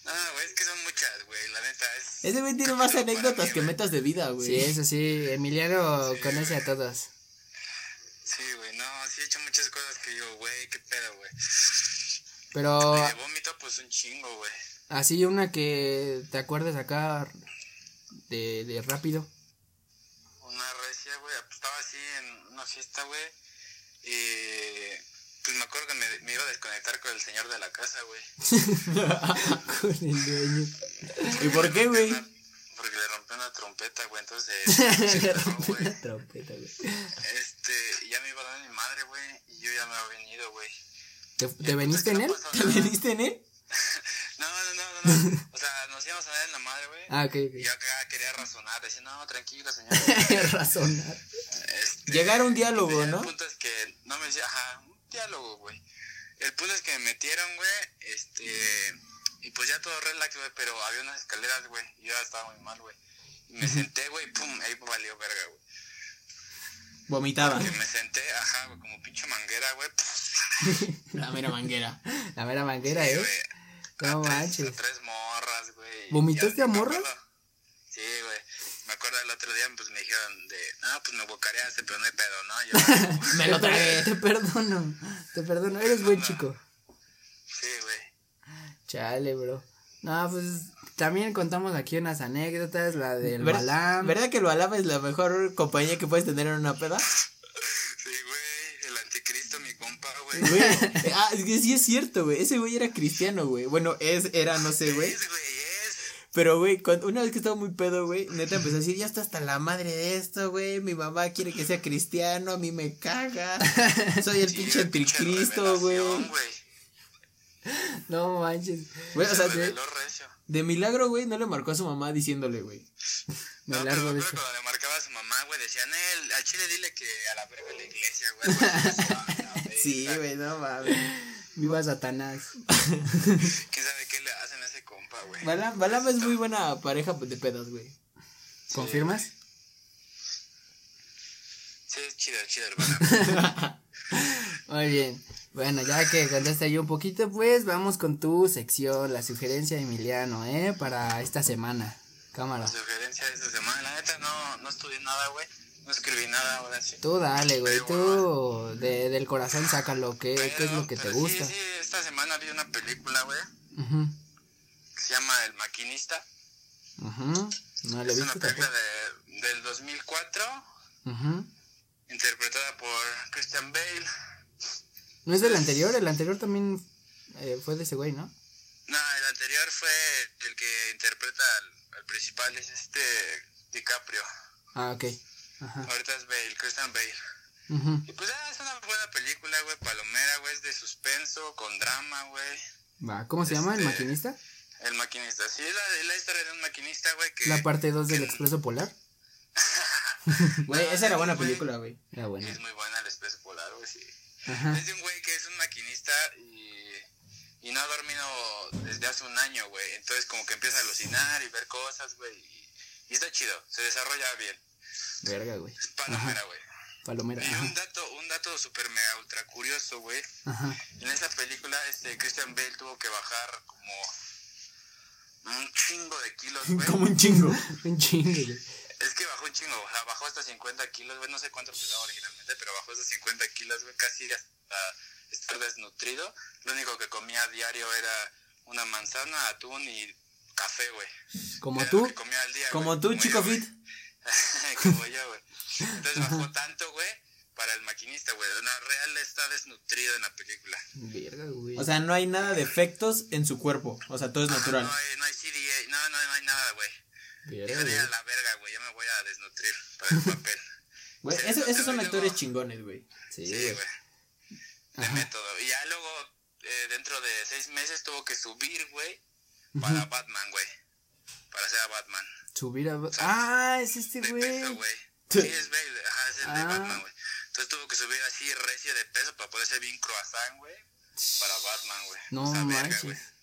No, 0.05 0.32
güey, 0.34 0.47
es 0.47 0.53
que 0.55 0.64
son 0.64 0.82
muchas, 0.84 1.26
güey. 1.26 1.49
La 1.53 1.61
neta 1.61 1.86
es. 1.97 2.24
Ese 2.24 2.41
güey 2.41 2.57
tiene 2.57 2.74
más 2.74 2.95
anécdotas 2.97 3.47
mí, 3.49 3.53
que 3.53 3.62
metas 3.62 3.91
de 3.91 4.01
vida, 4.01 4.30
güey. 4.30 4.47
Sí, 4.47 4.57
eso 4.57 4.84
sí, 4.84 5.26
Emiliano 5.30 6.12
conoce 6.22 6.57
a 6.57 6.64
todos. 6.64 7.09
Sí, 8.24 8.43
güey, 8.59 8.76
no, 8.76 8.84
sí 9.12 9.22
he 9.22 9.24
hecho 9.24 9.41
muchas 9.41 9.68
cosas 9.70 9.99
que 10.05 10.11
digo, 10.12 10.36
güey, 10.36 10.68
qué 10.70 10.78
pedo, 10.78 11.16
güey. 11.16 11.30
Pero 12.53 12.95
de 12.95 13.14
vómito, 13.14 13.51
pues 13.61 13.78
un 13.78 13.88
chingo, 13.88 14.36
güey. 14.36 14.51
así 14.88 15.24
una 15.24 15.51
que 15.53 16.22
te 16.30 16.38
acuerdes 16.38 16.76
acá 16.76 17.28
de, 18.28 18.64
de 18.64 18.82
rápido. 18.82 19.26
Una 20.43 20.64
recia, 20.88 21.16
güey. 21.22 21.34
pues, 21.47 21.55
Estaba 21.55 21.78
así 21.78 21.90
en 22.19 22.47
una 22.53 22.67
fiesta, 22.67 23.03
güey. 23.05 23.23
Y. 24.05 25.11
Pues 25.43 25.57
me 25.57 25.65
acuerdo 25.65 25.87
que 25.89 25.95
me, 25.95 26.19
me 26.21 26.33
iba 26.35 26.43
a 26.43 26.47
desconectar 26.47 27.01
con 27.01 27.13
el 27.13 27.21
señor 27.21 27.49
de 27.49 27.59
la 27.59 27.73
casa, 27.73 27.99
güey. 28.03 28.21
Con 29.81 29.91
el 29.91 30.25
dueño. 30.27 30.69
¿Y 31.43 31.49
por 31.49 31.73
qué, 31.73 31.87
güey? 31.87 32.11
Una- 32.11 32.29
Porque 32.77 32.97
le 32.97 33.09
rompió 33.09 33.37
una 33.37 33.53
trompeta, 33.55 34.05
güey. 34.07 34.21
Entonces. 34.21 34.79
Le 35.01 35.09
se 35.21 35.33
rompió 35.33 35.77
la 35.81 36.01
trompeta, 36.03 36.53
güey. 36.53 36.65
Este, 37.35 37.73
ya 38.11 38.21
me 38.21 38.29
iba 38.29 38.41
a 38.43 38.45
dar 38.45 38.61
mi 38.69 38.75
madre, 38.75 39.03
güey. 39.05 39.23
Y 39.49 39.61
yo 39.61 39.73
ya 39.73 39.87
me 39.87 39.95
había 39.95 40.19
venido, 40.19 40.51
güey. 40.53 40.69
¿Te, 41.39 41.49
te 41.49 41.75
veniste 41.75 42.11
en 42.11 42.21
él? 42.21 42.35
¿Te 42.53 42.65
veniste 42.65 43.13
en 43.13 43.21
él? 43.23 43.43
No, 44.41 44.49
no, 44.49 44.74
no, 44.74 44.84
no, 45.05 45.30
no. 45.30 45.49
O 45.53 45.59
sea, 45.59 45.86
nos 45.91 46.07
íbamos 46.07 46.26
a 46.26 46.30
dar 46.30 46.47
en 46.47 46.53
la 46.53 46.59
madre, 46.61 46.86
güey. 46.86 47.03
Ah, 47.11 47.24
ok, 47.26 47.34
Y 47.34 47.62
yo 47.62 47.72
acá 47.72 48.09
quería 48.09 48.32
razonar, 48.32 48.80
decía, 48.80 49.03
no, 49.03 49.26
tranquilo, 49.26 49.70
señor. 49.70 49.93
ok. 49.93 50.53
Razonar. 50.53 51.16
Este, 51.82 52.12
Llegar 52.12 52.41
a 52.41 52.45
un 52.45 52.55
diálogo, 52.55 53.05
¿no? 53.07 53.18
El 53.18 53.24
punto 53.24 53.45
es 53.47 53.57
que 53.57 53.99
no 54.05 54.18
me 54.18 54.26
decía, 54.26 54.47
ajá, 54.47 54.78
un 54.80 55.11
diálogo, 55.11 55.59
güey. 55.59 55.82
El 56.38 56.55
punto 56.55 56.74
es 56.74 56.80
que 56.80 56.93
me 56.99 57.05
metieron, 57.05 57.57
güey, 57.57 57.70
este, 58.01 58.95
y 59.43 59.51
pues 59.51 59.68
ya 59.68 59.78
todo 59.82 60.01
relax, 60.01 60.34
güey, 60.36 60.51
pero 60.57 60.72
había 60.84 61.03
unas 61.03 61.20
escaleras, 61.20 61.66
güey, 61.68 61.84
y 61.99 62.07
yo 62.07 62.14
ya 62.14 62.22
estaba 62.22 62.51
muy 62.53 62.62
mal, 62.62 62.80
güey. 62.80 62.97
Y 63.51 63.53
me 63.55 63.68
senté, 63.68 64.09
güey, 64.09 64.32
pum, 64.32 64.61
ahí 64.62 64.74
valió 64.80 65.18
verga, 65.18 65.47
güey. 65.49 65.61
Vomitaba. 67.09 67.59
Me 67.59 67.84
senté, 67.84 68.22
ajá, 68.32 68.66
güey, 68.68 68.78
como 68.78 69.03
pinche 69.03 69.26
manguera, 69.26 69.72
güey. 69.72 69.88
La 71.12 71.30
mera 71.30 71.51
manguera. 71.51 72.01
La 72.36 72.45
mera 72.47 72.64
manguera, 72.64 73.07
¿eh? 73.07 73.22
No 74.03 74.21
manches. 74.25 74.69
a 74.69 74.73
tres 74.73 75.01
morras, 75.03 75.75
güey. 75.77 76.11
¿Vomitaste 76.11 76.63
a 76.63 76.67
morras? 76.67 77.03
Sí, 77.91 78.01
güey. 78.25 78.39
Me 78.87 78.93
acuerdo 78.95 79.19
el 79.21 79.31
otro 79.31 79.53
día, 79.55 79.65
pues 79.77 79.91
me 79.91 80.01
dijeron 80.01 80.49
de, 80.49 80.59
no, 80.83 81.03
pues 81.05 81.17
me 81.17 81.27
bocareaste, 81.27 81.83
pero 81.85 81.99
no 81.99 82.05
hay 82.07 82.13
pedo, 82.13 82.45
¿no? 82.49 82.55
Yo, 82.65 83.35
Me 83.37 83.47
lo 83.49 83.61
tragué. 83.61 84.03
Te 84.05 84.15
perdono. 84.17 84.95
Te 85.35 85.43
perdono. 85.43 85.81
Eres 85.81 86.03
buen 86.03 86.21
chico. 86.23 86.57
sí, 87.47 87.67
güey. 87.83 87.99
Chale, 88.89 89.35
bro. 89.37 89.63
No, 90.03 90.29
pues 90.31 90.45
también 90.97 91.33
contamos 91.33 91.75
aquí 91.77 91.99
unas 91.99 92.21
anécdotas. 92.21 92.95
La 92.97 93.15
del 93.17 93.45
¿Ver- 93.45 93.55
Balam. 93.57 94.07
¿Verdad 94.07 94.31
que 94.31 94.39
el 94.39 94.45
Balam 94.45 94.75
es 94.75 94.87
la 94.87 94.99
mejor 94.99 95.55
compañía 95.55 95.99
que 95.99 96.07
puedes 96.07 96.25
tener 96.27 96.47
en 96.49 96.55
una 96.55 96.75
peda? 96.75 96.99
Sí, 96.99 98.11
güey, 98.27 98.89
el 98.91 98.99
anticristo, 98.99 99.61
mi 99.61 99.73
compa, 99.75 100.09
güey. 100.39 100.62
Ah, 101.14 101.28
es 101.35 101.45
que 101.45 101.59
sí 101.59 101.72
es 101.72 101.83
cierto, 101.83 102.24
güey. 102.24 102.41
Ese 102.43 102.59
güey 102.59 102.76
era 102.76 102.91
cristiano, 102.93 103.47
güey. 103.47 103.66
Bueno, 103.66 103.97
es, 104.01 104.31
era, 104.33 104.59
no 104.59 104.72
sé, 104.72 104.93
güey. 104.93 105.11
Es, 105.11 105.28
güey, 105.28 105.41
es. 105.41 105.97
Pero, 106.33 106.59
güey, 106.59 106.78
cuando- 106.81 107.09
una 107.09 107.22
vez 107.22 107.33
que 107.33 107.39
estaba 107.39 107.57
muy 107.57 107.70
pedo, 107.70 108.07
güey, 108.07 108.28
neta 108.31 108.55
empezó 108.57 108.76
a 108.76 108.78
decir, 108.78 108.97
ya 108.97 109.07
está 109.07 109.20
hasta 109.20 109.41
la 109.41 109.59
madre 109.59 109.91
de 109.95 110.16
esto, 110.16 110.51
güey. 110.51 110.81
Mi 110.81 110.95
mamá 110.95 111.31
quiere 111.31 111.53
que 111.53 111.64
sea 111.64 111.83
cristiano, 111.83 112.53
a 112.53 112.57
mí 112.59 112.70
me 112.70 112.95
caga. 112.95 113.59
Soy 114.22 114.41
el 114.41 114.49
Sí, 114.51 114.57
pinche 114.57 114.81
anticristo, 114.83 115.81
güey. 115.81 115.99
No 118.09 118.41
manches. 118.41 118.81
Güey, 119.14 119.26
o 119.26 119.35
sea, 119.35 119.49
Se 119.51 119.59
de, 119.59 119.74
de 120.47 120.62
milagro, 120.62 121.09
güey, 121.09 121.26
no 121.26 121.37
le 121.39 121.47
marcó 121.47 121.72
a 121.72 121.74
su 121.74 121.85
mamá 121.85 122.12
diciéndole, 122.12 122.62
güey. 122.62 122.87
Me 123.71 123.77
No, 123.77 123.85
pero 123.85 123.95
largo 123.95 124.14
de 124.14 124.18
eso. 124.21 124.31
cuando 124.33 124.53
le 124.53 124.62
marcaba 124.62 124.97
a 124.97 125.01
su 125.01 125.11
mamá, 125.11 125.45
güey, 125.47 125.61
decían, 125.61 125.89
él, 125.89 126.33
al 126.33 126.43
chile 126.43 126.66
dile 126.66 126.93
que 126.93 127.07
a 127.31 127.35
la 127.37 127.47
verga 127.47 127.73
la 127.77 127.85
iglesia, 127.85 128.27
güey. 128.43 128.57
Sí, 129.83 130.09
güey, 130.09 130.35
no 130.35 130.59
mames. 130.59 130.99
Viva 131.55 131.81
Satanás. 131.83 132.41
¿Quién 132.66 132.97
sabe 133.39 134.07
qué 134.11 134.21
le 134.23 134.33
hacen 134.33 134.61
a 134.61 134.66
ese 134.66 134.83
compa, 134.83 135.23
güey? 135.29 135.45
Balam, 135.45 135.79
Balam 135.79 136.09
es 136.09 136.16
muy 136.16 136.35
buena 136.35 136.81
pareja 136.81 137.12
de 137.12 137.37
pedas, 137.37 137.68
güey. 137.68 137.89
¿Confirmas? 138.75 139.23
Sí, 141.87 142.01
es 142.09 142.16
chido, 142.16 142.39
chido 142.49 142.66
el. 142.66 143.75
Muy 144.75 144.89
bien. 144.89 145.25
Bueno, 145.53 145.83
ya 145.83 146.09
que 146.11 146.29
contaste 146.29 146.64
ahí 146.64 146.79
un 146.79 146.87
poquito, 146.87 147.31
pues 147.31 147.64
vamos 147.64 147.99
con 147.99 148.18
tu 148.18 148.49
sección, 148.49 149.12
la 149.12 149.23
sugerencia 149.23 149.77
de 149.77 149.85
Emiliano, 149.85 150.45
¿eh? 150.45 150.75
Para 150.79 151.21
esta 151.23 151.43
semana. 151.43 151.97
Cámara. 152.33 152.64
La 152.64 152.68
sugerencia 152.70 153.26
de 153.26 153.35
esta 153.35 153.51
semana, 153.51 153.83
la 153.83 153.95
neta 153.97 154.18
no, 154.18 154.57
no 154.59 154.68
estudié 154.68 155.01
nada, 155.01 155.28
güey. 155.28 155.47
No 155.87 155.93
escribí 155.93 156.26
nada, 156.28 156.57
ahora 156.59 156.81
sí. 156.81 156.97
Tú 157.01 157.18
dale, 157.18 157.59
güey. 157.61 157.78
Tú 157.87 158.76
de, 158.78 159.09
del 159.09 159.26
corazón 159.26 159.66
sácalo. 159.68 160.18
¿Qué, 160.18 160.35
qué 160.57 160.64
es 160.64 160.70
lo 160.72 160.87
que 160.87 160.97
te 160.97 161.11
gusta? 161.11 161.45
Sí, 161.45 161.53
sí, 161.53 161.61
esta 161.81 162.03
semana 162.03 162.37
vi 162.39 162.49
una 162.51 162.66
película, 162.68 163.22
güey, 163.22 163.39
Ujú, 163.78 164.09
que 164.95 165.03
se 165.03 165.14
llama 165.14 165.45
El 165.47 165.55
Maquinista. 165.55 166.22
ujú. 166.99 167.51
No 167.85 168.05
le 168.05 168.12
es 168.12 168.18
una 168.18 168.35
película 168.35 168.70
de, 168.70 169.41
del 169.41 169.62
2004, 169.62 170.45
Ujú. 171.07 171.47
interpretada 172.11 172.76
por 172.76 173.03
Christian 173.33 173.72
Bale. 173.72 174.07
¿No 175.24 175.35
es 175.35 175.41
del 175.41 175.57
anterior? 175.57 175.95
El 175.97 176.07
anterior 176.07 176.39
también 176.39 176.78
eh, 177.41 177.59
fue 177.64 177.74
de 177.76 177.85
ese 177.85 177.95
güey, 177.97 178.12
¿no? 178.12 178.31
No, 178.89 178.99
el 179.18 179.24
anterior 179.24 179.68
fue 179.70 179.89
el 180.47 180.55
que 180.57 180.91
interpreta 180.93 181.43
al, 181.59 181.80
al 181.97 182.05
principal, 182.07 182.57
es 182.57 182.70
este 182.70 183.01
DiCaprio. 183.72 184.22
Ah, 184.74 184.93
ok. 184.93 185.05
Ajá. 185.61 185.82
Ahorita 185.82 186.14
es 186.16 186.26
Bale, 186.26 186.55
Christian 186.59 186.93
Bale. 186.93 187.14
Ujú. 187.70 188.03
Y 188.09 188.12
pues 188.12 188.30
ah, 188.30 188.51
es 188.51 188.61
una 188.61 188.78
buena 188.80 189.11
película, 189.11 189.61
güey, 189.62 189.76
palomera, 189.78 190.36
güey, 190.38 190.55
es 190.55 190.62
de 190.62 190.72
suspenso, 190.72 191.55
con 191.55 191.78
drama, 191.78 192.24
güey. 192.24 192.59
Va, 193.09 193.28
¿cómo 193.28 193.45
se 193.47 193.55
llama? 193.55 193.74
¿El 193.74 193.80
Este, 193.80 193.93
maquinista? 193.93 194.36
El 194.80 194.95
maquinista, 194.95 195.49
sí, 195.49 195.62
es 195.62 195.74
la, 195.74 196.05
la 196.05 196.16
historia 196.16 196.45
de 196.45 196.53
un 196.53 196.61
maquinista, 196.62 197.12
güey, 197.14 197.34
que... 197.34 197.47
La 197.47 197.62
parte 197.62 197.91
2 197.93 198.09
del 198.09 198.24
Expreso 198.24 198.61
Polar. 198.61 198.91
Güey, 200.66 200.86
esa 200.93 201.07
era 201.07 201.16
buena 201.16 201.36
película, 201.36 201.78
güey. 201.78 201.99
Era 202.12 202.26
buena. 202.26 202.49
Es 202.49 202.61
muy 202.61 202.70
buena 202.72 203.01
el 203.01 203.07
Expreso 203.07 203.38
Polar, 203.43 203.72
güey, 203.74 203.86
sí. 203.88 204.07
Ajá. 204.47 204.76
Es 204.78 204.86
de 204.86 204.93
un 204.93 205.01
güey 205.01 205.22
que 205.22 205.34
es 205.34 205.47
un 205.47 205.57
maquinista 205.57 206.12
y, 206.38 206.80
y 207.63 207.73
no 207.73 207.81
ha 207.81 207.87
dormido 207.87 208.71
desde 208.85 209.07
hace 209.07 209.25
un 209.25 209.39
año, 209.39 209.69
güey. 209.69 209.95
Entonces 209.95 210.27
como 210.27 210.45
que 210.47 210.55
empieza 210.55 210.79
a 210.79 210.81
alucinar 210.81 211.43
y 211.43 211.49
ver 211.49 211.67
cosas, 211.67 212.15
güey. 212.17 212.37
Y, 212.37 212.69
y 213.11 213.15
está 213.15 213.31
chido, 213.31 213.63
se 213.69 213.83
desarrolla 213.83 214.35
bien. 214.35 214.59
Verga, 215.23 215.57
güey. 215.57 215.75
Es 215.75 215.89
palomera, 215.89 216.43
güey. 216.45 216.59
Palomera. 217.05 217.45
Y 217.45 217.55
un 217.55 217.75
dato, 217.75 218.13
un 218.13 218.29
dato 218.29 218.59
súper 218.59 218.89
mega 218.91 219.17
ultra 219.19 219.45
curioso, 219.47 220.01
güey. 220.01 220.23
Ajá. 220.47 220.77
En 221.01 221.09
esa 221.09 221.29
película, 221.31 221.77
este, 221.89 222.17
Christian 222.19 222.55
Bale 222.55 222.77
tuvo 222.77 222.99
que 222.99 223.09
bajar 223.09 223.63
como 223.67 223.93
un 225.45 225.73
chingo 225.73 226.21
de 226.21 226.37
kilos, 226.37 226.63
güey. 226.69 226.87
Como 226.87 227.07
un 227.07 227.17
chingo. 227.17 227.55
Un 227.85 227.99
chingo, 227.99 228.31
güey. 228.31 228.59
Es 229.01 229.15
que 229.15 229.25
bajó 229.25 229.47
un 229.47 229.53
chingo, 229.53 229.83
o 229.83 229.91
sea, 229.91 230.05
bajó 230.05 230.27
hasta 230.27 230.43
50 230.43 230.91
kilos, 230.91 231.17
güey, 231.17 231.31
no 231.31 231.39
sé 231.39 231.51
cuánto 231.51 231.73
pesaba 231.73 232.03
originalmente, 232.03 232.55
pero 232.57 232.75
bajó 232.75 232.93
hasta 232.93 233.05
50 233.05 233.49
kilos, 233.55 233.83
güey, 233.83 233.97
casi 233.97 234.31
hasta 234.31 234.77
estar 235.31 235.59
desnutrido. 235.59 236.35
Lo 236.64 236.72
único 236.72 236.97
que 236.99 237.09
comía 237.09 237.43
a 237.43 237.49
diario 237.49 237.93
era 237.95 238.33
una 238.66 238.85
manzana, 238.87 239.49
atún 239.49 239.83
y 239.83 240.14
café, 240.55 240.85
güey. 240.91 241.09
Como 241.61 241.85
tú. 241.87 242.07
día, 242.07 242.70
Como 242.70 243.01
tú, 243.01 243.14
chico 243.16 243.43
yo, 243.45 243.53
fit. 243.53 243.64
como 244.83 245.07
yo, 245.07 245.28
güey. 245.28 245.41
Entonces 245.81 246.18
bajó 246.20 246.53
tanto, 246.53 246.91
güey, 246.93 247.09
para 247.55 247.72
el 247.74 247.83
maquinista, 247.83 248.33
güey. 248.33 248.49
La 248.62 248.81
real 248.81 249.16
está 249.18 249.49
desnutrido 249.49 250.16
en 250.16 250.22
la 250.22 250.35
película. 250.37 250.78
Verga, 250.95 251.45
güey. 251.47 251.78
O 251.78 251.85
sea, 251.85 252.01
no 252.01 252.12
hay 252.12 252.26
nada 252.26 252.53
de 252.53 252.62
efectos 252.62 253.24
en 253.31 253.47
su 253.47 253.59
cuerpo. 253.59 253.99
O 254.09 254.18
sea, 254.18 254.33
todo 254.33 254.45
es 254.45 254.51
natural. 254.51 254.85
No 254.85 254.93
hay, 254.93 255.16
no 255.18 255.24
hay 255.24 255.33
CDA, 255.33 255.89
no, 255.89 256.09
no, 256.11 256.24
no 256.26 256.33
hay 256.33 256.45
nada, 256.45 256.72
güey. 256.72 256.89
Güey. 257.47 257.62
a 257.72 258.07
la 258.09 258.22
verga, 258.22 258.55
güey, 258.61 258.72
yo 258.74 258.81
me 258.83 258.93
voy 258.93 259.07
a 259.07 259.22
desnutrir 259.24 259.74
para 259.99 260.16
el 260.16 260.22
papel. 260.22 260.59
Güey, 261.22 261.39
Sí, 261.39 261.45
eso- 261.49 261.61
no, 261.61 261.66
esos 261.66 261.85
son 261.87 262.01
actores 262.01 262.35
chingones, 262.35 262.83
güey. 262.83 263.05
Sí, 263.31 263.47
Sí, 263.47 263.53
güey. 263.53 263.72
güey. 263.74 263.87
De 264.97 265.09
método. 265.11 265.61
Y 265.61 265.66
ya 265.68 265.84
luego, 265.86 266.09
eh, 266.62 266.86
dentro 266.91 267.20
de 267.20 267.30
seis 267.49 267.68
meses, 267.68 268.03
tuvo 268.03 268.24
que 268.24 268.34
subir, 268.34 268.88
güey, 268.91 269.20
para 269.80 270.05
Batman, 270.07 270.51
güey. 270.51 270.66
Para 271.51 271.68
ser 271.68 271.80
a 271.80 271.86
Batman. 271.88 272.24
Subir 272.55 272.91
a. 272.91 273.01
Ah, 273.20 273.80
es 273.82 273.97
este 273.97 274.20
güey. 274.20 274.53
Sí, 275.30 275.38
es 275.38 275.70
Bale. 275.70 276.01
Ajá, 276.09 276.30
es 276.30 276.36
el 276.38 276.45
de 276.55 276.61
Ah. 276.61 276.64
Batman, 276.64 277.01
güey. 277.01 277.12
Entonces 277.47 277.68
tuvo 277.68 277.88
que 277.88 277.97
subir 277.97 278.18
así 278.28 278.53
recio 278.55 278.95
de 278.95 279.05
peso 279.07 279.36
para 279.36 279.49
poder 279.51 279.66
ser 279.66 279.80
bien 279.80 279.99
croissant, 280.01 280.57
güey. 280.59 280.74
Para 281.41 281.55
Batman, 281.55 282.07
güey. 282.09 282.20
No 282.30 282.43
O 282.43 282.53
sea, 282.53 282.64
verga, 282.64 282.99
güey. 283.03 283.14
manches. 283.14 283.34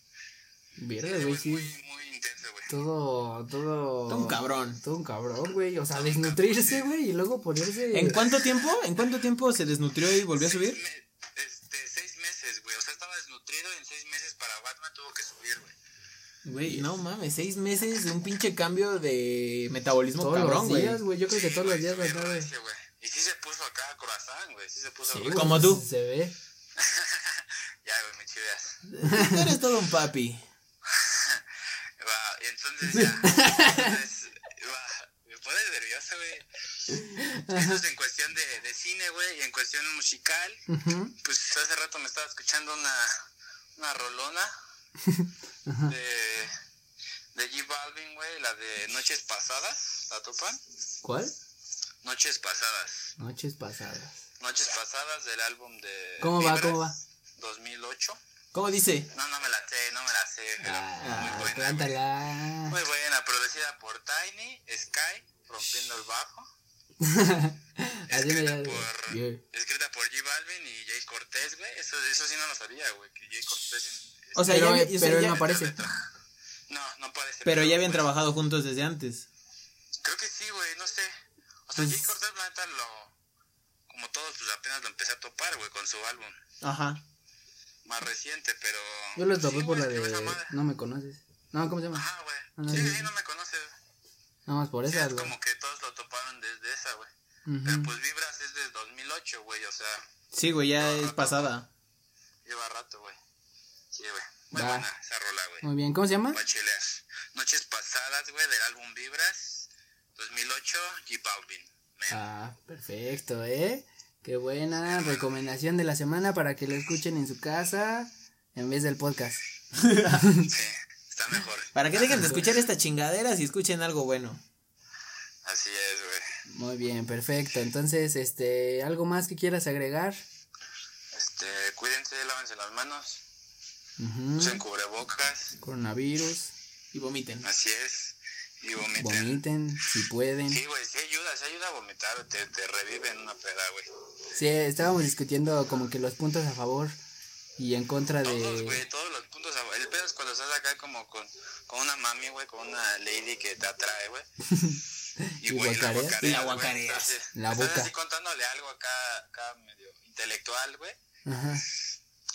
Verga, 0.80 1.18
güey, 1.18 1.38
sí. 1.38 1.50
muy, 1.50 1.84
muy 1.84 2.04
intenso, 2.16 2.52
güey. 2.52 2.64
Todo, 2.70 3.48
todo. 3.48 4.08
Todo 4.10 4.18
un 4.18 4.28
cabrón. 4.28 4.82
Todo 4.82 4.98
un 4.98 5.04
cabrón, 5.04 5.54
güey. 5.54 5.78
O 5.80 5.86
sea, 5.86 6.02
desnutrirse, 6.02 6.82
güey, 6.82 7.10
y 7.10 7.14
luego 7.14 7.42
ponerse. 7.42 7.98
¿En 8.00 8.12
cuánto 8.12 8.42
tiempo? 8.42 8.70
¿En 8.84 8.96
cuánto 8.96 9.20
tiempo 9.20 9.52
se 9.54 9.66
desnutrió 9.66 10.12
y 10.12 10.24
volvió 10.24 10.48
a 10.48 10.52
subir? 10.52 10.74
me- 10.74 11.08
este, 11.44 11.88
seis 11.88 12.18
meses, 12.18 12.62
güey. 12.64 12.76
O 12.76 12.82
y 13.54 13.78
en 13.78 13.86
seis 13.86 14.06
meses 14.06 14.34
para 14.36 14.60
Batman 14.62 14.94
tuvo 14.94 15.14
que 15.14 15.24
subir, 15.24 15.60
güey. 15.60 15.74
Güey, 16.46 16.78
no 16.82 16.98
mames, 16.98 17.36
seis 17.36 17.58
meses 17.58 18.06
de 18.06 18.12
un 18.12 18.24
pinche 18.24 18.56
cambio 18.56 19.00
de 19.00 19.68
metabolismo 19.72 20.24
Todos 20.24 20.38
cabrón, 20.38 20.54
los 20.56 20.68
güey. 20.70 20.82
días, 20.82 21.02
güey. 21.02 21.18
Yo 21.18 21.28
creo 21.28 21.42
que 21.42 21.50
todos 21.50 21.68
los 21.68 21.78
días, 21.78 21.96
güey. 21.98 22.10
Y 23.02 23.08
sí 23.08 23.20
se 23.22 23.36
puso 23.36 23.64
acá 23.66 23.96
croissant, 23.98 24.52
güey. 24.54 24.70
Sí 24.70 24.80
se 24.82 24.92
puso 24.92 25.14
Sí, 25.14 25.30
Como 25.32 25.60
tú. 25.60 25.82
Se 25.90 26.02
ve. 26.02 26.34
Ya, 27.86 27.94
güey, 28.02 28.18
me 28.18 28.26
chiveas. 28.26 29.30
Tú 29.30 29.40
eres 29.42 29.60
todo 29.60 29.80
un 29.80 29.90
papi. 29.90 30.40
Va, 32.08 32.38
y 32.42 32.46
entonces 32.46 32.94
ya. 32.94 33.22
Entonces, 33.24 34.30
va, 34.66 34.88
me 35.26 35.38
pone 35.40 35.58
nervioso, 35.72 36.16
güey. 36.16 37.60
Eso 37.60 37.74
es 37.76 37.84
en 37.84 37.96
cuestión 37.96 38.34
de, 38.34 38.62
de 38.62 38.74
cine, 38.74 39.10
güey. 39.10 39.40
Y 39.40 39.42
en 39.42 39.52
cuestión 39.52 39.96
musical, 39.96 40.54
Ujú. 40.68 41.14
pues 41.26 41.58
hace 41.58 41.76
rato 41.76 42.00
me 42.00 42.06
estaba 42.06 42.28
escuchando 42.28 42.74
una, 42.74 43.08
una 43.78 43.94
rolona 43.94 44.52
de, 45.66 46.50
de 47.36 47.50
J 47.50 47.66
Balvin, 47.68 48.16
güey. 48.16 48.40
La 48.42 48.54
de 48.56 48.88
Noches 48.90 49.22
Pasadas. 49.24 50.08
¿La 50.12 50.22
topan? 50.22 50.60
¿Cuál? 51.02 51.34
Noches 52.04 52.40
Pasadas. 52.40 53.14
Noches 53.18 53.54
pasadas. 53.56 54.00
Noches 54.42 54.68
Pasadas 54.68 55.26
del 55.26 55.42
álbum 55.42 55.80
de. 55.82 56.18
¿Cómo 56.22 56.42
va, 56.44 56.60
cómo 56.62 56.80
va? 56.80 56.96
2008. 57.38 58.18
¿Cómo 58.52 58.72
dice? 58.72 59.06
No, 59.16 59.28
no 59.28 59.40
me 59.42 59.50
la 59.50 59.58
sé, 59.68 59.92
no 59.94 60.02
me 60.04 60.14
la 60.14 60.26
sé. 60.28 60.58
Pero 60.64 60.74
Ah, 60.76 61.00
muy 61.04 61.30
buena. 61.30 61.38
güey. 61.44 61.54
cántala. 61.56 62.20
Muy 62.70 62.82
buena, 62.84 63.26
producida 63.26 63.78
por 63.80 64.04
Tiny, 64.04 64.64
Sky, 64.76 65.46
rompiendo 65.48 65.96
el 65.98 66.04
bajo. 66.04 66.57
Así 68.12 68.28
me 68.28 68.34
Escrita 68.34 68.58
ya. 68.58 68.64
por, 68.64 69.14
Yeah. 69.14 69.38
escrita 69.54 69.92
por 69.92 70.04
J 70.10 70.24
Balvin 70.24 70.68
y 70.68 70.86
Jay 70.88 71.02
Cortés, 71.06 71.58
güey. 71.58 71.72
Eso, 71.78 71.96
eso 72.12 72.28
sí 72.28 72.36
no 72.40 72.48
lo 72.48 72.56
sabía, 72.56 72.90
güey. 72.92 73.12
Que 73.14 73.28
Jay 73.30 73.44
Cortés. 73.44 73.74
es- 73.86 74.14
O 74.36 74.44
sea, 74.44 74.56
Pero, 74.56 74.76
ya, 74.76 74.84
o 74.84 74.88
sea, 74.90 75.00
pero 75.00 75.18
él 75.18 75.22
ya- 75.24 75.28
no 75.30 75.36
aparece. 75.36 75.74
No, 76.70 76.82
no 77.00 77.14
parece. 77.14 77.44
pero 77.46 77.64
ya 77.64 77.76
habían 77.76 77.92
pues, 77.92 77.98
trabajado 78.02 78.34
juntos 78.34 78.64
desde 78.64 78.84
antes. 78.84 79.28
Creo 80.02 80.18
que 80.18 80.28
sí, 80.28 80.50
güey, 80.50 80.76
no 80.78 80.88
sé. 80.88 81.02
O 81.68 81.74
sea, 81.74 81.86
Pues- 81.86 81.90
Jay 81.92 82.02
Cortés, 82.02 82.30
la 82.36 82.50
neta, 82.50 82.66
lo. 82.66 83.18
Como 83.88 84.10
todos, 84.12 84.36
pues 84.38 84.50
apenas 84.58 84.82
lo 84.84 84.90
empecé 84.90 85.12
a 85.14 85.20
topar, 85.20 85.56
güey, 85.58 85.70
con 85.72 85.88
su 85.88 85.98
álbum 86.06 86.26
Ajá. 86.62 87.02
más 87.86 88.02
reciente, 88.04 88.54
pero. 88.62 88.78
Yo 89.18 89.26
lo 89.26 89.36
sí, 89.36 89.42
topé 89.42 89.56
por 89.64 89.78
güey, 89.78 89.80
la 89.80 89.88
de. 89.88 90.46
No 90.52 90.64
me 90.64 90.76
conoces. 90.76 91.18
No, 91.52 91.70
¿cómo 91.70 91.80
se 91.82 91.88
llama? 91.88 91.98
Ajá, 92.00 92.22
güey. 92.24 92.36
Ah, 92.58 92.72
Sí, 92.76 92.82
sí. 92.90 92.96
sí, 92.98 93.02
no 93.04 93.12
me 93.14 93.24
conoces. 93.24 93.60
Nada 94.48 94.62
más 94.62 94.70
por 94.70 94.86
Sí, 94.88 94.96
esa, 94.96 95.06
es 95.06 95.14
güey. 95.14 95.24
como 95.26 95.40
que 95.40 95.54
todos 95.56 95.82
lo 95.84 95.94
toparon 95.94 96.42
desde 96.42 96.74
esa, 96.74 96.94
güey. 96.94 97.10
Pero 97.46 97.76
Ujú. 97.78 97.84
pues 97.84 98.02
Vibras 98.02 98.42
es 98.42 98.54
de 98.56 98.70
2008, 98.72 99.44
güey, 99.44 99.64
o 99.66 99.72
sea, 99.72 99.88
Sí, 100.34 100.52
güey, 100.52 100.70
ya 100.70 100.92
es 100.94 101.12
pasada. 101.14 101.70
lleva 102.46 102.68
rato, 102.70 103.00
güey. 103.02 103.16
Sí, 103.90 104.04
güey. 104.04 104.24
Muy 104.52 104.62
Va. 104.62 104.68
buena 104.70 104.98
esa 105.02 105.20
rola, 105.20 105.42
güey. 105.50 105.64
Muy 105.64 105.76
bien, 105.76 105.94
¿cómo 105.94 106.08
se 106.08 106.14
llama? 106.14 106.34
Pa' 106.34 106.46
chilear. 106.46 106.82
Noches 107.36 107.66
pasadas, 107.66 108.30
güey, 108.32 108.48
del 108.50 108.62
álbum 108.64 108.94
Vibras, 108.96 109.70
2008, 110.16 110.78
J 111.10 111.22
Balvin. 111.24 111.62
Man. 112.00 112.08
Ah, 112.14 112.58
perfecto, 112.68 113.44
¿eh? 113.44 113.86
Qué 114.24 114.38
buena 114.38 115.00
recomendación 115.02 115.78
de 115.78 115.84
la 115.84 115.96
semana 115.96 116.34
para 116.34 116.56
que 116.56 116.68
lo 116.68 116.76
escuchen 116.76 117.18
en 117.18 117.28
su 117.28 117.40
casa 117.40 118.10
en 118.56 118.70
vez 118.70 118.84
del 118.84 118.96
podcast. 118.98 119.38
Sí, 119.74 119.88
está 121.18 121.28
mejor. 121.30 121.60
Para 121.74 121.90
que 121.92 122.00
dejen 122.00 122.22
de 122.22 122.28
escuchar 122.28 122.56
estas 122.58 122.78
chingaderas 122.78 123.40
y 123.40 123.44
escuchen 123.44 123.82
algo 123.82 124.04
bueno. 124.06 124.38
Así 125.46 125.70
es, 125.70 126.04
güey. 126.04 126.58
Muy 126.60 126.78
bien, 126.78 127.06
perfecto. 127.06 127.60
Entonces, 127.60 128.16
este, 128.16 128.84
¿algo 128.84 129.06
más 129.06 129.28
que 129.28 129.36
quieras 129.36 129.66
agregar? 129.68 130.14
Este, 131.18 131.46
cuídense, 131.76 132.16
lávense 132.26 132.56
las 132.56 132.72
manos, 132.74 133.18
Ujú. 134.00 134.38
usen 134.38 134.60
cubrebocas, 134.60 135.58
Coronavirus, 135.60 136.50
Y 136.94 137.00
vomiten. 137.00 137.44
así 137.46 137.70
es, 137.86 138.16
y 138.64 138.74
vomiten. 138.74 139.04
vomiten 139.04 139.78
si 139.80 140.02
pueden. 140.04 140.50
Sí, 140.50 140.66
güey, 140.66 140.86
sí 140.86 140.98
ayuda, 141.00 141.36
sí 141.38 141.46
ayuda 141.46 141.68
a 141.70 141.72
vomitar, 141.72 142.24
te, 142.28 142.46
te 142.48 142.68
revive 142.68 143.10
en 143.10 143.18
una 143.20 143.34
peda, 143.36 143.64
güey. 143.74 143.86
Sí, 144.38 144.48
estábamos 144.48 145.04
discutiendo 145.04 145.68
como 145.68 145.90
que 145.90 146.00
los 146.00 146.14
puntos 146.14 146.46
a 146.46 146.52
favor 146.52 146.90
y 147.58 147.76
en 147.76 147.86
contra 147.88 148.24
Todos, 148.24 148.58
de... 148.60 148.64
güey, 148.64 148.90
todos 148.90 149.10
los 149.12 149.22
puntos. 149.28 149.54
El 149.76 149.88
pedo 149.90 150.06
es 150.06 150.14
cuando 150.14 150.34
estás 150.34 150.52
acá 150.58 150.78
como 150.78 151.08
con, 151.08 151.26
con 151.68 151.80
una 151.82 151.96
mami, 151.98 152.30
güey, 152.30 152.48
con 152.48 152.68
una 152.68 152.98
lady 153.00 153.38
que 153.38 153.56
te 153.56 153.68
atrae, 153.68 154.08
güey. 154.10 154.24
Y 155.42 155.50
güey, 155.52 155.72
guacareas. 155.76 156.22
La 156.22 156.42
guacareas. 156.44 157.10
estás- 157.10 157.30
La 157.34 157.52
estás 157.52 157.68
boca. 157.70 157.82
así 157.82 157.92
contándole 157.92 158.46
algo 158.46 158.70
acá, 158.70 159.18
acá 159.28 159.56
medio 159.66 159.90
intelectual, 160.06 160.78
güey. 160.78 160.92
Ajá. 161.26 161.60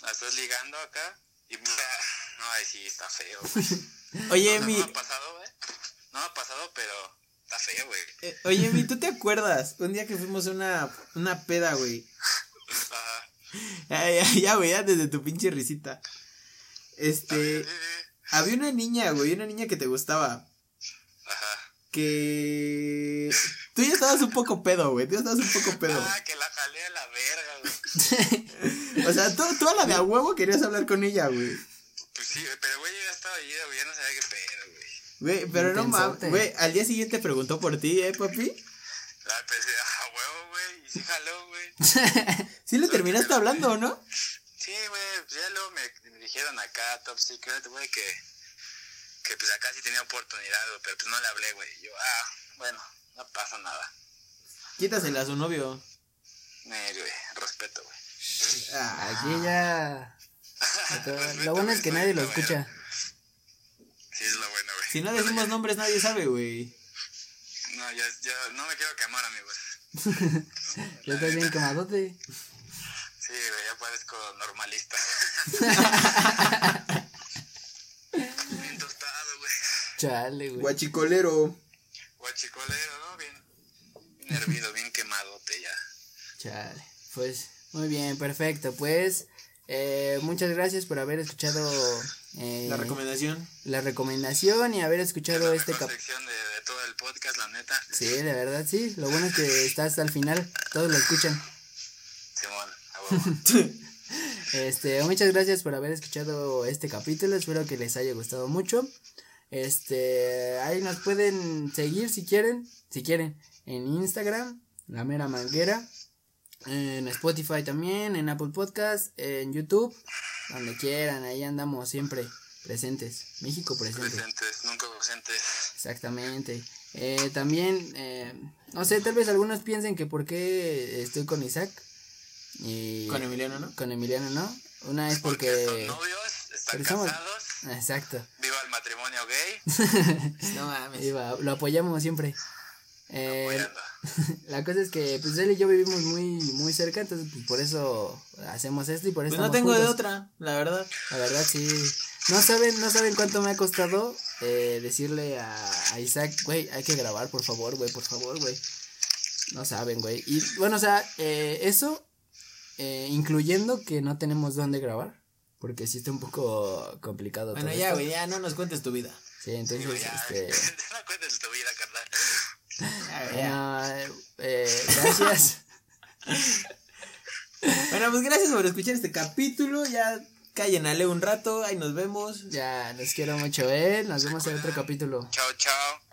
La 0.01 0.11
estás 0.11 0.33
ligando 0.35 0.77
acá 0.79 1.17
y... 1.47 1.55
No, 1.55 2.51
ay, 2.51 2.65
sí, 2.65 2.85
está 2.85 3.07
feo, 3.09 3.39
güey. 3.41 3.65
Oye, 4.31 4.59
No, 4.59 4.65
mi, 4.65 4.73
no 4.73 4.85
me 4.85 4.91
ha 4.91 4.93
pasado, 4.93 5.37
güey. 5.37 5.47
No 6.11 6.19
me 6.19 6.25
ha 6.25 6.33
pasado, 6.33 6.71
pero 6.75 7.17
está 7.45 7.57
feo, 7.59 7.85
güey. 7.87 8.01
eh, 8.23 8.37
oye, 8.43 8.69
mi, 8.71 8.83
¿tú 8.85 8.99
te 8.99 9.07
acuerdas? 9.07 9.75
Un 9.79 9.93
día 9.93 10.05
que 10.05 10.17
fuimos 10.17 10.47
a 10.47 10.51
una, 10.51 10.93
una 11.15 11.45
peda, 11.45 11.73
güey. 11.75 12.05
Ajá. 12.91 13.29
Ya, 13.89 14.09
ya, 14.09 14.33
ya, 14.33 14.55
güey, 14.55 14.71
ya 14.71 14.83
desde 14.83 15.07
tu 15.07 15.23
pinche 15.23 15.51
risita. 15.51 16.01
Este, 16.97 17.65
había 18.31 18.55
una 18.55 18.71
niña, 18.71 19.11
güey, 19.11 19.33
una 19.33 19.45
niña 19.45 19.67
que 19.67 19.77
te 19.77 19.87
gustaba. 19.87 20.47
Ajá. 21.25 21.59
Que 21.91 23.29
tú 23.75 23.83
ya 23.83 23.93
estabas 23.93 24.21
un 24.21 24.31
poco 24.31 24.63
pedo, 24.63 24.91
güey. 24.91 25.07
Tú 25.07 25.13
ya 25.13 25.19
estabas 25.19 25.39
un 25.39 25.51
poco 25.61 25.79
pedo. 25.79 26.01
Ah, 26.01 26.23
que 26.23 26.35
la 26.35 26.45
jalé 26.45 26.83
a 26.85 26.89
la 26.89 27.07
verga, 27.07 27.53
güey. 27.61 29.05
O 29.07 29.13
sea, 29.13 29.35
tú, 29.35 29.43
tú 29.59 29.67
a 29.67 29.75
la 29.75 29.85
de 29.85 29.93
a 29.93 30.01
huevo 30.01 30.33
querías 30.35 30.61
hablar 30.63 30.85
con 30.85 31.03
ella, 31.03 31.27
güey. 31.27 31.57
Pues 32.15 32.27
sí, 32.27 32.45
pero 32.61 32.79
güey, 32.79 32.91
yo 32.91 32.99
ya 33.05 33.11
estaba 33.11 33.35
ahí, 33.35 33.51
güey, 33.65 33.77
ya 33.77 33.85
no 33.85 33.93
sabía 33.93 34.19
qué 34.19 34.27
pedo, 34.29 34.71
güey. 34.71 34.83
Güey, 35.19 35.51
pero 35.51 35.73
no 35.73 35.83
mames, 35.85 36.29
güey, 36.29 36.53
al 36.57 36.73
día 36.73 36.85
siguiente 36.85 37.19
preguntó 37.19 37.59
por 37.59 37.79
ti, 37.79 38.01
¿eh, 38.01 38.13
papi? 38.13 38.45
La 39.25 39.39
empecé 39.39 39.69
a 39.69 40.05
huevo, 40.15 40.49
güey, 40.51 40.85
y 40.85 40.89
sí 40.89 41.01
jaló, 41.01 41.47
güey. 41.47 41.52
¿Sí 42.65 42.77
le 42.77 42.87
terminaste 42.87 43.33
hablando 43.33 43.71
o 43.71 43.77
no? 43.77 44.05
Sí, 44.57 44.71
güey, 44.89 45.01
pues 45.27 45.33
ya 45.41 45.49
luego 45.49 45.71
me, 45.71 46.11
me 46.11 46.19
dijeron 46.19 46.57
acá, 46.59 47.03
Top 47.03 47.17
Secret, 47.19 47.65
güey, 47.67 47.87
que, 47.89 48.23
que 49.23 49.37
pues 49.37 49.51
acá 49.51 49.69
sí 49.73 49.81
tenía 49.81 50.01
oportunidad, 50.01 50.67
güey, 50.69 50.79
pero 50.83 50.97
pues 50.97 51.09
no 51.09 51.19
le 51.19 51.27
hablé, 51.27 51.53
güey. 51.53 51.81
Yo, 51.81 51.91
ah, 51.97 52.31
bueno, 52.57 52.81
no 53.15 53.27
pasa 53.29 53.57
nada. 53.57 53.93
Quítasela 54.77 55.21
a 55.21 55.25
su 55.25 55.35
novio. 55.35 55.81
Eh, 56.65 56.93
güey, 56.95 57.11
respeto, 57.35 57.83
güey. 57.83 57.97
Ah, 58.73 59.09
Aquí 59.09 59.43
ya... 59.43 60.17
Lo 61.43 61.53
bueno 61.53 61.71
es 61.71 61.81
que 61.81 61.91
nadie 61.91 62.13
lo 62.13 62.21
escucha. 62.21 62.65
Sí, 64.13 64.23
es 64.23 64.33
lo 64.33 64.49
bueno, 64.49 64.71
güey. 64.77 64.89
si 64.91 65.01
no 65.01 65.11
decimos 65.11 65.47
nombres, 65.49 65.75
nadie 65.75 65.99
sabe, 65.99 66.25
güey. 66.25 66.73
No, 67.75 67.91
ya, 67.91 68.05
ya, 68.21 68.33
no 68.53 68.65
me 68.67 68.75
quiero 68.77 68.95
quemar, 68.95 69.25
amigos. 69.25 69.57
Yo 71.05 71.13
estoy 71.13 71.35
bien 71.35 71.51
quemadote. 71.51 72.15
Sí, 73.19 73.31
güey, 73.31 73.65
ya 73.67 73.77
parezco 73.79 74.15
normalista. 74.39 74.97
Bien 78.13 78.77
tostado, 78.77 79.37
güey. 79.39 79.51
Chale, 79.97 80.49
güey. 80.49 80.61
Guachicolero. 80.61 81.55
Guachicolero, 82.17 82.91
¿no? 82.99 83.17
Bien, 83.17 83.33
bien 84.19 84.33
hervido, 84.33 84.73
bien 84.73 84.91
quemadote 84.91 85.61
ya. 85.61 85.77
Chale. 86.39 86.83
Pues, 87.13 87.49
muy 87.73 87.87
bien, 87.87 88.17
perfecto. 88.17 88.73
Pues, 88.73 89.27
eh, 89.67 90.19
muchas 90.21 90.49
gracias 90.51 90.85
por 90.85 90.99
haber 90.99 91.19
escuchado 91.19 91.71
eh, 92.39 92.67
La 92.69 92.77
recomendación. 92.77 93.47
la 93.65 93.81
recomendación 93.81 94.73
y 94.73 94.81
haber 94.81 94.99
Es 94.99 95.07
escuchado 95.09 95.49
la 95.49 95.55
este 95.55 95.71
mejor 95.71 95.87
cap. 95.89 95.97
sección 95.97 96.25
de, 96.25 96.31
de 96.31 96.61
todo 96.65 96.83
el 96.85 96.95
podcast, 96.95 97.37
la 97.37 97.47
neta. 97.49 97.81
Sí, 97.91 98.05
de 98.07 98.23
verdad, 98.23 98.65
sí. 98.69 98.93
Lo 98.97 99.09
bueno 99.09 99.25
es 99.27 99.35
que 99.35 99.65
está 99.65 99.85
hasta 99.85 100.01
el 100.01 100.11
final. 100.11 100.51
Todos 100.73 100.91
lo 100.91 100.97
escuchan. 100.97 101.41
Simón, 102.35 102.69
a. 102.93 103.83
Este, 104.53 105.01
muchas 105.03 105.33
gracias 105.33 105.63
por 105.63 105.73
haber 105.73 105.91
escuchado 105.91 106.65
este 106.65 106.87
capítulo. 106.87 107.35
Espero 107.35 107.65
que 107.65 107.75
les 107.77 107.97
haya 107.97 108.13
gustado 108.13 108.47
mucho. 108.47 108.87
Este, 109.49 110.59
ahí 110.59 110.79
nos 110.81 110.97
pueden 110.97 111.73
seguir 111.73 112.09
si 112.09 112.23
quieren, 112.23 112.67
si 112.91 113.01
quieren, 113.01 113.35
en 113.65 113.87
Instagram, 113.87 114.61
la 114.87 115.03
mera 115.05 115.27
manguera, 115.27 115.83
en 116.67 117.07
Spotify 117.09 117.63
también, 117.63 118.15
en 118.15 118.29
Apple 118.29 118.49
Podcast, 118.53 119.11
en 119.17 119.53
YouTube, 119.53 119.95
donde 120.49 120.75
quieran, 120.77 121.23
ahí 121.23 121.43
andamos 121.43 121.89
siempre 121.89 122.27
presentes. 122.63 123.25
México 123.41 123.77
presente. 123.77 124.09
Presentes, 124.09 124.65
nunca 124.65 124.85
ausentes. 124.87 125.71
Exactamente. 125.75 126.63
Eh, 126.93 127.29
también, 127.33 127.91
eh, 127.95 128.33
no 128.73 128.85
sé, 128.85 129.01
tal 129.01 129.13
vez 129.15 129.27
algunos 129.27 129.61
piensen 129.61 129.95
que 129.95 130.05
por 130.05 130.25
qué 130.25 131.01
estoy 131.01 131.25
con 131.25 131.41
Isaac. 131.43 131.69
Y 132.59 133.07
Con 133.07 133.23
Emiliano, 133.23 133.59
¿no? 133.59 133.75
Con 133.75 133.91
Emiliano, 133.91 134.29
¿no? 134.29 134.55
Una 134.83 135.09
es 135.09 135.19
Porque 135.19 135.47
porque... 135.47 135.87
son 135.87 135.97
novios, 135.97 136.19
están 136.53 136.77
porque 136.77 136.85
somos- 136.85 137.07
casados, 137.09 137.43
Exacto. 137.71 138.27
viva 138.39 138.55
el 138.63 138.69
matrimonio 138.69 139.19
gay, 139.25 140.33
No 140.55 140.67
mames. 140.67 141.05
Lo 141.41 141.51
apoyamos 141.53 142.01
siempre. 142.01 142.35
Eh, 143.09 143.47
apoyando. 143.47 143.79
la 144.47 144.63
cosa 144.63 144.81
es 144.81 144.89
que 144.89 145.19
pues 145.21 145.37
él 145.37 145.51
y 145.51 145.55
yo 145.55 145.67
vivimos 145.67 146.01
muy 146.01 146.39
muy 146.53 146.73
cerca, 146.73 147.01
entonces 147.01 147.27
pues 147.31 147.45
por 147.45 147.59
eso 147.61 148.21
hacemos 148.49 148.89
esto 148.89 149.07
y 149.07 149.11
por 149.11 149.25
eso 149.25 149.35
Pues 149.35 149.47
no 149.47 149.51
tengo 149.51 149.73
de 149.73 149.85
otra, 149.85 150.31
la 150.39 150.57
verdad. 150.57 150.85
La 151.11 151.17
verdad 151.17 151.43
sí. 151.43 151.67
No 152.29 152.41
saben, 152.41 152.79
no 152.79 152.89
saben 152.89 153.15
cuánto 153.15 153.41
me 153.41 153.51
ha 153.51 153.57
costado 153.57 154.15
eh, 154.41 154.79
decirle 154.81 155.39
a, 155.39 155.93
a 155.93 155.99
Isaac, 155.99 156.33
güey, 156.45 156.69
hay 156.69 156.83
que 156.83 156.95
grabar, 156.95 157.29
por 157.29 157.43
favor, 157.43 157.75
güey, 157.75 157.91
por 157.91 158.03
favor, 158.03 158.39
güey. 158.39 158.57
No 159.53 159.65
saben, 159.65 159.99
güey. 159.99 160.23
Y 160.25 160.41
bueno, 160.57 160.77
o 160.77 160.79
sea, 160.79 161.03
eh, 161.17 161.59
eso, 161.63 162.07
eh, 162.77 163.07
incluyendo 163.09 163.83
que 163.83 164.01
no 164.01 164.17
tenemos 164.17 164.55
dónde 164.55 164.79
grabar, 164.79 165.21
porque 165.59 165.85
sí 165.85 165.97
está 165.97 166.11
un 166.11 166.19
poco 166.19 166.97
complicado. 167.01 167.53
Bueno, 167.53 167.69
todo 167.69 167.79
ya, 167.79 167.93
güey, 167.93 168.09
ya 168.09 168.25
no 168.27 168.39
nos 168.39 168.53
cuentes 168.53 168.81
tu 168.81 168.91
vida. 168.91 169.13
Sí, 169.43 169.51
entonces, 169.51 170.01
ya, 170.01 170.15
este... 170.15 170.47
no 170.91 171.05
cuentes 171.05 171.39
tu 171.39 171.51
vida, 171.51 171.69
carnal. 171.77 172.03
Ya. 173.35 173.79
bueno, 173.87 174.13
eh, 174.39 174.83
gracias. 174.95 175.59
Bueno, 177.91 178.11
pues 178.11 178.23
gracias 178.23 178.51
por 178.51 178.65
escuchar 178.65 178.95
este 178.95 179.11
capítulo. 179.11 179.85
Ya 179.85 180.19
Leo 180.93 181.11
un 181.11 181.21
rato. 181.21 181.63
Ahí 181.63 181.77
nos 181.77 181.93
vemos. 181.93 182.49
ya, 182.49 182.93
los 182.97 183.13
quiero 183.13 183.37
mucho, 183.37 183.69
eh. 183.69 184.03
Nos 184.03 184.25
vemos 184.25 184.45
en 184.47 184.57
otro 184.57 184.73
capítulo. 184.73 185.27
Chao, 185.31 185.53
chao. 185.57 186.12